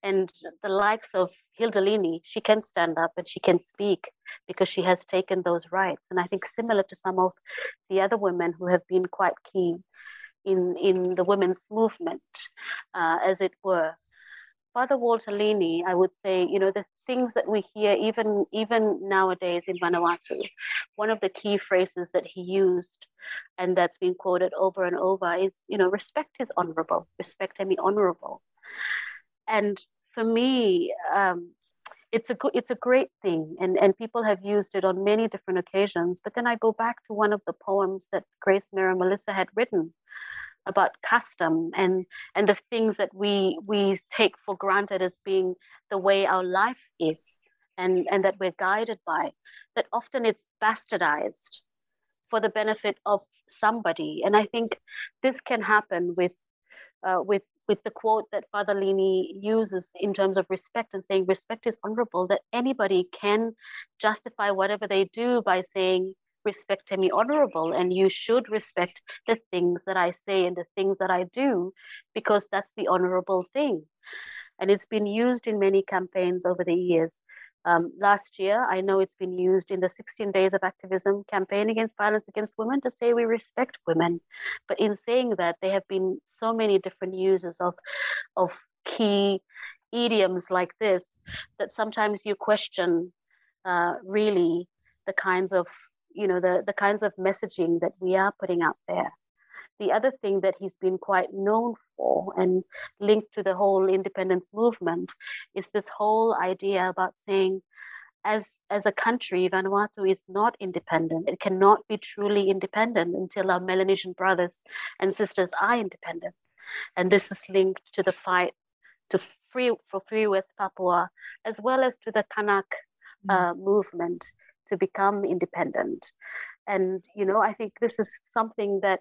And 0.02 0.32
the 0.64 0.70
likes 0.70 1.10
of 1.14 1.30
Hilda 1.54 1.80
Lini, 1.80 2.22
she 2.24 2.40
can 2.40 2.64
stand 2.64 2.98
up 2.98 3.12
and 3.18 3.28
she 3.28 3.40
can 3.40 3.60
speak 3.60 4.12
because 4.48 4.70
she 4.70 4.82
has 4.82 5.04
taken 5.04 5.42
those 5.42 5.66
rights. 5.72 6.04
And 6.10 6.20
I 6.20 6.26
think 6.26 6.46
similar 6.46 6.84
to 6.84 6.96
some 6.96 7.20
of 7.20 7.34
the 7.90 8.02
other 8.02 8.18
women 8.18 8.54
who 8.58 8.68
have 8.68 8.88
been 8.88 9.06
quite 9.06 9.34
keen 9.52 9.84
in, 10.46 10.76
in 10.78 11.16
the 11.16 11.24
women's 11.24 11.66
movement, 11.70 12.22
uh, 12.94 13.18
as 13.26 13.42
it 13.42 13.52
were. 13.64 13.92
Father 14.74 14.98
Walter 14.98 15.32
Lini, 15.32 15.82
I 15.86 15.96
would 15.96 16.12
say, 16.24 16.46
you 16.50 16.60
know, 16.60 16.72
the 16.74 16.86
things 17.08 17.34
that 17.34 17.48
we 17.48 17.64
hear 17.74 17.94
even 17.94 18.46
even 18.54 19.00
nowadays 19.02 19.64
in 19.68 19.78
Vanuatu, 19.80 20.40
one 20.96 21.10
of 21.10 21.20
the 21.22 21.30
key 21.30 21.58
phrases 21.58 22.12
that 22.14 22.26
he 22.26 22.42
used 22.42 23.08
and 23.58 23.76
that's 23.76 23.98
been 23.98 24.14
quoted 24.14 24.54
over 24.54 24.86
and 24.86 24.96
over 24.96 25.34
is, 25.34 25.52
you 25.68 25.78
know, 25.78 25.90
respect 25.90 26.36
is 26.40 26.50
honorable, 26.56 27.08
respect 27.18 27.58
and 27.60 27.70
be 27.70 27.78
honorable. 27.80 28.42
And 29.50 29.80
for 30.14 30.24
me, 30.24 30.94
um, 31.14 31.52
it's 32.12 32.30
a 32.30 32.38
it's 32.54 32.72
a 32.72 32.76
great 32.76 33.10
thing, 33.22 33.56
and 33.60 33.78
and 33.78 33.98
people 33.98 34.24
have 34.24 34.44
used 34.44 34.76
it 34.76 34.86
on 34.86 35.04
many 35.04 35.28
different 35.28 35.60
occasions. 35.60 36.22
But 36.24 36.34
then 36.36 36.48
I 36.48 36.56
go 36.56 36.72
back 36.72 36.98
to 37.08 37.14
one 37.14 37.34
of 37.34 37.42
the 37.46 37.54
poems 37.54 38.08
that 38.12 38.24
Grace 38.42 38.70
Mera 38.74 38.96
Molisa 38.96 39.34
had 39.34 39.48
written 39.56 39.94
about 40.66 40.92
custom 41.08 41.72
and 41.76 42.06
and 42.36 42.48
the 42.48 42.58
things 42.70 42.98
that 42.98 43.10
we 43.14 43.60
we 43.66 43.98
take 44.16 44.36
for 44.46 44.56
granted 44.56 45.02
as 45.02 45.16
being 45.26 45.56
the 45.90 45.98
way 45.98 46.26
our 46.26 46.44
life 46.44 46.84
is 47.00 47.40
and 47.78 48.08
and 48.12 48.24
that 48.24 48.36
we're 48.40 48.60
guided 48.60 49.00
by 49.06 49.32
that 49.76 49.86
often 49.94 50.26
it's 50.26 50.48
bastardized 50.64 51.62
for 52.30 52.40
the 52.40 52.50
benefit 52.50 52.98
of 53.06 53.22
somebody 53.48 54.22
and 54.24 54.36
i 54.38 54.46
think 54.46 54.78
this 55.24 55.42
can 55.42 55.62
happen 55.62 56.14
with 56.16 56.34
uh, 57.04 57.22
with 57.22 57.42
with 57.70 57.82
the 57.84 57.92
quote 57.92 58.26
that 58.32 58.44
Father 58.52 58.74
Lini 58.74 59.28
uses 59.40 59.92
in 59.96 60.14
terms 60.14 60.38
of 60.38 60.46
respect 60.50 60.94
and 60.94 61.06
saying 61.06 61.26
respect 61.28 61.68
is 61.68 61.78
honorable, 61.86 62.28
that 62.28 62.42
anybody 62.52 63.06
can 63.22 63.54
justify 64.02 64.50
whatever 64.50 64.88
they 64.88 65.10
do 65.14 65.42
by 65.46 65.62
saying 65.62 66.16
respect 66.44 66.88
to 66.88 66.98
me 66.98 67.12
honorable 67.12 67.72
and 67.74 67.94
you 67.94 68.10
should 68.10 68.50
respect 68.50 69.02
the 69.28 69.38
things 69.52 69.82
that 69.86 69.98
I 69.98 70.14
say 70.26 70.46
and 70.46 70.56
the 70.56 70.66
things 70.76 70.98
that 70.98 71.12
I 71.12 71.26
do 71.32 71.72
because 72.16 72.48
that's 72.52 72.72
the 72.76 72.88
honorable 72.88 73.46
thing. 73.54 73.84
And 74.60 74.72
it's 74.72 74.86
been 74.86 75.06
used 75.06 75.48
in 75.48 75.60
many 75.60 75.84
campaigns 75.84 76.46
over 76.46 76.64
the 76.66 76.74
years. 76.74 77.20
Um, 77.70 77.92
last 78.00 78.40
year, 78.40 78.66
I 78.66 78.82
know 78.82 79.00
it's 79.00 79.14
been 79.14 79.38
used 79.38 79.70
in 79.70 79.80
the 79.80 79.90
16 79.90 80.32
Days 80.32 80.54
of 80.56 80.62
Activism 80.64 81.24
campaign 81.30 81.70
against 81.70 81.96
violence 81.98 82.26
against 82.28 82.58
women 82.58 82.82
to 82.82 82.90
say 82.90 83.14
we 83.14 83.26
respect 83.26 83.78
women. 83.86 84.22
But 84.68 84.80
in 84.80 84.96
saying 84.96 85.36
that, 85.38 85.58
there 85.62 85.74
have 85.74 85.88
been 85.88 86.20
so 86.30 86.52
many 86.52 86.80
different 86.80 87.14
uses 87.14 87.58
of, 87.60 87.76
of 88.36 88.50
key 88.86 89.42
idioms 89.92 90.46
like 90.50 90.72
this 90.80 91.06
that 91.60 91.72
sometimes 91.72 92.22
you 92.26 92.34
question 92.34 93.14
uh, 93.66 93.94
really 94.04 94.68
the 95.06 95.14
kinds 95.14 95.52
of 95.52 95.68
you 96.12 96.28
know 96.28 96.40
the, 96.40 96.64
the 96.66 96.74
kinds 96.74 97.04
of 97.04 97.12
messaging 97.20 97.80
that 97.82 97.92
we 98.00 98.16
are 98.16 98.34
putting 98.40 98.62
out 98.62 98.78
there 98.88 99.12
the 99.80 99.92
other 99.92 100.12
thing 100.22 100.42
that 100.42 100.56
he's 100.60 100.76
been 100.78 100.98
quite 100.98 101.34
known 101.34 101.76
for 101.96 102.34
and 102.38 102.64
linked 103.00 103.34
to 103.34 103.44
the 103.44 103.56
whole 103.56 103.88
independence 103.88 104.48
movement 104.54 105.12
is 105.56 105.70
this 105.70 105.88
whole 105.98 106.36
idea 106.36 106.90
about 106.90 107.14
saying 107.26 107.62
as 108.26 108.46
as 108.70 108.86
a 108.86 108.92
country 108.92 109.50
vanuatu 109.50 110.10
is 110.10 110.20
not 110.28 110.56
independent. 110.60 111.30
It 111.30 111.40
cannot 111.40 111.88
be 111.88 111.98
truly 111.98 112.50
independent 112.50 113.16
until 113.16 113.52
our 113.52 113.60
melanesian 113.60 114.14
brothers 114.14 114.62
and 115.00 115.16
sisters 115.16 115.52
are 115.62 115.78
independent. 115.78 116.36
And 116.98 117.12
this 117.12 117.32
is 117.32 117.42
linked 117.50 117.82
to 117.94 118.04
the 118.04 118.12
fight 118.12 118.54
to 119.12 119.20
free 119.52 119.74
for 119.88 120.02
free 120.08 120.28
west 120.28 120.50
papua 120.58 121.10
as 121.46 121.56
well 121.60 121.84
as 121.84 121.98
to 122.00 122.12
the 122.12 122.26
kanak 122.38 122.70
mm. 123.26 123.34
uh, 123.34 123.54
movement 123.56 124.26
to 124.68 124.78
become 124.78 125.24
independent. 125.24 126.12
And 126.68 127.04
you 127.16 127.26
know 127.26 127.42
i 127.42 127.54
think 127.54 127.74
this 127.80 127.98
is 127.98 128.22
something 128.26 128.82
that 128.82 129.00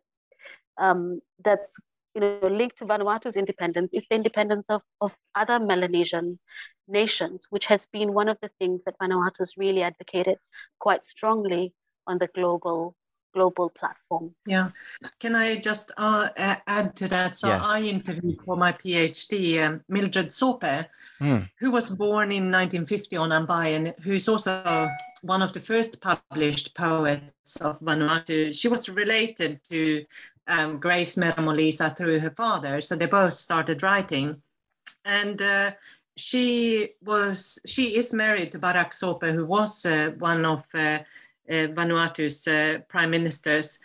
um, 0.78 1.20
that's 1.44 1.76
you 2.14 2.20
know 2.20 2.40
linked 2.50 2.78
to 2.78 2.84
Vanuatu's 2.84 3.36
independence 3.36 3.90
is 3.92 4.06
the 4.08 4.16
independence 4.16 4.66
of, 4.68 4.82
of 5.00 5.12
other 5.34 5.58
Melanesian 5.58 6.38
nations, 6.86 7.46
which 7.50 7.66
has 7.66 7.86
been 7.92 8.12
one 8.14 8.28
of 8.28 8.38
the 8.42 8.50
things 8.58 8.84
that 8.84 8.98
Vanuatu's 9.00 9.54
really 9.56 9.82
advocated 9.82 10.38
quite 10.78 11.06
strongly 11.06 11.74
on 12.06 12.18
the 12.18 12.28
global 12.34 12.96
global 13.34 13.70
platform. 13.70 14.34
Yeah. 14.46 14.70
Can 15.20 15.34
I 15.34 15.56
just 15.56 15.92
uh, 15.96 16.28
add 16.36 16.96
to 16.96 17.08
that? 17.08 17.36
So 17.36 17.48
yes. 17.48 17.60
I 17.64 17.80
interviewed 17.82 18.40
for 18.44 18.56
my 18.56 18.72
PhD 18.72 19.62
um, 19.64 19.82
Mildred 19.88 20.32
Sope, 20.32 20.62
mm. 21.20 21.48
who 21.58 21.70
was 21.70 21.88
born 21.90 22.32
in 22.32 22.50
1950 22.50 23.16
on 23.16 23.30
Ambae 23.30 23.76
and 23.76 23.94
who's 24.02 24.28
also 24.28 24.88
one 25.22 25.42
of 25.42 25.52
the 25.52 25.60
first 25.60 26.00
published 26.00 26.74
poets 26.74 27.56
of 27.60 27.78
Vanuatu. 27.80 28.54
She 28.54 28.68
was 28.68 28.88
related 28.88 29.60
to 29.70 30.04
um, 30.48 30.80
Grace 30.80 31.16
Mera 31.16 31.34
through 31.96 32.18
her 32.20 32.30
father, 32.30 32.80
so 32.80 32.96
they 32.96 33.06
both 33.06 33.34
started 33.34 33.82
writing. 33.82 34.42
And 35.04 35.40
uh, 35.40 35.72
she 36.16 36.90
was 37.04 37.58
she 37.66 37.96
is 37.96 38.12
married 38.12 38.52
to 38.52 38.58
Barak 38.58 38.92
Sope, 38.92 39.24
who 39.24 39.46
was 39.46 39.87
uh, 39.87 40.12
one 40.18 40.44
of 40.44 40.64
uh, 40.74 40.98
uh 41.48 41.68
Vanuatu's 41.76 42.48
uh, 42.48 42.80
prime 42.88 43.11
ministers. 43.11 43.78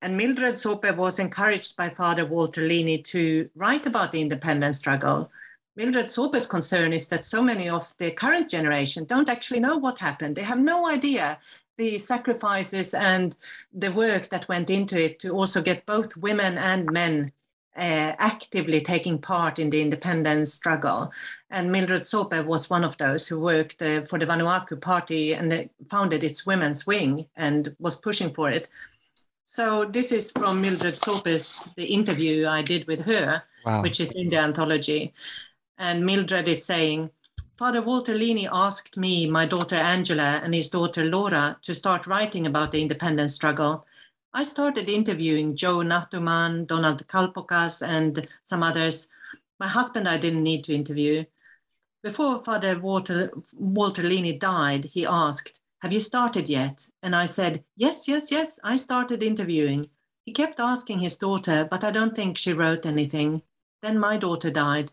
And 0.00 0.16
Mildred 0.16 0.56
Sope 0.56 0.96
was 0.96 1.20
encouraged 1.20 1.76
by 1.76 1.88
Father 1.90 2.26
Walter 2.26 2.62
Lini 2.62 3.04
to 3.04 3.48
write 3.54 3.86
about 3.86 4.10
the 4.10 4.20
independence 4.20 4.78
struggle. 4.78 5.30
Mildred 5.76 6.10
Sope's 6.10 6.46
concern 6.46 6.92
is 6.92 7.08
that 7.08 7.24
so 7.24 7.40
many 7.40 7.68
of 7.68 7.92
the 7.98 8.10
current 8.10 8.50
generation 8.50 9.04
don't 9.04 9.28
actually 9.28 9.60
know 9.60 9.78
what 9.78 9.98
happened. 9.98 10.36
They 10.36 10.42
have 10.42 10.58
no 10.58 10.88
idea 10.88 11.38
the 11.78 11.98
sacrifices 11.98 12.92
and 12.94 13.36
the 13.72 13.90
work 13.92 14.28
that 14.28 14.48
went 14.48 14.68
into 14.68 15.02
it 15.02 15.18
to 15.20 15.30
also 15.30 15.62
get 15.62 15.86
both 15.86 16.16
women 16.18 16.58
and 16.58 16.90
men 16.92 17.32
uh, 17.74 18.12
actively 18.18 18.80
taking 18.80 19.18
part 19.18 19.58
in 19.58 19.70
the 19.70 19.80
independence 19.80 20.52
struggle. 20.52 21.10
And 21.50 21.72
Mildred 21.72 22.06
Sope 22.06 22.34
was 22.44 22.68
one 22.68 22.84
of 22.84 22.98
those 22.98 23.26
who 23.26 23.40
worked 23.40 23.80
uh, 23.80 24.04
for 24.04 24.18
the 24.18 24.26
Vanuatu 24.26 24.78
Party 24.78 25.32
and 25.32 25.52
uh, 25.52 25.64
founded 25.88 26.22
its 26.22 26.44
women's 26.44 26.86
wing 26.86 27.26
and 27.36 27.74
was 27.78 27.96
pushing 27.96 28.34
for 28.34 28.50
it. 28.50 28.68
So 29.46 29.86
this 29.86 30.12
is 30.12 30.30
from 30.32 30.60
Mildred 30.60 30.98
Sope's 30.98 31.68
the 31.76 31.84
interview 31.84 32.46
I 32.46 32.62
did 32.62 32.86
with 32.86 33.00
her, 33.00 33.42
wow. 33.64 33.82
which 33.82 34.00
is 34.00 34.12
in 34.12 34.28
the 34.28 34.36
anthology. 34.36 35.14
And 35.84 36.06
Mildred 36.06 36.46
is 36.46 36.64
saying, 36.64 37.10
Father 37.56 37.82
Walter 37.82 38.14
Lini 38.14 38.48
asked 38.52 38.96
me, 38.96 39.28
my 39.28 39.44
daughter 39.44 39.74
Angela, 39.74 40.40
and 40.44 40.54
his 40.54 40.70
daughter 40.70 41.02
Laura 41.02 41.58
to 41.62 41.74
start 41.74 42.06
writing 42.06 42.46
about 42.46 42.70
the 42.70 42.80
independence 42.80 43.34
struggle. 43.34 43.84
I 44.32 44.44
started 44.44 44.88
interviewing 44.88 45.56
Joe 45.56 45.78
Natuman, 45.78 46.68
Donald 46.68 47.08
Kalpokas, 47.08 47.84
and 47.84 48.28
some 48.44 48.62
others. 48.62 49.08
My 49.58 49.66
husband 49.66 50.08
I 50.08 50.18
didn't 50.18 50.44
need 50.44 50.62
to 50.66 50.72
interview. 50.72 51.24
Before 52.04 52.44
Father 52.44 52.78
Walter, 52.78 53.32
Walter 53.52 54.04
Lini 54.04 54.38
died, 54.38 54.84
he 54.84 55.04
asked, 55.04 55.62
Have 55.80 55.92
you 55.92 55.98
started 55.98 56.48
yet? 56.48 56.86
And 57.02 57.16
I 57.16 57.24
said, 57.24 57.64
Yes, 57.74 58.06
yes, 58.06 58.30
yes, 58.30 58.60
I 58.62 58.76
started 58.76 59.20
interviewing. 59.20 59.90
He 60.24 60.32
kept 60.32 60.60
asking 60.60 61.00
his 61.00 61.16
daughter, 61.16 61.66
but 61.68 61.82
I 61.82 61.90
don't 61.90 62.14
think 62.14 62.38
she 62.38 62.52
wrote 62.52 62.86
anything. 62.86 63.42
Then 63.80 63.98
my 63.98 64.16
daughter 64.16 64.52
died. 64.52 64.92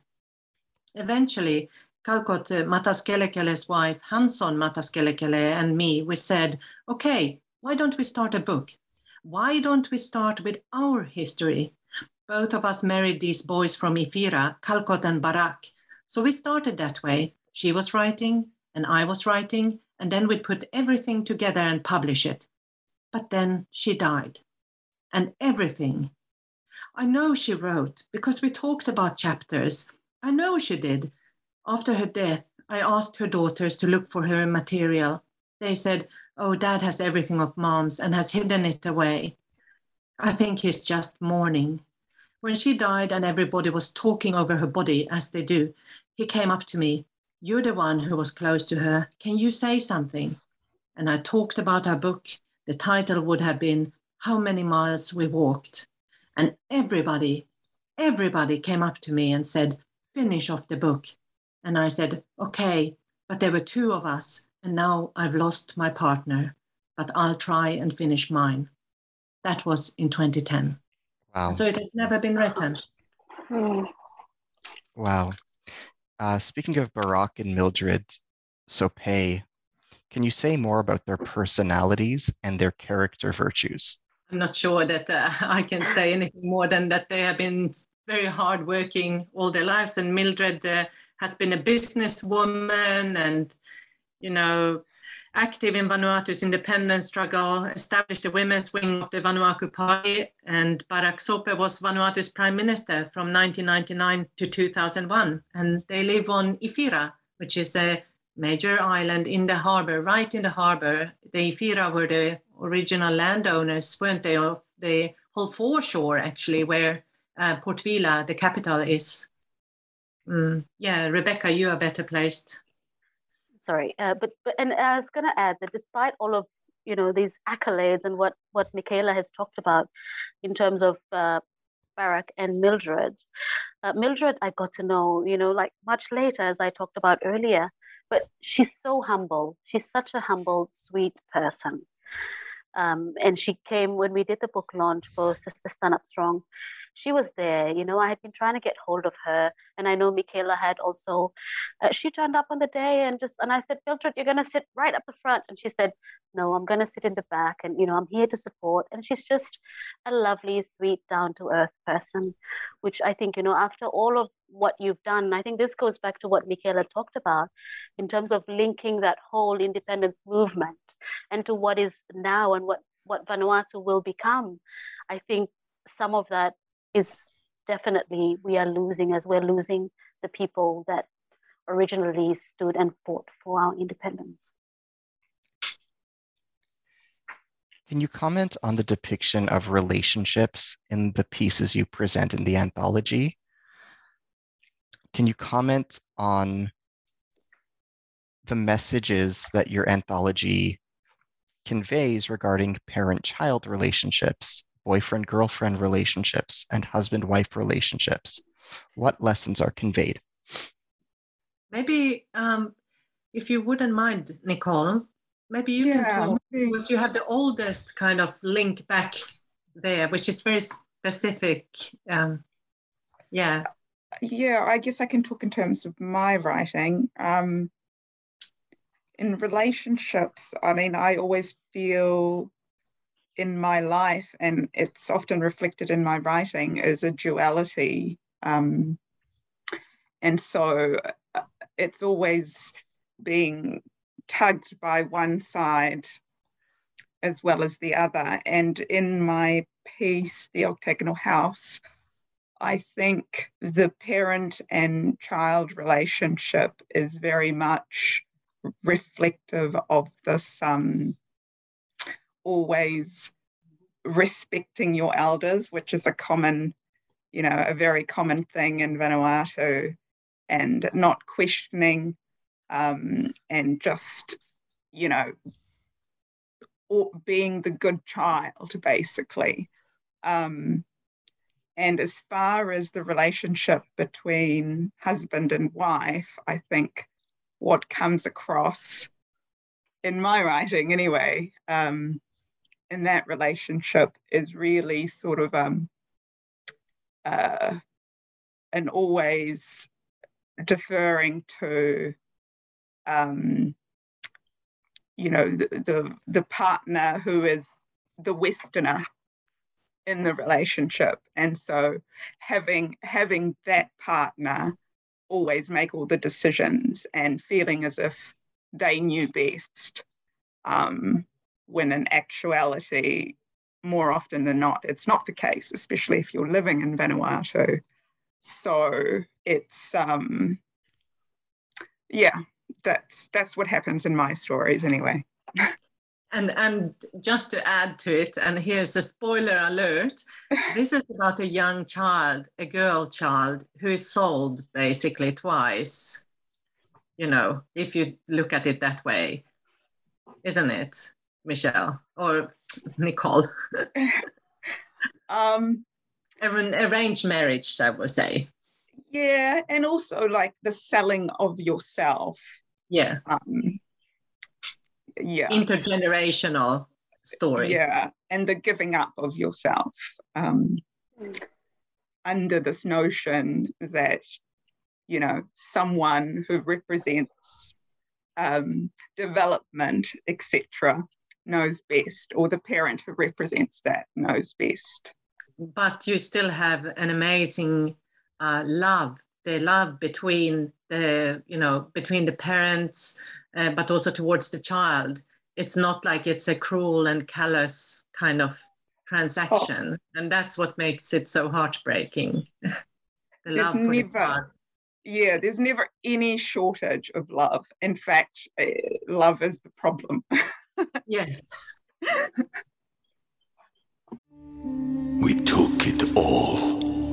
Eventually, 0.95 1.69
Kalkot 2.05 2.49
uh, 2.51 2.63
Mataskelekele's 2.65 3.67
wife, 3.69 3.99
Hanson 4.09 4.55
Mataskelekele, 4.55 5.53
and 5.53 5.75
me, 5.77 6.01
we 6.01 6.15
said, 6.15 6.59
okay, 6.87 7.39
why 7.61 7.75
don't 7.75 7.97
we 7.97 8.03
start 8.03 8.33
a 8.33 8.39
book? 8.39 8.71
Why 9.23 9.59
don't 9.59 9.91
we 9.91 9.97
start 9.97 10.41
with 10.41 10.61
our 10.73 11.03
history? 11.03 11.73
Both 12.27 12.53
of 12.53 12.63
us 12.63 12.83
married 12.83 13.19
these 13.19 13.41
boys 13.41 13.75
from 13.75 13.95
Ifira, 13.95 14.61
Kalkot 14.61 15.03
and 15.03 15.21
Barak. 15.21 15.65
So 16.07 16.23
we 16.23 16.31
started 16.31 16.77
that 16.77 17.03
way. 17.03 17.33
She 17.51 17.71
was 17.71 17.93
writing, 17.93 18.51
and 18.73 18.85
I 18.85 19.03
was 19.03 19.25
writing, 19.25 19.79
and 19.99 20.11
then 20.11 20.27
we'd 20.27 20.43
put 20.43 20.63
everything 20.71 21.23
together 21.23 21.59
and 21.59 21.83
publish 21.83 22.25
it. 22.25 22.47
But 23.11 23.29
then 23.29 23.67
she 23.71 23.95
died. 23.95 24.39
And 25.11 25.33
everything. 25.41 26.11
I 26.95 27.05
know 27.05 27.33
she 27.33 27.53
wrote 27.53 28.03
because 28.11 28.41
we 28.41 28.49
talked 28.49 28.87
about 28.87 29.17
chapters. 29.17 29.87
I 30.21 30.31
know 30.31 30.57
she 30.57 30.77
did 30.77 31.11
after 31.69 31.93
her 31.93 32.07
death, 32.07 32.45
I 32.67 32.79
asked 32.79 33.17
her 33.17 33.27
daughters 33.27 33.77
to 33.77 33.87
look 33.87 34.09
for 34.09 34.25
her 34.25 34.47
material. 34.47 35.23
They 35.59 35.75
said, 35.75 36.07
Oh, 36.35 36.55
dad 36.55 36.81
has 36.81 36.99
everything 36.99 37.39
of 37.39 37.55
mom's 37.55 37.99
and 37.99 38.15
has 38.15 38.31
hidden 38.31 38.65
it 38.65 38.87
away. 38.87 39.37
I 40.17 40.31
think 40.31 40.59
he's 40.59 40.83
just 40.83 41.21
mourning. 41.21 41.81
When 42.41 42.55
she 42.55 42.75
died 42.75 43.11
and 43.11 43.23
everybody 43.23 43.69
was 43.69 43.91
talking 43.91 44.33
over 44.33 44.57
her 44.57 44.65
body, 44.65 45.07
as 45.11 45.29
they 45.29 45.43
do, 45.43 45.75
he 46.15 46.25
came 46.25 46.49
up 46.49 46.63
to 46.65 46.79
me. 46.79 47.05
You're 47.39 47.61
the 47.61 47.75
one 47.75 47.99
who 47.99 48.17
was 48.17 48.31
close 48.31 48.65
to 48.65 48.79
her. 48.79 49.09
Can 49.19 49.37
you 49.37 49.51
say 49.51 49.77
something? 49.77 50.39
And 50.97 51.07
I 51.07 51.19
talked 51.19 51.59
about 51.59 51.85
our 51.85 51.97
book. 51.97 52.25
The 52.65 52.73
title 52.73 53.21
would 53.21 53.41
have 53.41 53.59
been 53.59 53.93
How 54.17 54.39
Many 54.39 54.63
Miles 54.63 55.13
We 55.13 55.27
Walked. 55.27 55.85
And 56.35 56.55
everybody, 56.71 57.45
everybody 57.99 58.59
came 58.59 58.81
up 58.81 58.97
to 58.99 59.13
me 59.13 59.33
and 59.33 59.45
said, 59.45 59.77
Finish 60.13 60.49
off 60.49 60.67
the 60.67 60.77
book. 60.77 61.05
And 61.63 61.77
I 61.77 61.87
said, 61.87 62.23
okay, 62.39 62.95
but 63.27 63.39
there 63.39 63.51
were 63.51 63.59
two 63.59 63.93
of 63.93 64.05
us, 64.05 64.41
and 64.63 64.75
now 64.75 65.11
I've 65.15 65.35
lost 65.35 65.77
my 65.77 65.89
partner, 65.89 66.55
but 66.97 67.11
I'll 67.15 67.35
try 67.35 67.69
and 67.69 67.95
finish 67.95 68.31
mine. 68.31 68.69
That 69.43 69.65
was 69.65 69.93
in 69.97 70.09
2010. 70.09 70.77
Wow. 71.35 71.51
So 71.51 71.65
it 71.65 71.77
has 71.77 71.91
never 71.93 72.19
been 72.19 72.35
written. 72.35 72.77
Wow. 74.95 75.33
Uh, 76.19 76.39
speaking 76.39 76.77
of 76.77 76.93
Barak 76.93 77.39
and 77.39 77.55
Mildred 77.55 78.05
Sope, 78.67 78.99
can 80.11 80.23
you 80.23 80.31
say 80.31 80.57
more 80.57 80.79
about 80.79 81.05
their 81.05 81.17
personalities 81.17 82.31
and 82.43 82.59
their 82.59 82.71
character 82.71 83.31
virtues? 83.31 83.99
I'm 84.31 84.39
not 84.39 84.55
sure 84.55 84.85
that 84.85 85.09
uh, 85.09 85.29
I 85.41 85.61
can 85.61 85.85
say 85.85 86.13
anything 86.13 86.49
more 86.49 86.67
than 86.67 86.89
that 86.89 87.09
they 87.09 87.21
have 87.21 87.37
been 87.37 87.71
very 88.09 88.25
hard 88.25 88.65
working 88.65 89.27
all 89.33 89.51
their 89.51 89.63
lives. 89.63 89.97
And 89.99 90.13
Mildred 90.13 90.65
uh, 90.65 90.85
has 91.17 91.35
been 91.35 91.53
a 91.53 91.57
businesswoman 91.57 93.15
and, 93.17 93.53
you 94.19 94.31
know, 94.31 94.81
active 95.35 95.75
in 95.75 95.87
Vanuatu's 95.87 96.41
independence 96.41 97.05
struggle, 97.05 97.65
established 97.65 98.23
the 98.23 98.31
women's 98.31 98.73
wing 98.73 99.03
of 99.03 99.11
the 99.11 99.21
Vanuatu 99.21 99.71
Party, 99.71 100.27
and 100.45 100.83
Barak 100.89 101.21
Sope 101.21 101.55
was 101.55 101.79
Vanuatu's 101.79 102.29
prime 102.29 102.55
minister 102.55 103.05
from 103.13 103.31
1999 103.31 104.27
to 104.37 104.47
2001. 104.47 105.43
And 105.53 105.83
they 105.87 106.03
live 106.03 106.31
on 106.31 106.57
Ifira, 106.57 107.13
which 107.37 107.57
is 107.57 107.75
a 107.75 108.03
major 108.35 108.81
island 108.81 109.27
in 109.27 109.45
the 109.45 109.55
harbor, 109.55 110.01
right 110.01 110.33
in 110.33 110.41
the 110.41 110.49
harbor. 110.49 111.11
The 111.31 111.51
Ifira 111.51 111.93
were 111.93 112.07
the 112.07 112.41
original 112.59 113.13
landowners, 113.13 113.97
weren't 114.01 114.23
they, 114.23 114.35
of 114.35 114.63
the 114.79 115.13
whole 115.35 115.47
foreshore, 115.47 116.17
actually, 116.17 116.63
where 116.63 117.03
uh, 117.39 117.55
Port 117.57 117.81
Vila, 117.81 118.23
the 118.27 118.35
capital, 118.35 118.79
is. 118.79 119.27
Mm. 120.27 120.65
Yeah, 120.77 121.07
Rebecca, 121.07 121.51
you 121.51 121.69
are 121.69 121.77
better 121.77 122.03
placed 122.03 122.59
sorry, 123.69 123.93
uh, 123.99 124.15
but, 124.19 124.31
but 124.43 124.55
and 124.57 124.73
I 124.73 124.95
was 124.95 125.09
going 125.13 125.27
to 125.27 125.39
add 125.39 125.57
that 125.61 125.71
despite 125.71 126.13
all 126.19 126.33
of 126.35 126.45
you 126.85 126.95
know 126.95 127.11
these 127.11 127.33
accolades 127.47 128.03
and 128.03 128.17
what 128.17 128.33
what 128.51 128.67
Mikaela 128.75 129.13
has 129.15 129.29
talked 129.37 129.57
about 129.57 129.87
in 130.41 130.53
terms 130.53 130.81
of 130.81 130.97
uh, 131.11 131.39
Barak 131.95 132.31
and 132.37 132.61
Mildred, 132.61 133.15
uh, 133.83 133.93
Mildred 133.93 134.37
I 134.41 134.51
got 134.61 134.71
to 134.73 134.83
know 134.83 135.23
you 135.25 135.37
know 135.37 135.51
like 135.51 135.73
much 135.85 136.05
later 136.11 136.43
as 136.43 136.57
I 136.59 136.69
talked 136.71 136.97
about 136.97 137.19
earlier, 137.23 137.69
but 138.09 138.23
she's 138.41 138.71
so 138.83 139.01
humble. 139.01 139.57
She's 139.65 139.87
such 139.89 140.13
a 140.13 140.19
humble, 140.19 140.71
sweet 140.87 141.15
person. 141.31 141.85
Um, 142.75 143.13
and 143.23 143.39
she 143.39 143.57
came 143.67 143.95
when 143.95 144.13
we 144.13 144.23
did 144.23 144.39
the 144.41 144.47
book 144.47 144.71
launch 144.73 145.05
for 145.15 145.33
Sista 145.33 145.67
Stanap 145.67 146.05
Strong 146.05 146.43
she 146.99 147.11
was 147.11 147.31
there. 147.37 147.69
You 147.69 147.85
know, 147.85 147.99
I 147.99 148.09
had 148.09 148.21
been 148.21 148.31
trying 148.31 148.55
to 148.55 148.59
get 148.59 148.75
hold 148.85 149.05
of 149.05 149.13
her, 149.25 149.51
and 149.77 149.87
I 149.87 149.95
know 149.95 150.11
Mikaela 150.11 150.57
had 150.57 150.79
also. 150.79 151.33
Uh, 151.81 151.89
she 151.91 152.11
turned 152.11 152.35
up 152.35 152.47
on 152.49 152.59
the 152.59 152.67
day 152.67 153.05
and 153.07 153.19
just, 153.19 153.35
and 153.39 153.51
I 153.53 153.61
said, 153.61 153.77
Mildred, 153.85 154.13
you're 154.15 154.25
gonna 154.25 154.45
sit 154.45 154.65
right 154.75 154.93
up 154.93 155.03
the 155.07 155.13
front, 155.21 155.43
and 155.49 155.57
she 155.57 155.69
said, 155.69 155.91
No, 156.33 156.53
I'm 156.53 156.65
gonna 156.65 156.87
sit 156.87 157.05
in 157.05 157.15
the 157.15 157.25
back, 157.31 157.57
and 157.63 157.79
you 157.79 157.85
know, 157.85 157.95
I'm 157.95 158.07
here 158.11 158.27
to 158.27 158.37
support. 158.37 158.87
And 158.91 159.05
she's 159.05 159.23
just 159.23 159.59
a 160.05 160.11
lovely, 160.11 160.63
sweet, 160.75 160.99
down 161.09 161.33
to 161.35 161.49
earth 161.49 161.75
person, 161.87 162.35
which 162.81 163.01
I 163.03 163.13
think 163.13 163.37
you 163.37 163.43
know, 163.43 163.55
after 163.55 163.85
all 163.85 164.19
of 164.19 164.29
what 164.47 164.75
you've 164.79 165.03
done, 165.03 165.33
I 165.33 165.41
think 165.41 165.57
this 165.57 165.75
goes 165.75 165.97
back 165.97 166.19
to 166.19 166.27
what 166.27 166.49
Mikaela 166.49 166.85
talked 166.93 167.15
about 167.15 167.49
in 167.97 168.07
terms 168.07 168.31
of 168.31 168.43
linking 168.47 169.01
that 169.01 169.19
whole 169.31 169.57
independence 169.57 170.19
movement 170.25 170.77
and 171.31 171.45
to 171.45 171.53
what 171.53 171.79
is 171.79 171.93
now 172.13 172.53
and 172.53 172.65
what 172.65 172.79
what 173.05 173.25
Vanuatu 173.25 173.83
will 173.83 174.01
become. 174.01 174.59
I 175.09 175.19
think 175.27 175.49
some 175.87 176.13
of 176.13 176.27
that 176.29 176.53
is 176.93 177.17
definitely 177.67 178.37
we 178.43 178.57
are 178.57 178.67
losing 178.67 179.13
as 179.13 179.25
we're 179.25 179.41
losing 179.41 179.89
the 180.21 180.29
people 180.29 180.83
that 180.87 181.05
originally 181.67 182.35
stood 182.35 182.75
and 182.75 182.91
fought 183.05 183.27
for 183.43 183.61
our 183.61 183.75
independence. 183.75 184.51
Can 187.87 187.99
you 187.99 188.07
comment 188.07 188.55
on 188.61 188.75
the 188.75 188.83
depiction 188.83 189.49
of 189.49 189.69
relationships 189.69 190.77
in 190.91 191.11
the 191.13 191.23
pieces 191.25 191.75
you 191.75 191.85
present 191.85 192.35
in 192.35 192.43
the 192.43 192.55
anthology? 192.55 193.37
Can 195.13 195.25
you 195.25 195.33
comment 195.33 195.99
on 196.17 196.71
the 198.45 198.55
messages 198.55 199.47
that 199.53 199.69
your 199.69 199.89
anthology 199.89 200.79
conveys 201.65 202.29
regarding 202.29 202.77
parent 202.87 203.23
child 203.23 203.67
relationships 203.67 204.63
boyfriend 204.89 205.27
girlfriend 205.27 205.79
relationships 205.79 206.65
and 206.71 206.83
husband 206.83 207.23
wife 207.23 207.55
relationships? 207.55 208.41
What 208.95 209.21
lessons 209.21 209.61
are 209.61 209.69
conveyed? 209.69 210.19
Maybe 211.71 212.25
um, 212.33 212.73
if 213.33 213.51
you 213.51 213.61
wouldn't 213.61 213.93
mind, 213.93 214.31
Nicole, 214.43 215.05
maybe 215.49 215.73
you 215.73 215.85
yeah, 215.85 216.09
can 216.09 216.27
talk 216.29 216.41
because 216.51 216.89
you 216.89 216.97
have 216.97 217.13
the 217.13 217.23
oldest 217.25 217.95
kind 217.95 218.19
of 218.19 218.35
link 218.41 218.87
back 218.87 219.15
there, 219.75 220.07
which 220.07 220.27
is 220.27 220.41
very 220.41 220.61
specific. 220.61 221.67
Um, 222.09 222.43
yeah. 223.29 223.65
Yeah, 224.21 224.65
I 224.67 224.79
guess 224.79 225.01
I 225.01 225.05
can 225.05 225.21
talk 225.21 225.43
in 225.43 225.51
terms 225.51 225.85
of 225.85 225.99
my 225.99 226.37
writing. 226.37 227.09
Um, 227.19 227.69
in 229.19 229.35
relationships, 229.35 230.53
I 230.63 230.73
mean, 230.73 230.95
I 230.95 231.17
always 231.17 231.55
feel 231.73 232.49
in 233.35 233.59
my 233.59 233.81
life, 233.81 234.33
and 234.39 234.69
it's 234.73 235.09
often 235.09 235.41
reflected 235.41 235.91
in 235.91 236.03
my 236.03 236.19
writing, 236.19 236.77
is 236.77 237.03
a 237.03 237.11
duality. 237.11 238.17
Um, 238.41 238.97
and 240.21 240.39
so 240.39 240.95
uh, 241.35 241.41
it's 241.77 242.01
always 242.01 242.73
being 243.21 243.81
tugged 244.27 244.79
by 244.79 245.01
one 245.01 245.39
side 245.39 246.07
as 247.21 247.43
well 247.43 247.61
as 247.61 247.77
the 247.77 247.95
other. 247.95 248.41
And 248.45 248.79
in 248.79 249.21
my 249.21 249.65
piece, 249.97 250.49
The 250.53 250.65
Octagonal 250.65 251.15
House, 251.15 251.81
I 252.61 252.85
think 252.95 253.51
the 253.59 253.89
parent 253.89 254.61
and 254.69 255.19
child 255.19 255.77
relationship 255.77 256.81
is 256.95 257.17
very 257.17 257.51
much 257.51 258.23
reflective 258.83 259.75
of 259.89 260.07
this 260.25 260.59
um, 260.61 261.15
always 262.43 263.31
respecting 264.05 264.93
your 264.93 265.15
elders, 265.15 265.71
which 265.71 265.93
is 265.93 266.07
a 266.07 266.13
common, 266.13 266.73
you 267.31 267.41
know, 267.41 267.63
a 267.67 267.73
very 267.73 268.03
common 268.03 268.43
thing 268.43 268.79
in 268.79 268.97
Vanuatu, 268.97 269.95
and 270.47 270.89
not 270.93 271.25
questioning 271.25 272.15
um, 272.69 273.33
and 273.49 273.81
just, 273.81 274.37
you 274.91 275.09
know, 275.09 275.31
or 276.89 277.11
being 277.25 277.61
the 277.61 277.71
good 277.71 278.05
child, 278.05 278.71
basically. 278.81 279.69
Um, 280.23 280.83
and 281.77 281.99
as 281.99 282.21
far 282.29 282.71
as 282.71 282.91
the 282.91 283.03
relationship 283.03 283.83
between 283.95 284.91
husband 284.99 285.51
and 285.51 285.73
wife, 285.73 286.27
I 286.45 286.61
think 286.69 287.05
what 287.59 287.89
comes 287.89 288.25
across 288.25 289.07
in 290.03 290.21
my 290.21 290.43
writing, 290.43 290.93
anyway, 290.93 291.51
um, 291.67 292.21
in 292.89 293.03
that 293.03 293.27
relationship 293.27 294.11
is 294.31 294.55
really 294.55 295.07
sort 295.07 295.39
of 295.39 295.53
um, 295.53 295.89
uh, 297.25 297.75
and 298.71 298.89
always 298.89 299.87
deferring 300.63 301.43
to 301.59 302.13
um, 303.05 303.75
you 305.17 305.29
know 305.29 305.49
the, 305.49 305.67
the 305.85 306.15
the 306.27 306.43
partner 306.43 307.19
who 307.19 307.43
is 307.43 307.67
the 308.17 308.33
westerner 308.33 309.03
in 310.05 310.23
the 310.23 310.33
relationship. 310.33 311.19
And 311.35 311.57
so 311.57 311.97
having 312.39 312.97
having 313.03 313.55
that 313.65 313.89
partner 313.99 314.75
always 315.29 315.69
make 315.69 315.93
all 315.93 316.05
the 316.05 316.17
decisions 316.17 317.05
and 317.13 317.41
feeling 317.41 317.85
as 317.85 317.97
if 317.97 318.35
they 318.73 318.99
knew 318.99 319.27
best 319.29 320.03
um, 320.65 321.25
when 321.67 321.91
in 321.91 322.11
actuality, 322.11 323.35
more 323.83 324.11
often 324.11 324.43
than 324.43 324.59
not, 324.59 324.81
it's 324.83 325.07
not 325.07 325.25
the 325.25 325.33
case, 325.33 325.71
especially 325.73 326.19
if 326.19 326.33
you're 326.33 326.51
living 326.51 326.81
in 326.81 326.97
Vanuatu. 326.97 327.79
So 328.41 329.21
it's 329.45 329.95
um, 329.95 330.59
yeah, 332.09 332.37
that's 332.83 333.29
that's 333.33 333.55
what 333.55 333.67
happens 333.67 334.05
in 334.05 334.15
my 334.15 334.33
stories 334.33 334.83
anyway. 334.83 335.23
and 336.31 336.51
and 336.57 336.93
just 337.21 337.51
to 337.51 337.67
add 337.67 337.97
to 337.99 338.21
it, 338.21 338.37
and 338.37 338.57
here's 338.57 338.95
a 338.95 339.01
spoiler 339.01 339.59
alert: 339.63 340.23
this 340.75 340.93
is 340.93 341.03
about 341.13 341.39
a 341.39 341.47
young 341.47 341.85
child, 341.85 342.47
a 342.59 342.65
girl 342.65 343.07
child, 343.07 343.67
who 343.79 343.89
is 343.89 344.09
sold 344.09 344.61
basically 344.73 345.31
twice. 345.31 346.23
You 347.17 347.27
know, 347.27 347.61
if 347.75 347.95
you 347.95 348.17
look 348.27 348.53
at 348.53 348.67
it 348.67 348.79
that 348.79 349.03
way, 349.03 349.43
isn't 350.43 350.69
it? 350.69 351.11
Michelle 351.45 351.99
or 352.15 352.47
Nicole? 352.97 353.47
um, 355.29 355.85
An 356.41 356.75
arranged 356.75 357.25
marriage, 357.25 357.81
I 357.81 357.89
would 357.89 358.09
say. 358.09 358.49
Yeah, 359.11 359.61
and 359.67 359.85
also 359.85 360.27
like 360.27 360.53
the 360.63 360.71
selling 360.71 361.29
of 361.39 361.59
yourself. 361.59 362.39
Yeah. 362.89 363.19
Um, 363.25 363.78
yeah. 365.19 365.49
Intergenerational 365.49 366.85
story. 367.23 367.71
Yeah, 367.71 368.09
and 368.29 368.47
the 368.47 368.55
giving 368.55 368.95
up 368.95 369.13
of 369.17 369.37
yourself 369.37 369.95
um, 370.35 370.77
under 372.25 372.59
this 372.59 372.85
notion 372.85 373.73
that 373.81 374.21
you 375.07 375.19
know 375.19 375.43
someone 375.53 376.45
who 376.47 376.59
represents 376.59 377.75
um, 378.37 378.89
development, 379.17 380.07
etc., 380.27 381.03
knows 381.45 381.81
best, 381.89 382.33
or 382.35 382.47
the 382.47 382.57
parent 382.57 383.01
who 383.05 383.13
represents 383.17 383.81
that 383.85 384.05
knows 384.15 384.53
best. 384.53 385.13
but 385.57 386.07
you 386.07 386.17
still 386.17 386.49
have 386.49 386.85
an 386.95 387.09
amazing 387.09 387.95
uh, 388.39 388.63
love, 388.65 389.17
the 389.49 389.59
love 389.59 389.99
between 389.99 390.71
the, 390.89 391.41
you 391.47 391.57
know, 391.57 391.87
between 391.93 392.25
the 392.25 392.33
parents, 392.33 393.17
uh, 393.57 393.71
but 393.71 393.89
also 393.89 394.11
towards 394.11 394.51
the 394.51 394.59
child. 394.59 395.23
It's 395.55 395.75
not 395.75 396.05
like 396.05 396.27
it's 396.27 396.47
a 396.47 396.55
cruel 396.55 397.07
and 397.07 397.27
callous 397.27 398.03
kind 398.13 398.41
of 398.41 398.61
transaction, 399.07 399.97
oh. 399.99 400.19
and 400.19 400.31
that's 400.31 400.57
what 400.57 400.77
makes 400.77 401.13
it 401.13 401.27
so 401.27 401.49
heartbreaking. 401.49 402.43
the 402.61 402.75
there's 403.43 403.57
love 403.57 403.73
for 403.73 403.79
never, 403.79 404.51
the 405.03 405.11
yeah, 405.11 405.37
there's 405.37 405.59
never 405.59 405.89
any 406.03 406.37
shortage 406.37 407.11
of 407.15 407.31
love. 407.31 407.65
In 407.81 407.95
fact, 407.95 408.47
uh, 408.61 408.65
love 409.07 409.41
is 409.41 409.59
the 409.59 409.71
problem. 409.71 410.23
yes. 411.07 411.41
We 415.21 415.35
took 415.35 415.85
it 415.85 416.15
all. 416.15 416.68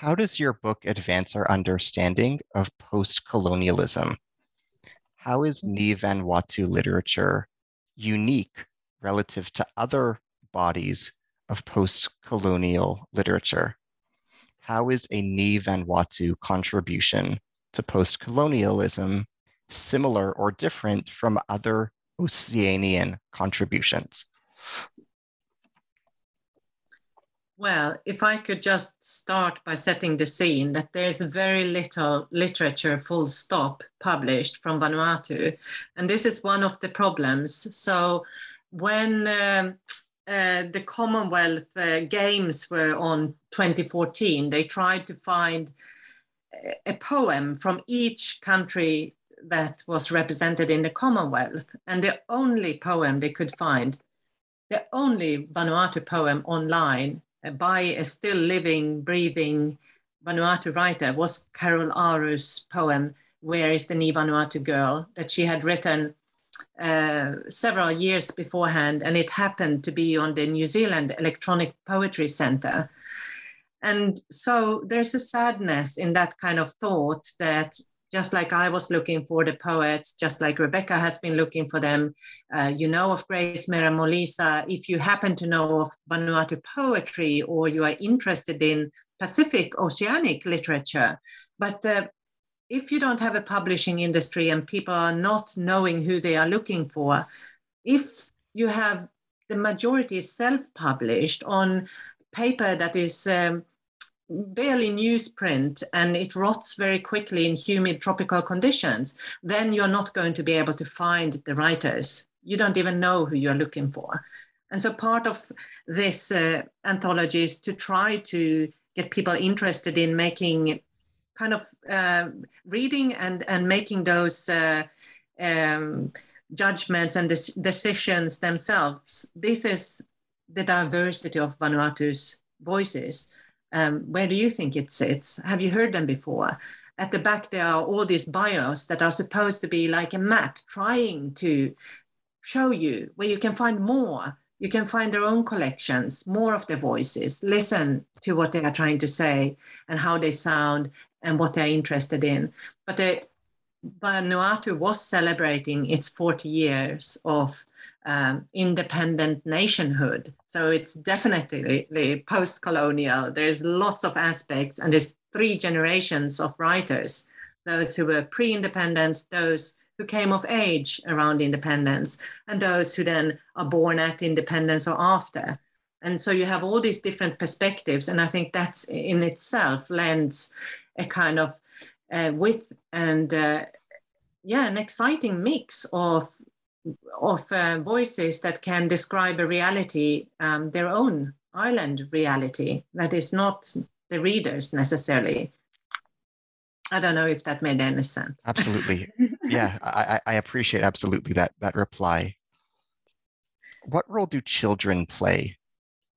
How 0.00 0.14
does 0.14 0.38
your 0.38 0.52
book 0.52 0.84
advance 0.84 1.34
our 1.34 1.50
understanding 1.50 2.40
of 2.54 2.68
post 2.76 3.26
colonialism? 3.26 4.16
How 5.14 5.42
is 5.42 5.64
Ni 5.64 5.94
Vanuatu 5.94 6.68
literature 6.68 7.48
unique 7.94 8.66
relative 9.00 9.50
to 9.52 9.66
other 9.78 10.20
bodies 10.52 11.14
of 11.48 11.64
post 11.64 12.10
colonial 12.22 13.08
literature? 13.14 13.76
How 14.60 14.90
is 14.90 15.06
a 15.10 15.22
Ni 15.22 15.58
Vanuatu 15.58 16.38
contribution 16.40 17.40
to 17.72 17.82
post 17.82 18.20
colonialism 18.20 19.24
similar 19.70 20.30
or 20.30 20.52
different 20.52 21.08
from 21.08 21.38
other 21.48 21.90
Oceanian 22.20 23.16
contributions? 23.32 24.26
Well, 27.58 27.96
if 28.04 28.22
I 28.22 28.36
could 28.36 28.60
just 28.60 29.02
start 29.02 29.60
by 29.64 29.76
setting 29.76 30.18
the 30.18 30.26
scene 30.26 30.72
that 30.72 30.92
there's 30.92 31.22
very 31.22 31.64
little 31.64 32.28
literature, 32.30 32.98
full 32.98 33.28
stop, 33.28 33.82
published 33.98 34.62
from 34.62 34.78
Vanuatu. 34.78 35.56
And 35.96 36.08
this 36.08 36.26
is 36.26 36.44
one 36.44 36.62
of 36.62 36.78
the 36.80 36.90
problems. 36.90 37.74
So 37.74 38.26
when 38.72 39.26
um, 39.26 39.78
uh, 40.28 40.64
the 40.70 40.82
Commonwealth 40.84 41.74
uh, 41.78 42.00
Games 42.00 42.70
were 42.70 42.94
on 42.94 43.34
2014, 43.52 44.50
they 44.50 44.62
tried 44.62 45.06
to 45.06 45.14
find 45.14 45.72
a 46.84 46.94
poem 46.94 47.54
from 47.54 47.80
each 47.86 48.38
country 48.42 49.14
that 49.44 49.82
was 49.86 50.12
represented 50.12 50.70
in 50.70 50.82
the 50.82 50.90
Commonwealth. 50.90 51.74
And 51.86 52.04
the 52.04 52.20
only 52.28 52.78
poem 52.78 53.18
they 53.18 53.30
could 53.30 53.56
find, 53.56 53.96
the 54.68 54.84
only 54.92 55.46
Vanuatu 55.46 56.04
poem 56.04 56.42
online 56.44 57.22
by 57.50 57.80
a 57.80 58.04
still 58.04 58.36
living, 58.36 59.02
breathing 59.02 59.78
Vanuatu 60.24 60.74
writer 60.74 61.12
was 61.12 61.46
Carol 61.54 61.92
Aru's 61.94 62.66
poem, 62.72 63.14
Where 63.40 63.70
is 63.70 63.86
the 63.86 63.94
Ni 63.94 64.12
Vanuatu 64.12 64.62
Girl, 64.62 65.08
that 65.14 65.30
she 65.30 65.46
had 65.46 65.62
written 65.62 66.14
uh, 66.80 67.34
several 67.48 67.92
years 67.92 68.30
beforehand, 68.30 69.02
and 69.02 69.16
it 69.16 69.30
happened 69.30 69.84
to 69.84 69.92
be 69.92 70.16
on 70.16 70.34
the 70.34 70.46
New 70.46 70.66
Zealand 70.66 71.14
Electronic 71.18 71.74
Poetry 71.84 72.28
Center. 72.28 72.90
And 73.82 74.20
so 74.30 74.82
there's 74.86 75.14
a 75.14 75.18
sadness 75.18 75.96
in 75.96 76.12
that 76.14 76.38
kind 76.38 76.58
of 76.58 76.70
thought 76.70 77.30
that 77.38 77.78
just 78.16 78.32
like 78.32 78.50
I 78.54 78.70
was 78.70 78.90
looking 78.90 79.26
for 79.26 79.44
the 79.44 79.58
poets, 79.62 80.12
just 80.12 80.40
like 80.40 80.58
Rebecca 80.58 80.96
has 80.98 81.18
been 81.18 81.34
looking 81.34 81.68
for 81.68 81.80
them. 81.80 82.14
Uh, 82.50 82.72
you 82.74 82.88
know 82.88 83.12
of 83.12 83.28
Grace 83.28 83.68
Mera 83.68 83.90
Molisa. 83.90 84.64
If 84.66 84.88
you 84.88 84.98
happen 84.98 85.36
to 85.36 85.46
know 85.46 85.82
of 85.82 85.90
Vanuatu 86.10 86.58
poetry 86.64 87.42
or 87.42 87.68
you 87.68 87.84
are 87.84 87.94
interested 88.00 88.62
in 88.62 88.90
Pacific 89.20 89.78
Oceanic 89.78 90.46
literature, 90.46 91.20
but 91.58 91.84
uh, 91.84 92.06
if 92.70 92.90
you 92.90 92.98
don't 92.98 93.20
have 93.20 93.34
a 93.34 93.42
publishing 93.42 93.98
industry 93.98 94.48
and 94.48 94.66
people 94.66 94.94
are 94.94 95.14
not 95.14 95.54
knowing 95.54 96.02
who 96.02 96.18
they 96.18 96.36
are 96.36 96.48
looking 96.48 96.88
for, 96.88 97.26
if 97.84 98.00
you 98.54 98.66
have 98.66 99.08
the 99.50 99.56
majority 99.56 100.22
self-published 100.22 101.44
on 101.44 101.86
paper 102.32 102.76
that 102.76 102.96
is 102.96 103.26
um, 103.26 103.62
barely 104.28 104.90
newsprint 104.90 105.82
and 105.92 106.16
it 106.16 106.34
rots 106.34 106.74
very 106.74 106.98
quickly 106.98 107.46
in 107.46 107.54
humid 107.54 108.00
tropical 108.00 108.42
conditions, 108.42 109.14
then 109.42 109.72
you're 109.72 109.88
not 109.88 110.14
going 110.14 110.32
to 110.34 110.42
be 110.42 110.52
able 110.52 110.72
to 110.74 110.84
find 110.84 111.34
the 111.44 111.54
writers. 111.54 112.26
You 112.42 112.56
don't 112.56 112.76
even 112.76 113.00
know 113.00 113.24
who 113.24 113.36
you're 113.36 113.54
looking 113.54 113.92
for. 113.92 114.24
And 114.70 114.80
so 114.80 114.92
part 114.92 115.26
of 115.26 115.40
this 115.86 116.32
uh, 116.32 116.62
anthology 116.84 117.42
is 117.44 117.60
to 117.60 117.72
try 117.72 118.18
to 118.18 118.68
get 118.96 119.10
people 119.10 119.34
interested 119.34 119.96
in 119.96 120.16
making 120.16 120.80
kind 121.36 121.54
of 121.54 121.66
uh, 121.88 122.28
reading 122.66 123.14
and, 123.14 123.44
and 123.48 123.68
making 123.68 124.04
those 124.04 124.48
uh, 124.48 124.82
um, 125.38 126.12
judgments 126.54 127.16
and 127.16 127.28
decisions 127.28 128.38
themselves. 128.38 129.30
This 129.36 129.64
is 129.64 130.00
the 130.48 130.64
diversity 130.64 131.38
of 131.38 131.58
Vanuatu's 131.58 132.40
voices. 132.62 133.32
Um, 133.72 134.00
where 134.00 134.26
do 134.26 134.34
you 134.34 134.50
think 134.50 134.76
it 134.76 134.92
sits? 134.92 135.40
Have 135.44 135.60
you 135.60 135.70
heard 135.70 135.92
them 135.92 136.06
before? 136.06 136.58
At 136.98 137.10
the 137.10 137.18
back, 137.18 137.50
there 137.50 137.66
are 137.66 137.82
all 137.82 138.06
these 138.06 138.24
bios 138.24 138.86
that 138.86 139.02
are 139.02 139.10
supposed 139.10 139.60
to 139.60 139.68
be 139.68 139.88
like 139.88 140.14
a 140.14 140.18
map 140.18 140.58
trying 140.66 141.34
to 141.34 141.74
show 142.40 142.70
you 142.70 143.10
where 143.16 143.28
you 143.28 143.38
can 143.38 143.52
find 143.52 143.80
more. 143.80 144.38
You 144.58 144.70
can 144.70 144.86
find 144.86 145.12
their 145.12 145.24
own 145.24 145.44
collections, 145.44 146.26
more 146.26 146.54
of 146.54 146.66
their 146.66 146.78
voices, 146.78 147.42
listen 147.42 148.06
to 148.22 148.32
what 148.32 148.52
they 148.52 148.62
are 148.62 148.72
trying 148.72 148.98
to 148.98 149.08
say 149.08 149.56
and 149.88 149.98
how 149.98 150.16
they 150.16 150.30
sound 150.30 150.90
and 151.22 151.38
what 151.38 151.52
they're 151.52 151.66
interested 151.66 152.24
in. 152.24 152.52
But 152.86 152.96
the 152.96 153.22
Vanuatu 154.00 154.78
was 154.78 155.04
celebrating 155.04 155.90
its 155.90 156.08
40 156.08 156.48
years 156.48 157.18
of 157.24 157.64
um, 158.06 158.48
independent 158.54 159.44
nationhood. 159.44 160.32
So 160.46 160.70
it's 160.70 160.94
definitely 160.94 162.24
post 162.26 162.62
colonial. 162.62 163.32
There's 163.32 163.62
lots 163.62 164.04
of 164.04 164.16
aspects, 164.16 164.78
and 164.78 164.92
there's 164.92 165.14
three 165.32 165.56
generations 165.56 166.40
of 166.40 166.54
writers 166.58 167.26
those 167.66 167.96
who 167.96 168.06
were 168.06 168.22
pre 168.22 168.54
independence, 168.54 169.24
those 169.24 169.74
who 169.98 170.04
came 170.04 170.32
of 170.32 170.46
age 170.48 171.00
around 171.08 171.42
independence, 171.42 172.16
and 172.46 172.60
those 172.60 172.94
who 172.94 173.02
then 173.02 173.38
are 173.56 173.64
born 173.64 173.98
at 173.98 174.22
independence 174.22 174.86
or 174.86 174.94
after. 174.98 175.58
And 176.02 176.20
so 176.20 176.30
you 176.30 176.44
have 176.44 176.62
all 176.62 176.80
these 176.80 177.00
different 177.00 177.38
perspectives, 177.38 178.08
and 178.08 178.20
I 178.20 178.26
think 178.26 178.52
that's 178.52 178.84
in 178.84 179.22
itself 179.22 179.90
lends 179.90 180.50
a 180.98 181.06
kind 181.06 181.38
of 181.38 181.58
uh, 182.12 182.30
width 182.34 182.72
and 182.92 183.34
uh, 183.34 183.64
yeah, 184.46 184.68
an 184.68 184.78
exciting 184.78 185.42
mix 185.42 185.84
of 185.92 186.28
of 187.20 187.40
uh, 187.50 187.80
voices 187.80 188.40
that 188.42 188.62
can 188.62 188.86
describe 188.86 189.40
a 189.40 189.46
reality, 189.46 190.26
um, 190.38 190.70
their 190.70 190.86
own 190.86 191.34
island 191.52 192.06
reality, 192.12 192.84
that 192.94 193.12
is 193.12 193.32
not 193.32 193.74
the 194.08 194.20
readers 194.20 194.72
necessarily. 194.72 195.50
I 196.92 197.00
don't 197.00 197.16
know 197.16 197.26
if 197.26 197.42
that 197.42 197.60
made 197.60 197.80
any 197.80 198.04
sense. 198.04 198.40
Absolutely. 198.46 199.10
yeah, 199.48 199.78
I, 199.82 200.20
I 200.24 200.34
appreciate 200.34 200.84
absolutely 200.84 201.32
that 201.32 201.52
that 201.58 201.74
reply. 201.74 202.36
What 203.86 204.08
role 204.08 204.26
do 204.26 204.40
children 204.40 205.06
play 205.06 205.58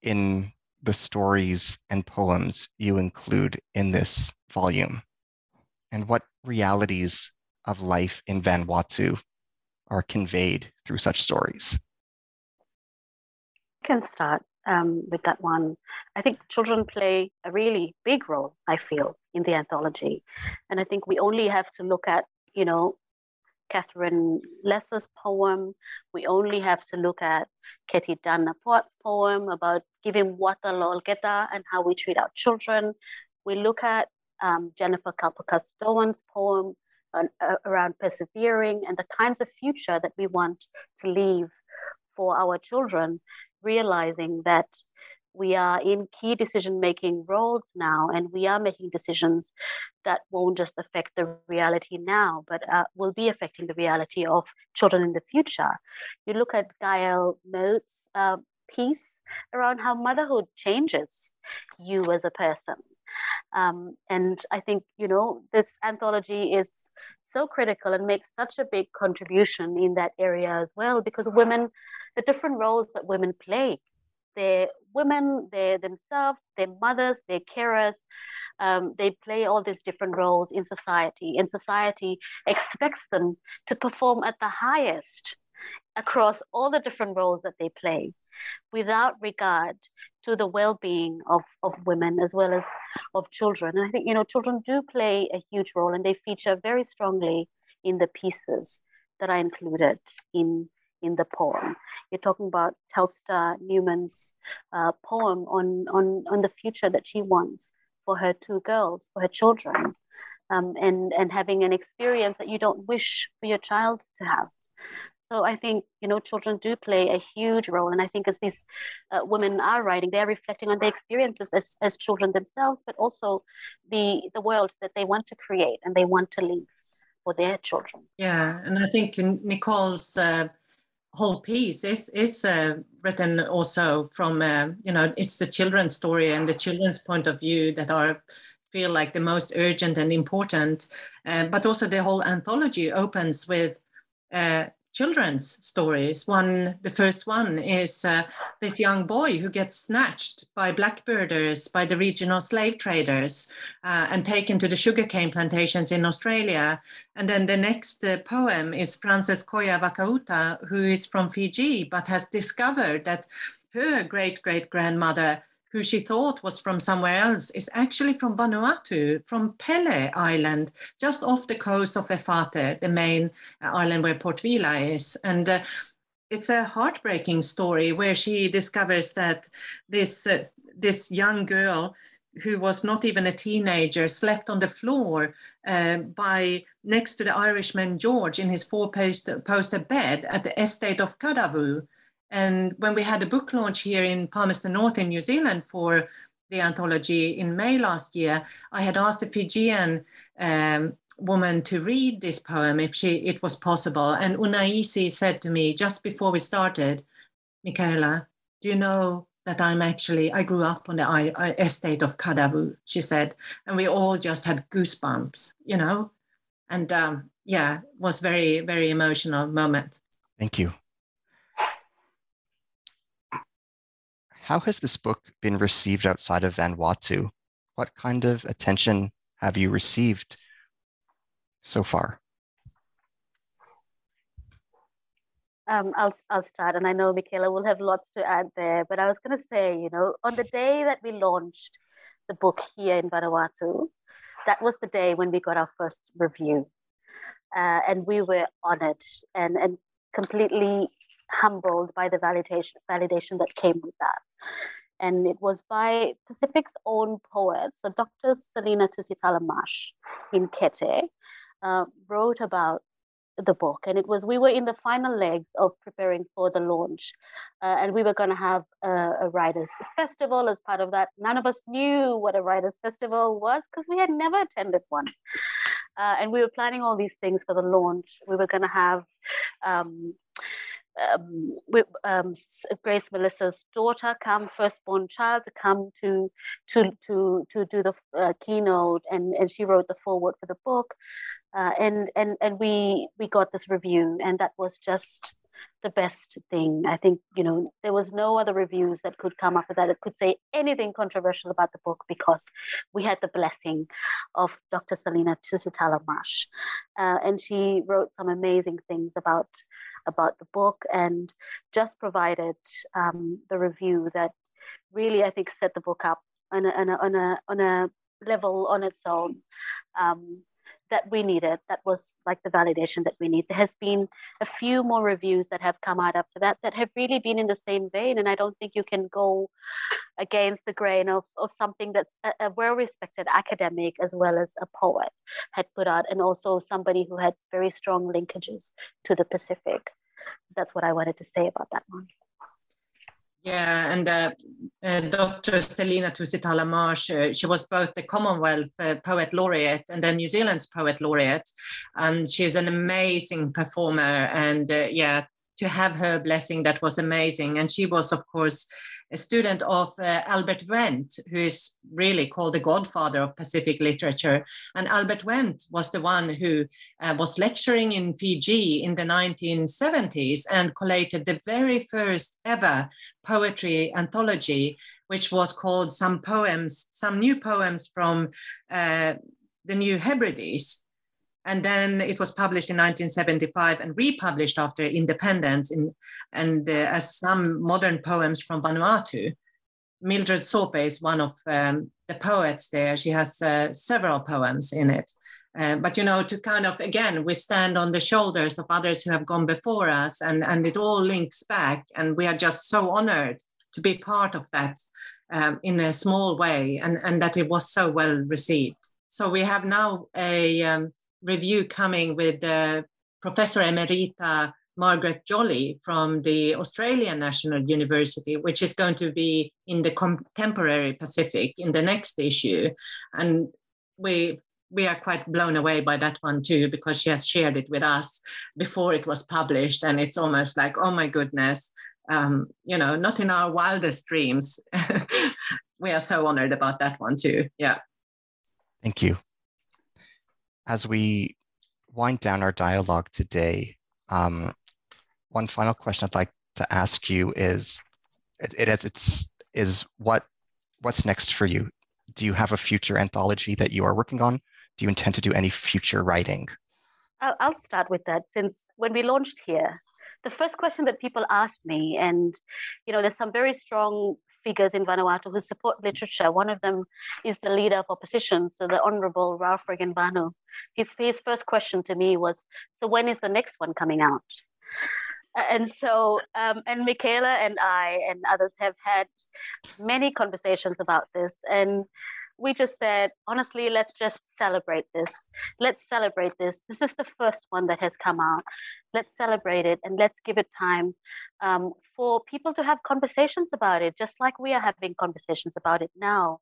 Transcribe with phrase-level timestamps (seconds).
[0.04, 0.54] in
[0.84, 5.02] the stories and poems you include in this volume?
[5.92, 7.32] And what realities
[7.70, 9.20] of life in Vanuatu
[9.90, 11.80] are conveyed through such stories?
[13.84, 15.78] I can start um, with that one.
[16.16, 20.24] I think children play a really big role, I feel, in the anthology.
[20.70, 22.96] And I think we only have to look at, you know,
[23.70, 25.76] Catherine Lesser's poem.
[26.14, 27.48] We only have to look at
[27.88, 28.54] Katie Dana
[29.04, 32.94] poem about giving water lol and how we treat our children.
[33.46, 34.08] we look at
[34.42, 36.76] um, Jennifer Kalpokas Doan's poem
[37.14, 40.66] on, uh, around persevering and the kinds of future that we want
[41.02, 41.48] to leave
[42.16, 43.20] for our children,
[43.64, 44.68] realizing that
[45.34, 49.52] we are in key decision making roles now and we are making decisions
[50.04, 54.46] that won't just affect the reality now but uh, will be affecting the reality of
[54.74, 55.74] children in the future.
[56.26, 58.38] You look at gail moat's uh,
[58.74, 59.16] piece
[59.54, 61.32] around how motherhood changes
[61.80, 62.76] you as a person
[63.56, 66.70] um, and i think you know this anthology is
[67.24, 71.70] so critical and makes such a big contribution in that area as well because women
[72.16, 73.80] the different roles that women play
[74.36, 77.96] they're women, they're themselves, they're mothers, they're carers.
[78.60, 84.24] Um, they play all these different roles in society, and society expects them to perform
[84.24, 85.36] at the highest
[85.96, 88.14] across all the different roles that they play
[88.72, 89.76] without regard
[90.26, 92.64] to the well-being of, of women as well as
[93.14, 96.16] of children and i think you know children do play a huge role and they
[96.26, 97.48] feature very strongly
[97.84, 98.82] in the pieces
[99.20, 100.00] that are included
[100.34, 100.70] in
[101.02, 101.76] in the poem.
[102.12, 104.34] You're talking about Telstar Newman's
[104.74, 107.72] uh, poem on, on, on the future that she wants
[108.06, 109.96] for her two girls, for her children,
[110.50, 114.48] um, and, and having an experience that you don't wish for your child to have.
[115.32, 118.40] So I think you know children do play a huge role, and I think as
[118.42, 118.64] these
[119.12, 123.44] uh, women are writing, they're reflecting on their experiences as, as children themselves, but also
[123.92, 126.68] the the world that they want to create and they want to leave
[127.24, 128.04] for their children.
[128.18, 130.48] Yeah, and I think Nicole's uh,
[131.14, 136.32] whole piece is is uh, written also from uh, you know it's the children's story
[136.32, 138.24] and the children's point of view that are
[138.72, 140.88] feel like the most urgent and important
[141.26, 143.76] uh, but also the whole anthology opens with
[144.32, 146.28] uh, children's stories.
[146.28, 148.24] One, the first one is uh,
[148.60, 153.52] this young boy who gets snatched by blackbirders, by the regional slave traders,
[153.84, 156.82] uh, and taken to the sugarcane plantations in Australia.
[157.16, 162.08] And then the next uh, poem is Frances Koya Vakauta, who is from Fiji, but
[162.08, 163.26] has discovered that
[163.74, 169.26] her great great grandmother who she thought was from somewhere else, is actually from Vanuatu,
[169.28, 173.30] from Pele Island, just off the coast of Efate, the main
[173.62, 175.16] island where Port Vila is.
[175.24, 175.60] And uh,
[176.30, 179.48] it's a heartbreaking story where she discovers that
[179.88, 180.46] this, uh,
[180.76, 181.96] this young girl
[182.44, 185.34] who was not even a teenager slept on the floor
[185.68, 191.18] uh, by next to the Irishman George in his four-poster bed at the estate of
[191.20, 191.86] Kadavu
[192.32, 196.08] and when we had a book launch here in Palmerston North in New Zealand for
[196.50, 200.06] the anthology in May last year, I had asked a Fijian
[200.40, 204.14] um, woman to read this poem if she it was possible.
[204.14, 207.04] And Unaisi said to me just before we started,
[207.66, 208.26] Mikaela,
[208.62, 212.18] do you know that I'm actually I grew up on the I, I estate of
[212.18, 216.12] Kadavu, she said, and we all just had goosebumps, you know,
[216.70, 220.00] and um, yeah, was very very emotional moment.
[220.38, 220.74] Thank you.
[224.50, 227.30] How has this book been received outside of Vanuatu?
[227.76, 230.38] What kind of attention have you received
[231.62, 232.20] so far?
[235.68, 238.86] Um, I'll, I'll start, and I know Mikaela will have lots to add there.
[238.90, 241.78] But I was going to say, you know, on the day that we launched
[242.28, 243.90] the book here in Vanuatu,
[244.48, 246.66] that was the day when we got our first review.
[247.56, 249.04] Uh, and we were honored
[249.36, 249.78] and, and
[250.12, 250.88] completely
[251.32, 254.20] humbled by the validation validation that came with that.
[255.00, 258.36] And it was by Pacific's own poet, so Dr.
[258.36, 259.92] Selina Tusitala-Marsh
[260.34, 261.04] in Kete,
[261.64, 262.82] uh, wrote about
[263.46, 266.60] the book and it was we were in the final legs of preparing for the
[266.60, 267.14] launch
[267.62, 271.10] uh, and we were going to have a, a, writers festival as part of that
[271.18, 275.08] none of us knew what a writers festival was because we had never attended one
[275.98, 278.68] uh, and we were planning all these things for the launch we were going to
[278.68, 279.04] have
[279.66, 280.14] um,
[281.14, 282.34] um, with, um,
[282.84, 286.32] Grace Molisa's daughter come, firstborn child, to come to
[286.74, 290.58] to to to do the uh, keynote, and and she wrote the foreword for the
[290.66, 290.94] book,
[291.54, 295.34] uh, and and and we we got this review, and that was just
[295.84, 296.84] the best thing.
[296.86, 300.02] I think you know there was no other reviews that could come after that that
[300.02, 302.46] could say anything controversial about the book because
[302.94, 303.88] we had the blessing
[304.36, 304.96] of Dr.
[304.96, 306.48] Selina Tusitala-Marsh,
[306.98, 309.48] uh, and she wrote some amazing things about
[310.08, 311.32] about the book and
[311.74, 312.56] just provided
[312.96, 314.32] um, the review that
[314.92, 316.20] really, I think, set the book up
[316.52, 317.90] on a, on a, on a, on a
[318.26, 319.38] level on its own.
[320.00, 320.44] Um,
[320.92, 321.60] that we needed.
[321.70, 323.46] That was like the validation that we need.
[323.48, 324.08] There has been
[324.42, 327.48] a few more reviews that have come out after that that have really been in
[327.48, 329.50] the same vein, and I don't think you can go
[330.18, 334.66] against the grain of, of something that's a, a well-respected academic as well as a
[334.76, 335.10] poet
[335.52, 338.72] had put out, and also somebody who had very strong linkages
[339.06, 339.92] to the Pacific.
[340.56, 342.08] That's what I wanted to say about that one.
[343.44, 344.32] Yeah, and uh,
[344.84, 345.62] uh, Dr.
[345.62, 350.28] Selina Tusitala Marsh, uh, she was both the Commonwealth uh, Poet Laureate and then New
[350.28, 351.50] Zealand's Poet Laureate.
[351.96, 354.02] And she's an amazing performer.
[354.02, 355.26] And uh, yeah,
[355.58, 357.60] to have her blessing, that was amazing.
[357.60, 358.68] And she was, of course,
[359.12, 364.46] a student of uh, Albert Wendt, who is really called the godfather of Pacific literature.
[364.76, 366.66] And Albert Wendt was the one who
[367.00, 372.90] uh, was lecturing in Fiji in the 1970s and collated the very first ever
[373.26, 378.30] poetry anthology, which was called Some Poems, Some New Poems from
[378.70, 379.16] uh,
[379.66, 380.84] the New Hebrides
[381.50, 385.94] and then it was published in 1975 and republished after independence in,
[386.32, 389.34] and uh, as some modern poems from Vanuatu.
[390.02, 392.96] Mildred Sope is one of um, the poets there.
[392.96, 395.12] She has uh, several poems in it.
[395.58, 399.04] Uh, but you know, to kind of again, we stand on the shoulders of others
[399.04, 402.70] who have gone before us, and and it all links back, and we are just
[402.70, 403.42] so honored
[403.74, 404.78] to be part of that
[405.32, 408.84] um, in a small way, and and that it was so well received.
[409.08, 410.94] So we have now a um,
[411.24, 412.84] review coming with uh,
[413.22, 419.82] Professor Emerita Margaret Jolly from the Australian National University, which is going to be in
[419.82, 422.70] the contemporary Pacific in the next issue.
[423.14, 423.50] And
[423.98, 424.40] we
[424.72, 427.82] we are quite blown away by that one too, because she has shared it with
[427.82, 428.22] us
[428.56, 429.84] before it was published.
[429.84, 431.72] And it's almost like, oh my goodness,
[432.08, 434.60] um, you know, not in our wildest dreams.
[435.80, 437.50] we are so honored about that one too.
[437.58, 437.80] Yeah.
[438.84, 439.18] Thank you
[440.70, 441.36] as we
[441.94, 443.76] wind down our dialogue today,
[444.10, 444.54] um,
[445.30, 447.82] one final question I'd like to ask you is,
[448.40, 450.24] it, it it's is what
[450.82, 451.70] what's next for you?
[452.14, 454.40] Do you have a future anthology that you are working on?
[454.78, 456.48] Do you intend to do any future writing?
[457.22, 458.22] I'll start with that.
[458.34, 459.82] Since when we launched here,
[460.24, 462.34] the first question that people asked me, and
[462.86, 466.32] you know, there's some very strong figures in Vanuatu who support literature.
[466.32, 466.86] One of them
[467.24, 470.32] is the leader of opposition, so the Honorable Ralph Regenvanu.
[470.74, 472.46] His, his first question to me was,
[472.80, 474.24] "So when is the next one coming out?"
[475.36, 479.08] And so, um, and Michaela and I and others have had
[479.78, 481.86] many conversations about this, and
[482.40, 485.12] we just said, honestly, let's just celebrate this.
[485.60, 486.62] Let's celebrate this.
[486.68, 488.44] This is the first one that has come out.
[488.94, 490.96] Let's celebrate it and let's give it time
[491.42, 495.82] um, for people to have conversations about it, just like we are having conversations about
[495.82, 496.40] it now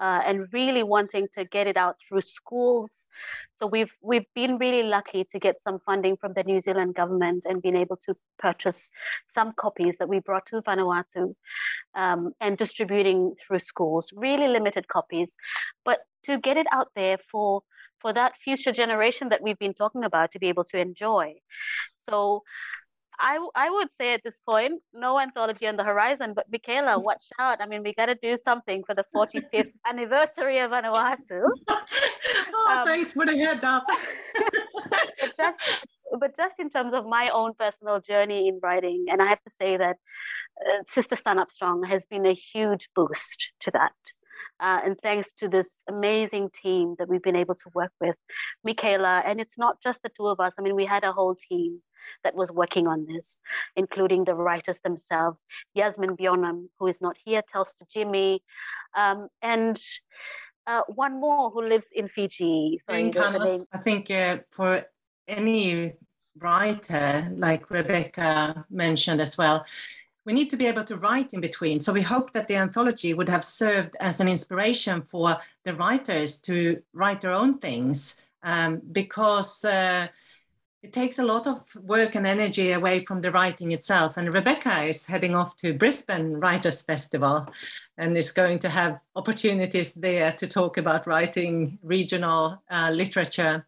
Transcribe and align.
uh, 0.00 0.20
and 0.26 0.48
really 0.52 0.82
wanting 0.82 1.28
to 1.36 1.44
get 1.44 1.66
it 1.66 1.76
out 1.76 1.96
through 2.08 2.22
schools. 2.22 2.90
So 3.58 3.66
we've 3.66 3.92
we've 4.02 4.26
been 4.34 4.58
really 4.58 4.82
lucky 4.82 5.24
to 5.24 5.38
get 5.38 5.60
some 5.60 5.78
funding 5.86 6.16
from 6.16 6.32
the 6.34 6.42
New 6.42 6.60
Zealand 6.60 6.94
government 6.94 7.44
and 7.48 7.62
been 7.62 7.76
able 7.76 7.96
to 7.98 8.16
purchase 8.38 8.90
some 9.32 9.52
copies 9.56 9.96
that 9.98 10.08
we 10.08 10.18
brought 10.18 10.46
to 10.46 10.60
Vanuatu 10.62 11.34
um, 11.94 12.32
and 12.40 12.58
distributing 12.58 13.34
through 13.46 13.60
schools. 13.60 14.10
Really 14.14 14.48
limited 14.48 14.88
copies, 14.88 15.36
but 15.84 16.00
to 16.24 16.38
get 16.38 16.56
it 16.56 16.66
out 16.72 16.88
there 16.96 17.18
for 17.30 17.62
for 18.00 18.12
that 18.12 18.32
future 18.42 18.72
generation 18.72 19.28
that 19.30 19.42
we've 19.42 19.58
been 19.58 19.74
talking 19.74 20.04
about 20.04 20.32
to 20.32 20.38
be 20.38 20.48
able 20.48 20.64
to 20.64 20.78
enjoy. 20.78 21.34
So 22.08 22.42
I, 23.18 23.38
I 23.54 23.70
would 23.70 23.88
say 24.00 24.14
at 24.14 24.22
this 24.24 24.38
point, 24.46 24.82
no 24.92 25.18
anthology 25.18 25.66
on 25.66 25.76
the 25.76 25.84
horizon, 25.84 26.32
but 26.34 26.50
Mikaela, 26.50 27.02
watch 27.02 27.24
out. 27.38 27.60
I 27.60 27.66
mean, 27.66 27.82
we 27.82 27.94
got 27.94 28.06
to 28.06 28.14
do 28.14 28.36
something 28.42 28.82
for 28.84 28.94
the 28.94 29.04
45th 29.14 29.72
anniversary 29.88 30.58
of 30.58 30.70
Vanuatu. 30.70 31.18
oh, 31.70 32.76
um, 32.78 32.84
thanks 32.84 33.12
for 33.12 33.26
the 33.26 33.36
head 33.36 33.64
up. 33.64 33.84
but, 35.20 35.36
just, 35.36 35.86
but 36.18 36.36
just 36.36 36.56
in 36.58 36.70
terms 36.70 36.92
of 36.92 37.06
my 37.06 37.30
own 37.30 37.52
personal 37.58 38.00
journey 38.00 38.48
in 38.48 38.58
writing, 38.62 39.06
and 39.08 39.22
I 39.22 39.26
have 39.26 39.42
to 39.42 39.50
say 39.60 39.76
that 39.76 39.96
uh, 40.66 40.82
Sista 40.94 41.20
Stanap 41.20 41.50
Strong 41.50 41.84
has 41.84 42.04
been 42.06 42.26
a 42.26 42.34
huge 42.34 42.88
boost 42.94 43.52
to 43.60 43.70
that. 43.72 43.92
Uh, 44.60 44.80
and 44.84 44.96
thanks 45.02 45.32
to 45.32 45.48
this 45.48 45.80
amazing 45.88 46.48
team 46.62 46.94
that 46.98 47.08
we've 47.08 47.22
been 47.22 47.34
able 47.34 47.56
to 47.56 47.70
work 47.74 47.90
with, 48.00 48.14
Mikaela, 48.66 49.22
and 49.26 49.40
it's 49.40 49.58
not 49.58 49.82
just 49.82 50.00
the 50.02 50.10
two 50.16 50.28
of 50.28 50.38
us. 50.38 50.54
I 50.58 50.62
mean, 50.62 50.76
we 50.76 50.86
had 50.86 51.02
a 51.02 51.12
whole 51.12 51.34
team 51.34 51.82
that 52.22 52.34
was 52.34 52.50
working 52.50 52.86
on 52.86 53.06
this, 53.06 53.38
including 53.76 54.24
the 54.24 54.34
writers 54.34 54.78
themselves, 54.84 55.44
Yasmin 55.74 56.16
Bionam, 56.16 56.68
who 56.78 56.86
is 56.86 57.00
not 57.00 57.16
here, 57.24 57.42
tells 57.50 57.74
to 57.74 57.84
Jimmy, 57.92 58.42
um, 58.96 59.28
and 59.42 59.80
uh, 60.66 60.82
one 60.88 61.20
more 61.20 61.50
who 61.50 61.62
lives 61.62 61.86
in 61.92 62.08
Fiji. 62.08 62.80
Sorry, 62.88 63.10
Carlos, 63.10 63.66
I 63.72 63.78
think 63.78 64.10
uh, 64.10 64.38
for 64.50 64.82
any 65.28 65.94
writer, 66.40 67.22
like 67.36 67.70
Rebecca 67.70 68.64
mentioned 68.70 69.20
as 69.20 69.36
well, 69.38 69.64
we 70.24 70.32
need 70.32 70.48
to 70.50 70.56
be 70.56 70.66
able 70.66 70.84
to 70.84 70.96
write 70.96 71.34
in 71.34 71.40
between. 71.40 71.78
So 71.80 71.92
we 71.92 72.00
hope 72.00 72.32
that 72.32 72.48
the 72.48 72.56
anthology 72.56 73.12
would 73.12 73.28
have 73.28 73.44
served 73.44 73.96
as 74.00 74.20
an 74.20 74.28
inspiration 74.28 75.02
for 75.02 75.36
the 75.64 75.74
writers 75.74 76.38
to 76.40 76.82
write 76.94 77.20
their 77.20 77.32
own 77.32 77.58
things 77.58 78.16
um, 78.42 78.80
because. 78.92 79.64
Uh, 79.64 80.08
it 80.84 80.92
takes 80.92 81.18
a 81.18 81.24
lot 81.24 81.46
of 81.46 81.74
work 81.76 82.14
and 82.14 82.26
energy 82.26 82.72
away 82.72 83.02
from 83.06 83.22
the 83.22 83.32
writing 83.32 83.72
itself. 83.72 84.18
And 84.18 84.34
Rebecca 84.34 84.82
is 84.82 85.06
heading 85.06 85.34
off 85.34 85.56
to 85.56 85.72
Brisbane 85.72 86.34
Writers 86.34 86.82
Festival 86.82 87.48
and 87.96 88.14
is 88.18 88.30
going 88.30 88.58
to 88.58 88.68
have 88.68 89.00
opportunities 89.16 89.94
there 89.94 90.32
to 90.32 90.46
talk 90.46 90.76
about 90.76 91.06
writing 91.06 91.78
regional 91.82 92.62
uh, 92.70 92.90
literature. 92.92 93.66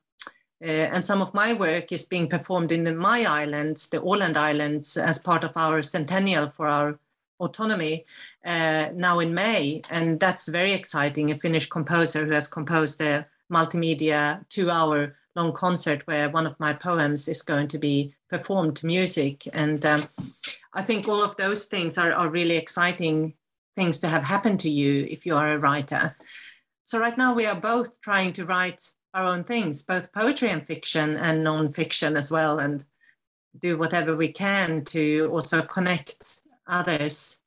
Uh, 0.62 0.66
and 0.66 1.02
some 1.02 1.22
of 1.22 1.32
my 1.32 1.54
work 1.54 1.90
is 1.90 2.04
being 2.04 2.28
performed 2.28 2.70
in 2.70 2.84
the 2.84 2.92
My 2.92 3.24
Islands, 3.24 3.88
the 3.88 4.00
Åland 4.00 4.36
Islands, 4.36 4.98
as 4.98 5.18
part 5.18 5.42
of 5.42 5.56
our 5.56 5.82
centennial 5.82 6.50
for 6.50 6.66
our 6.66 6.98
autonomy 7.40 8.04
uh, 8.44 8.90
now 8.92 9.20
in 9.20 9.32
May. 9.32 9.80
And 9.90 10.20
that's 10.20 10.48
very 10.48 10.72
exciting. 10.72 11.30
A 11.30 11.38
Finnish 11.38 11.66
composer 11.70 12.26
who 12.26 12.32
has 12.32 12.46
composed 12.46 13.00
a 13.00 13.26
multimedia 13.50 14.46
two 14.50 14.70
hour 14.70 15.14
long 15.37 15.53
concert 15.53 16.03
where 16.07 16.30
one 16.30 16.47
of 16.47 16.59
my 16.59 16.72
poems 16.72 17.28
is 17.28 17.43
going 17.43 17.68
to 17.68 17.78
be 17.78 18.14
performed 18.28 18.74
to 18.76 18.87
music. 18.87 19.47
And 19.53 19.84
um, 19.84 20.09
I 20.74 20.82
think 20.82 21.07
all 21.07 21.22
of 21.22 21.37
those 21.37 21.66
things 21.66 21.99
are, 21.99 22.12
are 22.12 22.30
really 22.30 22.57
exciting 22.57 23.34
things 23.74 24.01
to 24.01 24.09
have 24.09 24.24
happen 24.24 24.57
to 24.57 24.70
you 24.70 25.07
if 25.09 25.26
you 25.26 25.37
are 25.37 25.53
a 25.53 25.59
writer. 25.59 26.16
So 26.84 26.99
right 26.99 27.16
now 27.16 27.34
we 27.34 27.47
are 27.47 27.61
both 27.61 28.01
trying 28.01 28.32
to 28.34 28.47
write 28.47 28.91
our 29.12 29.26
own 29.26 29.45
things, 29.45 29.82
both 29.82 30.12
poetry 30.12 30.49
and 30.49 30.66
fiction 30.66 31.16
and 31.16 31.45
non-fiction 31.45 32.16
as 32.16 32.30
well, 32.30 32.59
and 32.59 32.84
do 33.59 33.78
whatever 33.78 34.16
we 34.16 34.32
can 34.32 34.84
to 34.84 35.28
also 35.32 35.62
connect 35.62 36.41
others. 36.66 37.41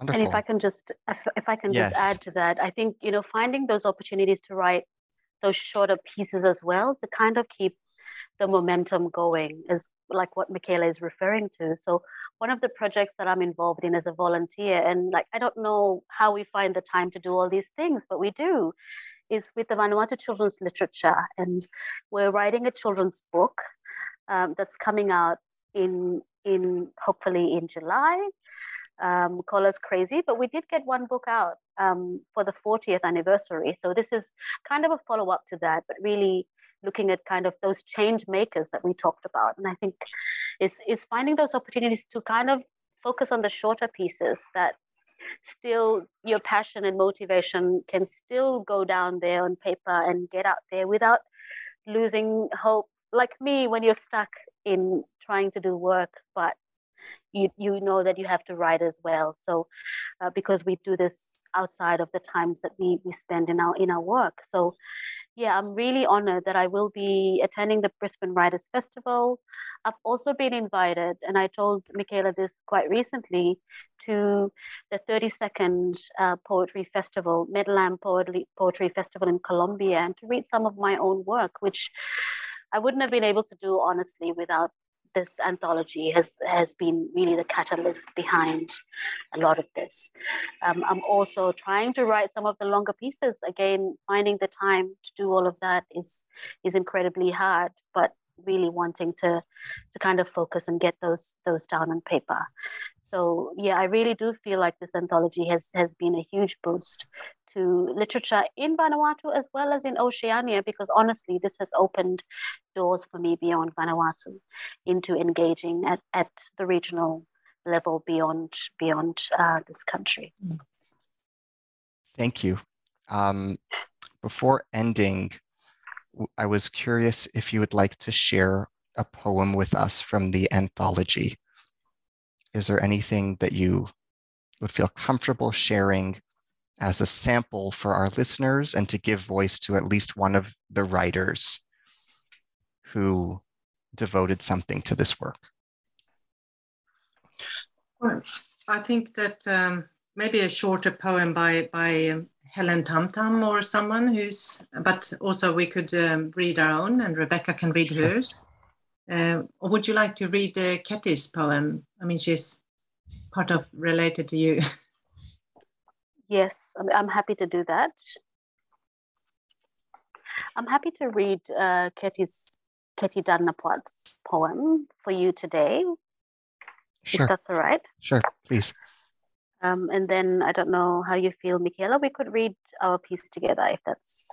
Wonderful. 0.00 0.20
And 0.20 0.28
if 0.28 0.34
I 0.34 0.42
can 0.42 0.58
just, 0.58 0.92
if 1.36 1.48
I 1.48 1.56
can 1.56 1.72
yes. 1.72 1.90
just 1.90 2.00
add 2.00 2.20
to 2.22 2.30
that, 2.32 2.62
I 2.62 2.70
think 2.70 2.96
you 3.00 3.12
know 3.12 3.22
finding 3.22 3.66
those 3.66 3.84
opportunities 3.84 4.40
to 4.42 4.54
write 4.54 4.84
those 5.42 5.56
shorter 5.56 5.96
pieces 6.14 6.44
as 6.44 6.60
well 6.62 6.96
to 7.00 7.08
kind 7.16 7.38
of 7.38 7.46
keep 7.48 7.76
the 8.38 8.46
momentum 8.46 9.08
going 9.10 9.62
is 9.70 9.88
like 10.10 10.36
what 10.36 10.52
Mikaela 10.52 10.88
is 10.90 11.00
referring 11.00 11.48
to. 11.58 11.76
So 11.82 12.02
one 12.38 12.50
of 12.50 12.60
the 12.60 12.68
projects 12.68 13.14
that 13.18 13.28
I'm 13.28 13.42
involved 13.42 13.82
in 13.82 13.94
as 13.94 14.06
a 14.06 14.12
volunteer, 14.12 14.82
and 14.82 15.10
like 15.12 15.26
I 15.32 15.38
don't 15.38 15.56
know 15.56 16.02
how 16.08 16.32
we 16.32 16.44
find 16.44 16.74
the 16.74 16.82
time 16.82 17.10
to 17.12 17.18
do 17.18 17.30
all 17.32 17.48
these 17.48 17.68
things, 17.76 18.02
but 18.08 18.20
we 18.20 18.30
do, 18.30 18.72
is 19.30 19.50
with 19.56 19.68
the 19.68 19.74
Vanuatu 19.74 20.18
children's 20.18 20.56
literature, 20.60 21.16
and 21.38 21.66
we're 22.10 22.30
writing 22.30 22.66
a 22.66 22.70
children's 22.70 23.22
book 23.32 23.60
um, 24.28 24.54
that's 24.56 24.76
coming 24.76 25.10
out 25.10 25.38
in 25.74 26.22
in 26.44 26.88
hopefully 27.00 27.54
in 27.54 27.68
July. 27.68 28.28
Um, 29.02 29.40
call 29.46 29.66
us 29.66 29.78
crazy, 29.78 30.22
but 30.26 30.38
we 30.38 30.46
did 30.46 30.68
get 30.68 30.82
one 30.84 31.06
book 31.06 31.24
out 31.28 31.56
um, 31.78 32.20
for 32.34 32.44
the 32.44 32.54
40th 32.64 33.02
anniversary. 33.04 33.78
So 33.82 33.94
this 33.94 34.08
is 34.12 34.32
kind 34.68 34.84
of 34.84 34.92
a 34.92 34.98
follow 35.06 35.30
up 35.30 35.44
to 35.50 35.58
that, 35.60 35.84
but 35.88 35.96
really 36.00 36.46
looking 36.82 37.10
at 37.10 37.24
kind 37.24 37.46
of 37.46 37.54
those 37.62 37.82
change 37.82 38.24
makers 38.28 38.68
that 38.72 38.84
we 38.84 38.94
talked 38.94 39.24
about. 39.24 39.58
And 39.58 39.66
I 39.66 39.74
think 39.74 39.94
is 40.60 40.74
is 40.88 41.04
finding 41.08 41.36
those 41.36 41.54
opportunities 41.54 42.04
to 42.12 42.20
kind 42.20 42.50
of 42.50 42.62
focus 43.02 43.32
on 43.32 43.42
the 43.42 43.48
shorter 43.48 43.88
pieces 43.88 44.42
that 44.54 44.74
still 45.44 46.02
your 46.24 46.40
passion 46.40 46.84
and 46.84 46.96
motivation 46.96 47.82
can 47.88 48.06
still 48.06 48.60
go 48.60 48.84
down 48.84 49.18
there 49.20 49.44
on 49.44 49.56
paper 49.56 50.10
and 50.10 50.30
get 50.30 50.46
out 50.46 50.62
there 50.70 50.86
without 50.86 51.20
losing 51.86 52.48
hope 52.52 52.86
like 53.12 53.34
me 53.40 53.66
when 53.66 53.82
you're 53.82 53.94
stuck 53.94 54.28
in 54.64 55.02
trying 55.24 55.50
to 55.50 55.60
do 55.60 55.76
work 55.76 56.20
but 56.34 56.54
you 57.32 57.48
you 57.56 57.80
know 57.80 58.02
that 58.02 58.18
you 58.18 58.26
have 58.26 58.44
to 58.44 58.54
write 58.54 58.82
as 58.82 58.98
well 59.02 59.36
so 59.40 59.66
uh, 60.20 60.30
because 60.30 60.64
we 60.64 60.78
do 60.84 60.96
this 60.96 61.35
outside 61.56 62.00
of 62.00 62.08
the 62.12 62.20
times 62.20 62.60
that 62.62 62.72
we 62.78 62.98
we 63.04 63.12
spend 63.12 63.48
in 63.48 63.60
our 63.60 63.74
in 63.76 63.90
our 63.90 64.00
work 64.00 64.42
so 64.48 64.74
yeah, 65.36 65.58
I'm 65.58 65.74
really 65.74 66.06
honored 66.06 66.44
that 66.46 66.56
I 66.56 66.66
will 66.66 66.88
be 66.88 67.42
attending 67.44 67.82
the 67.82 67.90
Brisbane 68.00 68.32
Writers 68.32 68.68
Festival. 68.72 69.38
I've 69.84 70.00
also 70.02 70.32
been 70.32 70.54
invited, 70.54 71.18
and 71.22 71.36
I 71.36 71.48
told 71.48 71.84
Mikaela 71.94 72.34
this 72.34 72.58
quite 72.66 72.88
recently, 72.88 73.58
to 74.06 74.50
the 74.90 74.98
32nd 75.08 76.00
uh, 76.18 76.36
Poetry 76.48 76.88
Festival, 76.90 77.46
Medellín 77.54 78.00
Poetry, 78.00 78.48
Poetry 78.58 78.88
Festival 78.88 79.28
in 79.28 79.38
Colombia, 79.38 79.98
and 79.98 80.16
to 80.16 80.26
read 80.26 80.44
some 80.50 80.64
of 80.64 80.78
my 80.78 80.96
own 80.96 81.22
work, 81.26 81.52
which 81.60 81.90
I 82.72 82.78
wouldn't 82.78 83.02
have 83.02 83.10
been 83.10 83.24
able 83.24 83.44
to 83.44 83.56
do 83.60 83.78
honestly 83.78 84.32
without 84.32 84.70
this 85.16 85.32
anthology 85.44 86.10
has 86.10 86.36
has 86.46 86.74
been 86.74 87.08
really 87.16 87.36
the 87.36 87.50
catalyst 87.56 88.04
behind 88.14 88.70
a 89.34 89.38
lot 89.38 89.58
of 89.58 89.64
this. 89.74 90.10
Um, 90.64 90.84
I'm 90.88 91.02
also 91.08 91.52
trying 91.52 91.94
to 91.94 92.04
write 92.04 92.30
some 92.34 92.46
of 92.46 92.56
the 92.60 92.66
longer 92.66 92.92
pieces. 92.92 93.38
Again, 93.48 93.96
finding 94.06 94.36
the 94.40 94.50
time 94.64 94.86
to 95.04 95.10
do 95.22 95.32
all 95.32 95.46
of 95.46 95.56
that 95.62 95.84
is 95.90 96.24
is 96.64 96.74
incredibly 96.74 97.30
hard, 97.30 97.72
but 97.94 98.12
really 98.46 98.68
wanting 98.68 99.14
to 99.22 99.42
to 99.92 99.98
kind 99.98 100.20
of 100.20 100.28
focus 100.28 100.68
and 100.68 100.78
get 100.86 100.94
those 101.00 101.36
those 101.46 101.66
down 101.66 101.90
on 101.90 102.00
paper. 102.02 102.42
So 103.10 103.52
yeah, 103.56 103.78
I 103.78 103.84
really 103.84 104.14
do 104.14 104.34
feel 104.42 104.58
like 104.58 104.74
this 104.80 104.94
anthology 104.94 105.46
has 105.48 105.68
has 105.74 105.94
been 105.94 106.16
a 106.16 106.26
huge 106.32 106.56
boost 106.62 107.06
to 107.54 107.88
literature 107.94 108.42
in 108.56 108.76
Vanuatu 108.76 109.34
as 109.34 109.48
well 109.54 109.72
as 109.72 109.84
in 109.84 109.96
Oceania, 109.98 110.62
because 110.62 110.88
honestly, 110.94 111.38
this 111.42 111.56
has 111.60 111.70
opened 111.78 112.22
doors 112.74 113.06
for 113.10 113.18
me 113.18 113.36
beyond 113.40 113.74
Vanuatu 113.76 114.40
into 114.86 115.14
engaging 115.14 115.84
at, 115.86 116.00
at 116.12 116.30
the 116.58 116.66
regional 116.66 117.24
level 117.64 118.02
beyond 118.06 118.52
beyond 118.78 119.22
uh, 119.38 119.60
this 119.68 119.82
country. 119.84 120.34
Thank 122.18 122.42
you. 122.42 122.58
Um, 123.08 123.58
before 124.20 124.64
ending, 124.72 125.30
I 126.36 126.46
was 126.46 126.68
curious 126.68 127.28
if 127.34 127.52
you 127.52 127.60
would 127.60 127.74
like 127.74 127.96
to 127.96 128.10
share 128.10 128.66
a 128.96 129.04
poem 129.04 129.52
with 129.52 129.74
us 129.74 130.00
from 130.00 130.30
the 130.30 130.52
anthology. 130.52 131.38
Is 132.56 132.68
there 132.68 132.82
anything 132.82 133.36
that 133.40 133.52
you 133.52 133.86
would 134.62 134.72
feel 134.72 134.88
comfortable 134.88 135.52
sharing 135.52 136.20
as 136.78 137.02
a 137.02 137.06
sample 137.06 137.70
for 137.70 137.94
our 137.94 138.08
listeners 138.16 138.74
and 138.74 138.88
to 138.88 138.98
give 138.98 139.20
voice 139.20 139.58
to 139.58 139.76
at 139.76 139.88
least 139.88 140.16
one 140.16 140.34
of 140.34 140.54
the 140.70 140.84
writers 140.84 141.60
who 142.92 143.42
devoted 143.94 144.40
something 144.40 144.80
to 144.82 144.94
this 144.94 145.20
work? 145.20 145.36
Well, 148.00 148.22
I 148.68 148.80
think 148.80 149.14
that 149.14 149.46
um, 149.46 149.84
maybe 150.16 150.40
a 150.40 150.48
shorter 150.48 150.90
poem 150.90 151.34
by 151.34 151.68
by 151.72 152.08
um, 152.08 152.28
Helen 152.54 152.84
Tamtam 152.84 153.46
or 153.46 153.60
someone 153.60 154.06
who's, 154.08 154.62
but 154.82 155.12
also 155.20 155.52
we 155.52 155.66
could 155.66 155.92
um, 155.92 156.30
read 156.36 156.58
our 156.58 156.72
own, 156.72 157.02
and 157.02 157.18
Rebecca 157.18 157.52
can 157.52 157.72
read 157.72 157.90
hers. 157.90 158.46
Uh, 159.10 159.42
or 159.60 159.70
would 159.70 159.86
you 159.86 159.94
like 159.94 160.14
to 160.16 160.28
read 160.28 160.56
uh, 160.58 160.78
Ketty's 160.84 161.26
poem? 161.26 161.86
I 162.02 162.04
mean, 162.04 162.18
she's 162.18 162.60
part 163.32 163.50
of 163.50 163.66
related 163.72 164.28
to 164.28 164.36
you. 164.36 164.60
Yes, 166.28 166.56
I'm 166.92 167.06
happy 167.06 167.36
to 167.36 167.46
do 167.46 167.62
that. 167.68 167.92
I'm 170.56 170.66
happy 170.66 170.90
to 170.98 171.08
read 171.08 171.40
uh, 171.56 171.90
Ketty's 171.94 172.56
Ketty 172.96 173.22
Danapwat's 173.22 174.16
poem 174.26 174.88
for 175.04 175.12
you 175.12 175.30
today. 175.30 175.84
Sure. 177.04 177.24
If 177.24 177.28
that's 177.28 177.46
all 177.48 177.56
right. 177.56 177.80
Sure, 178.00 178.20
please. 178.48 178.74
Um, 179.62 179.88
and 179.92 180.08
then 180.08 180.42
I 180.42 180.52
don't 180.52 180.70
know 180.70 181.02
how 181.06 181.14
you 181.14 181.30
feel, 181.40 181.58
Mikaela. 181.58 182.00
We 182.00 182.10
could 182.10 182.32
read 182.32 182.54
our 182.82 182.98
piece 182.98 183.28
together 183.30 183.64
if 183.66 183.80
that's 183.86 184.28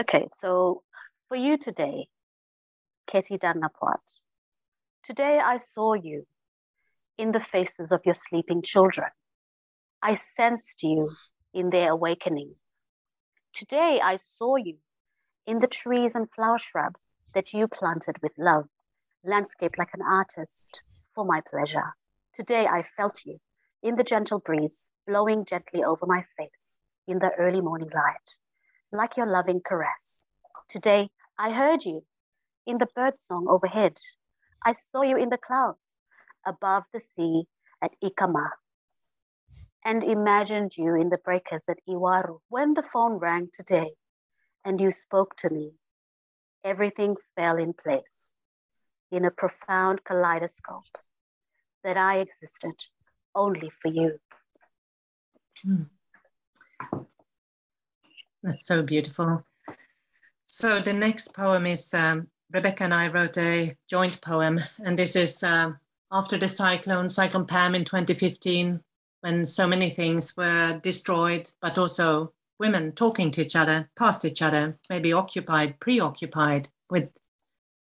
okay. 0.00 0.26
So 0.40 0.82
for 1.28 1.36
you 1.36 1.56
today, 1.56 2.08
Ketty 3.08 3.38
Danapwat. 3.38 4.04
Today 5.02 5.40
I 5.42 5.56
saw 5.56 5.94
you 5.94 6.26
in 7.16 7.32
the 7.32 7.40
faces 7.40 7.90
of 7.90 8.02
your 8.04 8.14
sleeping 8.14 8.60
children. 8.60 9.08
I 10.02 10.18
sensed 10.36 10.82
you 10.82 11.08
in 11.54 11.70
their 11.70 11.92
awakening. 11.92 12.54
Today 13.54 13.98
I 14.04 14.18
saw 14.18 14.56
you 14.56 14.76
in 15.46 15.60
the 15.60 15.66
trees 15.66 16.12
and 16.14 16.28
flower 16.36 16.58
shrubs 16.58 17.14
that 17.34 17.54
you 17.54 17.66
planted 17.66 18.16
with 18.22 18.32
love, 18.36 18.66
landscaped 19.24 19.78
like 19.78 19.94
an 19.94 20.02
artist 20.02 20.82
for 21.14 21.24
my 21.24 21.40
pleasure. 21.50 21.94
Today 22.34 22.66
I 22.66 22.84
felt 22.94 23.24
you 23.24 23.38
in 23.82 23.96
the 23.96 24.04
gentle 24.04 24.38
breeze 24.38 24.90
blowing 25.06 25.46
gently 25.46 25.82
over 25.82 26.04
my 26.04 26.26
face 26.36 26.80
in 27.06 27.20
the 27.20 27.30
early 27.38 27.62
morning 27.62 27.90
light, 27.94 28.36
like 28.92 29.16
your 29.16 29.26
loving 29.26 29.62
caress. 29.64 30.24
Today 30.68 31.08
I 31.38 31.52
heard 31.52 31.86
you 31.86 32.02
in 32.68 32.76
the 32.78 32.86
bird 32.94 33.14
song 33.26 33.46
overhead. 33.48 33.96
I 34.64 34.74
saw 34.74 35.02
you 35.02 35.16
in 35.16 35.30
the 35.30 35.38
clouds 35.38 35.78
above 36.46 36.84
the 36.92 37.00
sea 37.00 37.44
at 37.82 37.92
Ikama 38.04 38.50
and 39.84 40.04
imagined 40.04 40.72
you 40.76 40.94
in 40.94 41.08
the 41.08 41.16
breakers 41.16 41.64
at 41.68 41.78
Iwaru. 41.88 42.40
When 42.50 42.74
the 42.74 42.82
phone 42.92 43.14
rang 43.14 43.48
today 43.56 43.92
and 44.64 44.78
you 44.80 44.92
spoke 44.92 45.34
to 45.36 45.48
me, 45.48 45.72
everything 46.62 47.16
fell 47.34 47.56
in 47.56 47.72
place 47.72 48.34
in 49.10 49.24
a 49.24 49.30
profound 49.30 50.04
kaleidoscope 50.04 50.92
that 51.82 51.96
I 51.96 52.18
existed 52.18 52.74
only 53.34 53.70
for 53.80 53.88
you. 53.88 54.18
Hmm. 55.62 55.84
That's 58.42 58.66
so 58.66 58.82
beautiful. 58.82 59.42
So 60.44 60.80
the 60.80 60.92
next 60.92 61.34
poem 61.34 61.66
is 61.66 61.94
um, 61.94 62.28
Rebecca 62.52 62.84
and 62.84 62.94
I 62.94 63.08
wrote 63.08 63.36
a 63.36 63.76
joint 63.88 64.20
poem, 64.22 64.58
and 64.78 64.98
this 64.98 65.16
is 65.16 65.42
uh, 65.42 65.72
after 66.10 66.38
the 66.38 66.48
cyclone, 66.48 67.10
Cyclone 67.10 67.44
Pam 67.44 67.74
in 67.74 67.84
2015, 67.84 68.82
when 69.20 69.44
so 69.44 69.66
many 69.66 69.90
things 69.90 70.34
were 70.34 70.80
destroyed, 70.82 71.50
but 71.60 71.76
also 71.76 72.32
women 72.58 72.92
talking 72.92 73.30
to 73.32 73.42
each 73.42 73.54
other, 73.54 73.90
past 73.96 74.24
each 74.24 74.40
other, 74.40 74.78
maybe 74.88 75.12
occupied, 75.12 75.78
preoccupied 75.78 76.68
with 76.88 77.10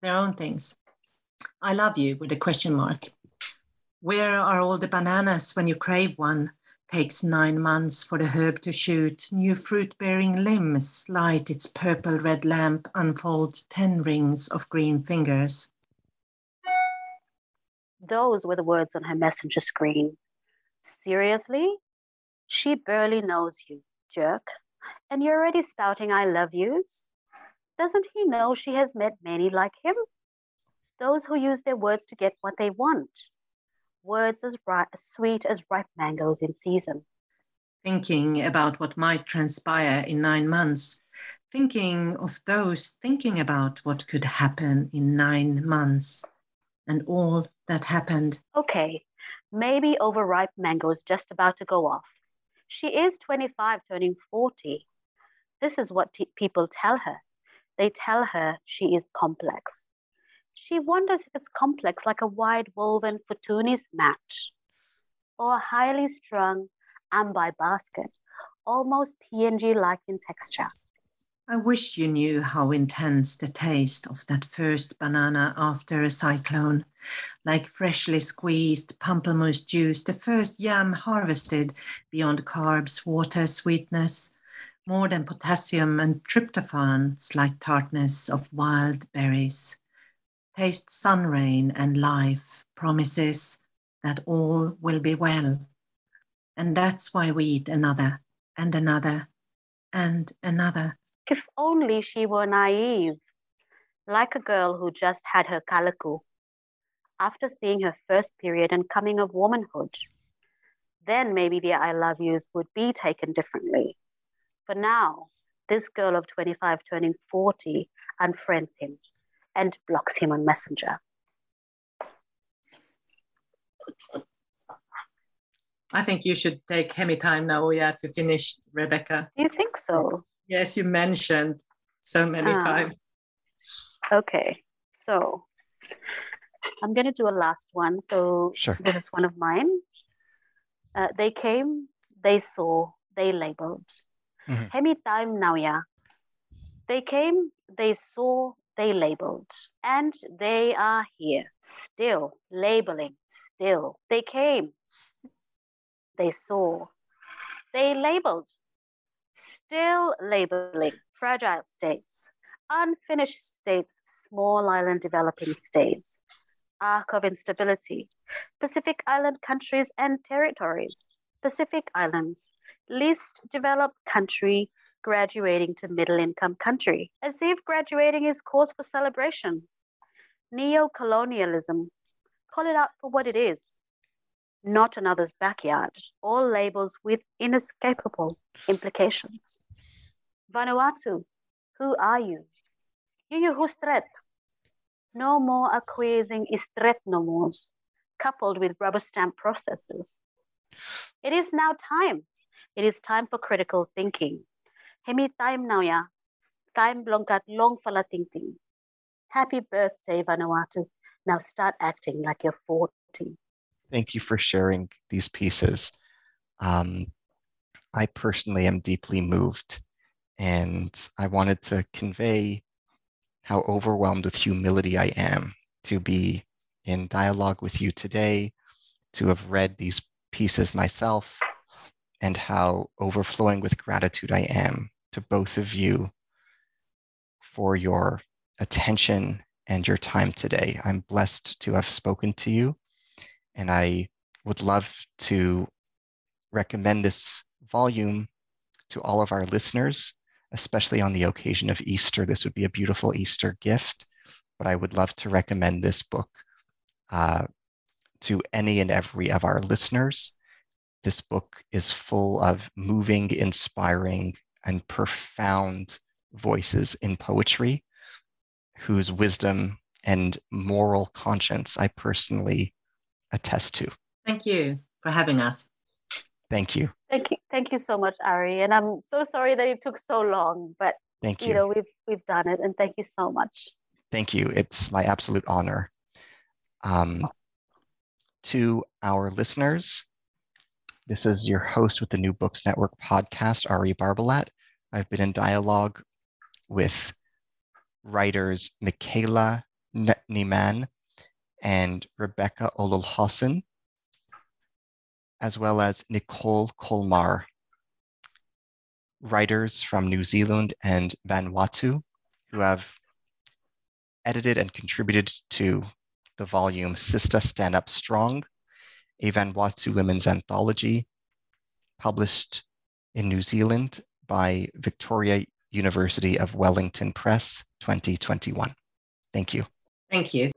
their 0.03 0.15
own 0.15 0.33
things. 0.35 0.75
I 1.61 1.73
love 1.73 1.97
you 1.97 2.17
with 2.17 2.31
a 2.31 2.37
question 2.37 2.75
mark. 2.75 3.05
Where 4.01 4.37
are 4.37 4.61
all 4.61 4.77
the 4.77 4.87
bananas 4.87 5.55
when 5.55 5.65
you 5.65 5.75
crave 5.75 6.15
one? 6.17 6.51
Takes 6.91 7.23
nine 7.23 7.59
months 7.59 8.03
for 8.03 8.17
the 8.17 8.27
herb 8.27 8.59
to 8.61 8.71
shoot. 8.71 9.27
New 9.31 9.55
fruit 9.55 9.97
bearing 9.97 10.35
limbs 10.35 11.05
light 11.09 11.49
its 11.49 11.65
purple 11.65 12.19
red 12.19 12.45
lamp, 12.45 12.87
unfold 12.93 13.67
ten 13.69 14.01
rings 14.03 14.47
of 14.49 14.69
green 14.69 15.03
fingers. 15.03 15.69
Those 17.99 18.45
were 18.45 18.55
the 18.55 18.63
words 18.63 18.95
on 18.95 19.03
her 19.03 19.15
messenger 19.15 19.59
screen. 19.59 20.17
Seriously? 21.03 21.77
She 22.47 22.75
barely 22.75 23.21
knows 23.21 23.63
you, 23.67 23.81
jerk. 24.13 24.45
And 25.09 25.23
you're 25.23 25.39
already 25.39 25.63
spouting 25.63 26.11
I 26.11 26.25
love 26.25 26.53
yous? 26.53 27.07
Doesn't 27.79 28.07
he 28.13 28.25
know 28.25 28.53
she 28.53 28.75
has 28.75 28.93
met 28.93 29.13
many 29.23 29.49
like 29.49 29.71
him? 29.83 29.95
Those 30.99 31.25
who 31.25 31.35
use 31.35 31.63
their 31.63 31.75
words 31.75 32.05
to 32.07 32.15
get 32.15 32.33
what 32.41 32.55
they 32.57 32.69
want. 32.69 33.09
Words 34.03 34.43
as, 34.43 34.57
bright, 34.57 34.87
as 34.93 35.01
sweet 35.01 35.45
as 35.45 35.63
ripe 35.69 35.87
mangoes 35.97 36.39
in 36.41 36.55
season. 36.55 37.05
Thinking 37.85 38.43
about 38.45 38.79
what 38.79 38.97
might 38.97 39.25
transpire 39.25 40.03
in 40.05 40.21
nine 40.21 40.47
months. 40.47 40.99
Thinking 41.51 42.15
of 42.17 42.39
those 42.45 42.97
thinking 43.01 43.39
about 43.39 43.79
what 43.79 44.07
could 44.07 44.25
happen 44.25 44.89
in 44.93 45.15
nine 45.15 45.65
months 45.65 46.23
and 46.87 47.03
all 47.07 47.47
that 47.67 47.85
happened. 47.85 48.39
Okay, 48.55 49.05
maybe 49.51 49.97
overripe 49.99 50.49
mangoes 50.57 51.01
just 51.03 51.27
about 51.31 51.57
to 51.57 51.65
go 51.65 51.87
off. 51.87 52.05
She 52.67 52.87
is 52.87 53.17
25, 53.19 53.81
turning 53.89 54.15
40. 54.31 54.85
This 55.61 55.77
is 55.77 55.91
what 55.91 56.13
t- 56.13 56.29
people 56.35 56.67
tell 56.67 56.97
her. 56.97 57.17
They 57.77 57.89
tell 57.89 58.25
her 58.25 58.57
she 58.65 58.95
is 58.95 59.03
complex. 59.15 59.85
She 60.53 60.79
wonders 60.79 61.21
if 61.21 61.35
it's 61.35 61.47
complex 61.47 62.05
like 62.05 62.21
a 62.21 62.27
wide 62.27 62.71
woven 62.75 63.19
Fortunis 63.27 63.81
mat 63.93 64.19
or 65.37 65.55
a 65.55 65.59
highly 65.59 66.07
strung 66.07 66.69
Ambae 67.11 67.57
basket, 67.57 68.11
almost 68.65 69.15
PNG 69.31 69.75
like 69.75 69.99
in 70.07 70.19
texture. 70.19 70.71
I 71.47 71.57
wish 71.57 71.97
you 71.97 72.07
knew 72.07 72.41
how 72.41 72.71
intense 72.71 73.35
the 73.35 73.49
taste 73.49 74.07
of 74.07 74.25
that 74.27 74.45
first 74.45 74.97
banana 74.97 75.53
after 75.57 76.01
a 76.01 76.09
cyclone, 76.09 76.85
like 77.43 77.65
freshly 77.67 78.21
squeezed 78.21 78.97
pamplemousse 78.99 79.65
juice, 79.65 80.03
the 80.03 80.13
first 80.13 80.59
yam 80.61 80.93
harvested 80.93 81.73
beyond 82.11 82.45
carbs, 82.45 83.05
water, 83.05 83.45
sweetness, 83.45 84.31
more 84.85 85.09
than 85.09 85.25
potassium 85.25 85.99
and 85.99 86.23
tryptophan, 86.23 87.19
slight 87.19 87.59
tartness 87.59 88.29
of 88.29 88.51
wild 88.53 89.11
berries. 89.11 89.77
Taste 90.55 90.91
sun 90.91 91.25
rain 91.25 91.71
and 91.75 91.97
life, 91.97 92.63
promises 92.75 93.57
that 94.03 94.19
all 94.25 94.77
will 94.81 94.99
be 94.99 95.15
well. 95.15 95.67
And 96.55 96.77
that's 96.77 97.13
why 97.13 97.31
we 97.31 97.45
eat 97.45 97.69
another 97.69 98.21
and 98.57 98.75
another 98.75 99.29
and 99.91 100.31
another 100.43 100.97
if 101.29 101.43
only 101.57 102.01
she 102.01 102.25
were 102.25 102.45
naive, 102.45 103.15
like 104.07 104.35
a 104.35 104.39
girl 104.39 104.77
who 104.77 104.91
just 104.91 105.21
had 105.33 105.47
her 105.47 105.61
calico 105.61 106.21
after 107.19 107.49
seeing 107.49 107.81
her 107.81 107.95
first 108.07 108.37
period 108.39 108.71
and 108.71 108.89
coming 108.89 109.19
of 109.19 109.33
womanhood. 109.33 109.93
Then 111.05 111.33
maybe 111.33 111.59
the 111.59 111.73
I 111.73 111.93
love 111.93 112.19
yous 112.19 112.47
would 112.53 112.67
be 112.73 112.93
taken 112.93 113.33
differently. 113.33 113.97
For 114.65 114.75
now, 114.75 115.27
this 115.69 115.89
girl 115.89 116.15
of 116.15 116.27
25 116.27 116.79
turning 116.89 117.13
40 117.31 117.89
unfriends 118.21 118.71
him 118.79 118.99
and 119.55 119.77
blocks 119.87 120.17
him 120.17 120.31
on 120.31 120.45
Messenger. 120.45 120.99
I 125.91 126.03
think 126.03 126.25
you 126.25 126.33
should 126.33 126.65
take 126.67 126.91
Hemi 126.91 127.17
time 127.17 127.45
now, 127.45 127.69
yeah, 127.69 127.91
to 127.99 128.11
finish, 128.13 128.55
Rebecca. 128.73 129.29
Do 129.37 129.43
you 129.43 129.49
think 129.55 129.77
so? 129.87 130.23
Yes, 130.47 130.75
you 130.75 130.83
mentioned 130.83 131.63
so 132.01 132.25
many 132.25 132.51
ah. 132.51 132.59
times. 132.59 133.03
Okay, 134.11 134.63
so 135.05 135.45
I'm 136.81 136.93
going 136.93 137.05
to 137.05 137.11
do 137.11 137.27
a 137.27 137.31
last 137.31 137.67
one. 137.73 137.99
So 138.09 138.53
sure. 138.55 138.77
this 138.81 138.95
is 138.95 139.07
one 139.07 139.23
of 139.23 139.37
mine. 139.37 139.69
Uh, 140.95 141.07
they 141.17 141.31
came, 141.31 141.87
they 142.23 142.39
saw, 142.39 142.91
they 143.15 143.31
labeled. 143.31 143.85
Mm-hmm. 144.47 144.65
Hemi 144.71 144.95
time 145.05 145.39
now, 145.39 145.55
yeah. 145.55 145.81
They 146.87 147.01
came, 147.01 147.51
they 147.77 147.95
saw, 148.13 148.53
they 148.77 148.93
labeled, 148.93 149.47
and 149.83 150.13
they 150.39 150.75
are 150.75 151.05
here, 151.17 151.51
still 151.61 152.33
labeling, 152.51 153.15
still. 153.27 153.99
They 154.09 154.21
came, 154.21 154.73
they 156.17 156.31
saw, 156.31 156.87
they 157.73 157.93
labeled, 157.93 158.47
still 159.33 160.15
labeling 160.21 160.93
fragile 161.19 161.61
states, 161.75 162.27
unfinished 162.69 163.59
states, 163.61 164.01
small 164.05 164.69
island 164.69 165.01
developing 165.01 165.53
states, 165.53 166.21
arc 166.81 167.13
of 167.13 167.23
instability, 167.23 168.09
Pacific 168.59 169.03
Island 169.07 169.37
countries 169.41 169.91
and 169.97 170.23
territories, 170.23 171.07
Pacific 171.41 171.89
Islands, 171.95 172.49
least 172.89 173.41
developed 173.51 173.97
country 174.05 174.69
graduating 175.03 175.75
to 175.75 175.87
middle 175.87 176.17
income 176.17 176.55
country, 176.55 177.11
as 177.21 177.35
if 177.41 177.63
graduating 177.65 178.25
is 178.25 178.41
cause 178.41 178.73
for 178.73 178.83
celebration. 178.83 179.63
Neo 180.51 180.89
colonialism, 180.89 181.91
call 182.53 182.65
it 182.65 182.75
out 182.75 182.89
for 183.01 183.09
what 183.09 183.27
it 183.27 183.35
is 183.35 183.61
not 184.63 184.97
another's 184.97 185.33
backyard, 185.39 185.91
all 186.21 186.49
labels 186.49 186.97
with 187.03 187.19
inescapable 187.39 188.37
implications. 188.67 189.57
Vanuatu, 190.53 191.25
who 191.79 191.95
are 191.97 192.19
you? 192.19 192.45
You 193.29 193.53
hustret. 193.53 194.03
No 195.13 195.39
more 195.39 195.75
acquiescing 195.75 196.47
istretnomos, 196.53 197.67
coupled 198.19 198.57
with 198.57 198.77
rubber 198.79 198.99
stamp 198.99 199.35
processes. 199.35 200.09
It 201.23 201.33
is 201.33 201.47
now 201.51 201.75
time. 201.89 202.23
It 202.75 202.85
is 202.85 202.99
time 203.01 203.27
for 203.27 203.37
critical 203.37 203.89
thinking. 203.95 204.43
Hemi 205.03 205.27
time 205.35 205.67
now 205.67 205.81
ya. 205.81 206.07
Time 206.73 207.03
blonkat 207.03 207.43
long 207.51 207.75
falatingting. 207.83 208.55
Happy 209.27 209.59
birthday, 209.59 210.23
Vanuatu. 210.23 210.87
Now 211.25 211.39
start 211.39 211.75
acting 211.81 212.23
like 212.23 212.43
you're 212.43 212.55
40. 212.65 213.35
Thank 213.91 214.15
you 214.15 214.21
for 214.21 214.37
sharing 214.37 214.87
these 215.09 215.27
pieces. 215.27 215.91
Um, 216.61 217.11
I 217.93 218.05
personally 218.05 218.65
am 218.65 218.79
deeply 218.79 219.19
moved, 219.19 219.83
and 220.39 220.89
I 221.17 221.27
wanted 221.27 221.61
to 221.63 221.85
convey 221.91 222.63
how 223.43 223.59
overwhelmed 223.67 224.23
with 224.23 224.35
humility 224.35 224.97
I 224.97 225.11
am 225.17 225.53
to 225.83 225.99
be 225.99 226.45
in 226.85 227.07
dialogue 227.07 227.61
with 227.61 227.81
you 227.81 227.91
today, 227.91 228.53
to 229.19 229.27
have 229.27 229.51
read 229.51 229.75
these 229.77 230.01
pieces 230.31 230.73
myself, 230.73 231.39
and 232.21 232.37
how 232.37 232.87
overflowing 232.99 233.59
with 233.59 233.77
gratitude 233.77 234.31
I 234.31 234.47
am 234.49 234.89
to 235.13 235.21
both 235.21 235.57
of 235.57 235.73
you 235.73 236.09
for 237.41 237.75
your 237.75 238.21
attention 238.59 239.41
and 239.67 239.87
your 239.87 239.97
time 239.97 240.31
today. 240.31 240.79
I'm 240.83 241.05
blessed 241.07 241.59
to 241.61 241.73
have 241.73 241.87
spoken 241.87 242.33
to 242.33 242.51
you 242.51 242.75
and 243.55 243.69
I 243.69 244.07
would 244.45 244.61
love 244.61 244.93
to 245.19 245.67
recommend 246.51 247.03
this 247.03 247.43
volume 247.71 248.27
to 248.89 249.01
all 249.01 249.21
of 249.21 249.31
our 249.31 249.45
listeners, 249.45 250.13
especially 250.51 251.01
on 251.01 251.13
the 251.13 251.23
occasion 251.23 251.69
of 251.69 251.81
Easter. 251.81 252.25
This 252.25 252.43
would 252.43 252.53
be 252.53 252.65
a 252.65 252.69
beautiful 252.69 253.15
Easter 253.15 253.57
gift, 253.61 254.05
but 254.57 254.67
I 254.67 254.75
would 254.75 254.93
love 254.93 255.15
to 255.17 255.29
recommend 255.29 255.83
this 255.83 256.03
book 256.03 256.29
uh, 257.11 257.45
to 258.21 258.41
any 258.51 258.79
and 258.79 258.91
every 258.91 259.31
of 259.31 259.43
our 259.43 259.59
listeners. 259.59 260.33
This 261.03 261.21
book 261.21 261.63
is 261.71 261.91
full 261.91 262.39
of 262.41 262.69
moving, 262.75 263.31
inspiring, 263.31 264.35
and 264.65 264.87
profound 264.87 265.99
voices 266.33 266.95
in 266.95 267.15
poetry 267.17 267.83
whose 268.79 269.11
wisdom 269.11 269.77
and 270.03 270.37
moral 270.51 271.09
conscience 271.13 271.77
I 271.77 271.87
personally 271.87 272.73
attest 273.31 273.75
to. 273.75 273.89
Thank 274.25 274.45
you 274.45 274.79
for 275.01 275.11
having 275.11 275.39
us. 275.39 275.67
Thank 276.49 276.75
you. 276.75 276.89
Thank 277.09 277.31
you. 277.31 277.37
Thank 277.51 277.71
you 277.71 277.77
so 277.77 277.97
much, 277.97 278.15
Ari. 278.23 278.61
And 278.61 278.73
I'm 278.73 279.01
so 279.09 279.23
sorry 279.23 279.55
that 279.55 279.67
it 279.67 279.81
took 279.81 279.97
so 279.97 280.21
long, 280.21 280.75
but 280.79 280.95
thank 281.21 281.41
you. 281.41 281.49
You 281.49 281.53
know, 281.53 281.67
we've 281.67 281.85
we've 282.07 282.25
done 282.27 282.47
it, 282.47 282.59
and 282.61 282.75
thank 282.77 282.95
you 282.97 283.03
so 283.03 283.31
much. 283.31 283.69
Thank 284.11 284.33
you. 284.33 284.47
It's 284.47 284.91
my 284.91 285.03
absolute 285.03 285.43
honor. 285.47 285.91
Um, 286.83 287.25
to 288.43 288.83
our 289.01 289.31
listeners, 289.31 290.05
this 291.07 291.25
is 291.25 291.49
your 291.49 291.59
host 291.59 291.99
with 291.99 292.09
the 292.09 292.17
New 292.17 292.31
Books 292.31 292.65
Network 292.65 292.93
podcast, 293.03 293.69
Ari 293.69 293.93
Barbalat. 293.95 294.47
I've 294.93 295.09
been 295.09 295.21
in 295.21 295.33
dialogue 295.33 296.01
with 296.69 297.11
writers 298.03 298.71
Mikaela 298.81 299.63
Nyman 299.95 300.87
and 301.61 302.07
Rebecca 302.17 302.71
Olul-Hossen, 302.79 303.63
as 305.41 305.59
well 305.59 305.81
as 305.81 306.05
Nicole 306.09 306.71
Colmar, 306.79 307.43
writers 309.21 309.83
from 309.83 310.07
New 310.07 310.23
Zealand 310.23 310.73
and 310.83 311.13
Vanuatu 311.27 312.01
who 312.51 312.59
have 312.59 312.93
edited 314.25 314.57
and 314.57 314.71
contributed 314.71 315.29
to 315.49 315.83
the 316.37 316.45
volume 316.45 316.95
Sista 316.95 317.41
Stanap 317.41 317.89
Strong, 317.89 318.43
a 319.23 319.31
Vanuatu 319.31 319.95
women's 319.95 320.27
anthology 320.27 321.07
published 321.97 322.63
in 323.15 323.29
New 323.29 323.41
Zealand 323.41 324.03
by 324.27 324.67
Victoria 324.75 325.45
University 325.71 326.37
of 326.37 326.55
Wellington 326.55 327.13
Press 327.13 327.63
2021. 327.79 328.73
Thank 329.31 329.53
you. 329.53 329.65
Thank 330.11 330.33
you. 330.33 330.51